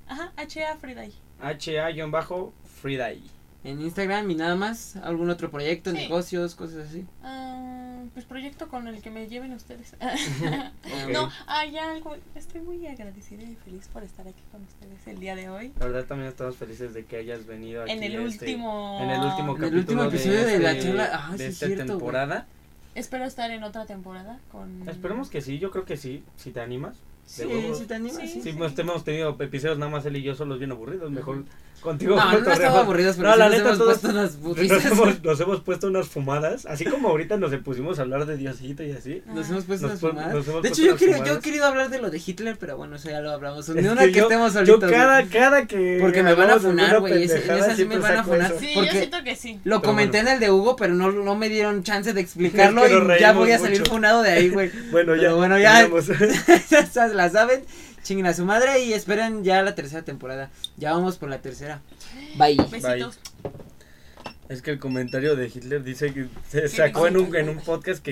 [0.08, 1.14] Ajá, H, A, Friday.
[1.42, 3.22] HA-Friday.
[3.64, 4.98] En Instagram y nada más.
[4.98, 5.98] ¿Algún otro proyecto, Sí.
[5.98, 7.06] negocios, cosas así?
[7.24, 9.96] Ah, pues proyecto con el que me lleven ustedes.
[10.84, 11.12] Ok.
[11.14, 12.16] No, hay algo.
[12.36, 15.72] Estoy muy agradecida y feliz por estar aquí con ustedes el día de hoy.
[15.80, 19.00] La verdad también estamos felices de que hayas venido aquí En el este- último.
[19.02, 21.48] en el último En el capítulo último episodio de la este- charla- ah, sí de
[21.48, 22.48] es esta cierto, temporada.
[22.96, 24.88] Espero estar en otra temporada con.
[24.88, 26.96] Esperemos que sí, yo creo que sí, si te animas.
[27.26, 28.42] Sí, si te animas, Sí, sí.
[28.42, 31.46] Sí, pues hemos tenido episodios nada más él y yo solos bien aburridos, mejor
[31.84, 32.16] contigo.
[32.16, 34.86] No, no estamos aburridos, pero No, sí la nos neta, hemos todos- puesto unas Nos
[34.86, 38.82] hemos, nos hemos puesto unas fumadas, así como ahorita nos pusimos a hablar de Diosito
[38.84, 39.22] y así.
[39.28, 40.34] Nos hemos puesto Nos unas fumadas.
[40.34, 42.78] nos hemos De hecho, yo, quiero, yo he querido hablar de lo de Hitler, pero
[42.78, 43.68] bueno, eso ya lo hablamos.
[43.70, 44.92] Es Ni una que que, yo- estemos Yo solitos.
[44.92, 45.30] cada, güey.
[45.32, 45.98] cada que.
[46.02, 48.54] Porque me van a funar, güey, ese- en pendejada, esa sí me van a funar.
[48.60, 49.60] Sí, yo siento que sí.
[49.64, 53.20] Lo comenté en el de Hugo, pero no, no me dieron chance de explicarlo y
[53.20, 54.72] ya voy a salir funado de ahí, güey.
[54.92, 55.34] Bueno, ya.
[55.34, 55.88] Bueno, ya.
[56.70, 57.64] Esas la saben.
[58.04, 60.50] Chinguen a su madre y esperen ya la tercera temporada.
[60.78, 61.82] Ya vamos por la tercera.
[62.38, 62.58] Bye.
[62.70, 63.18] Besitos.
[64.50, 67.58] Es que el comentario de Hitler dice que se ¿Qué sacó en un, en un
[67.58, 68.12] podcast que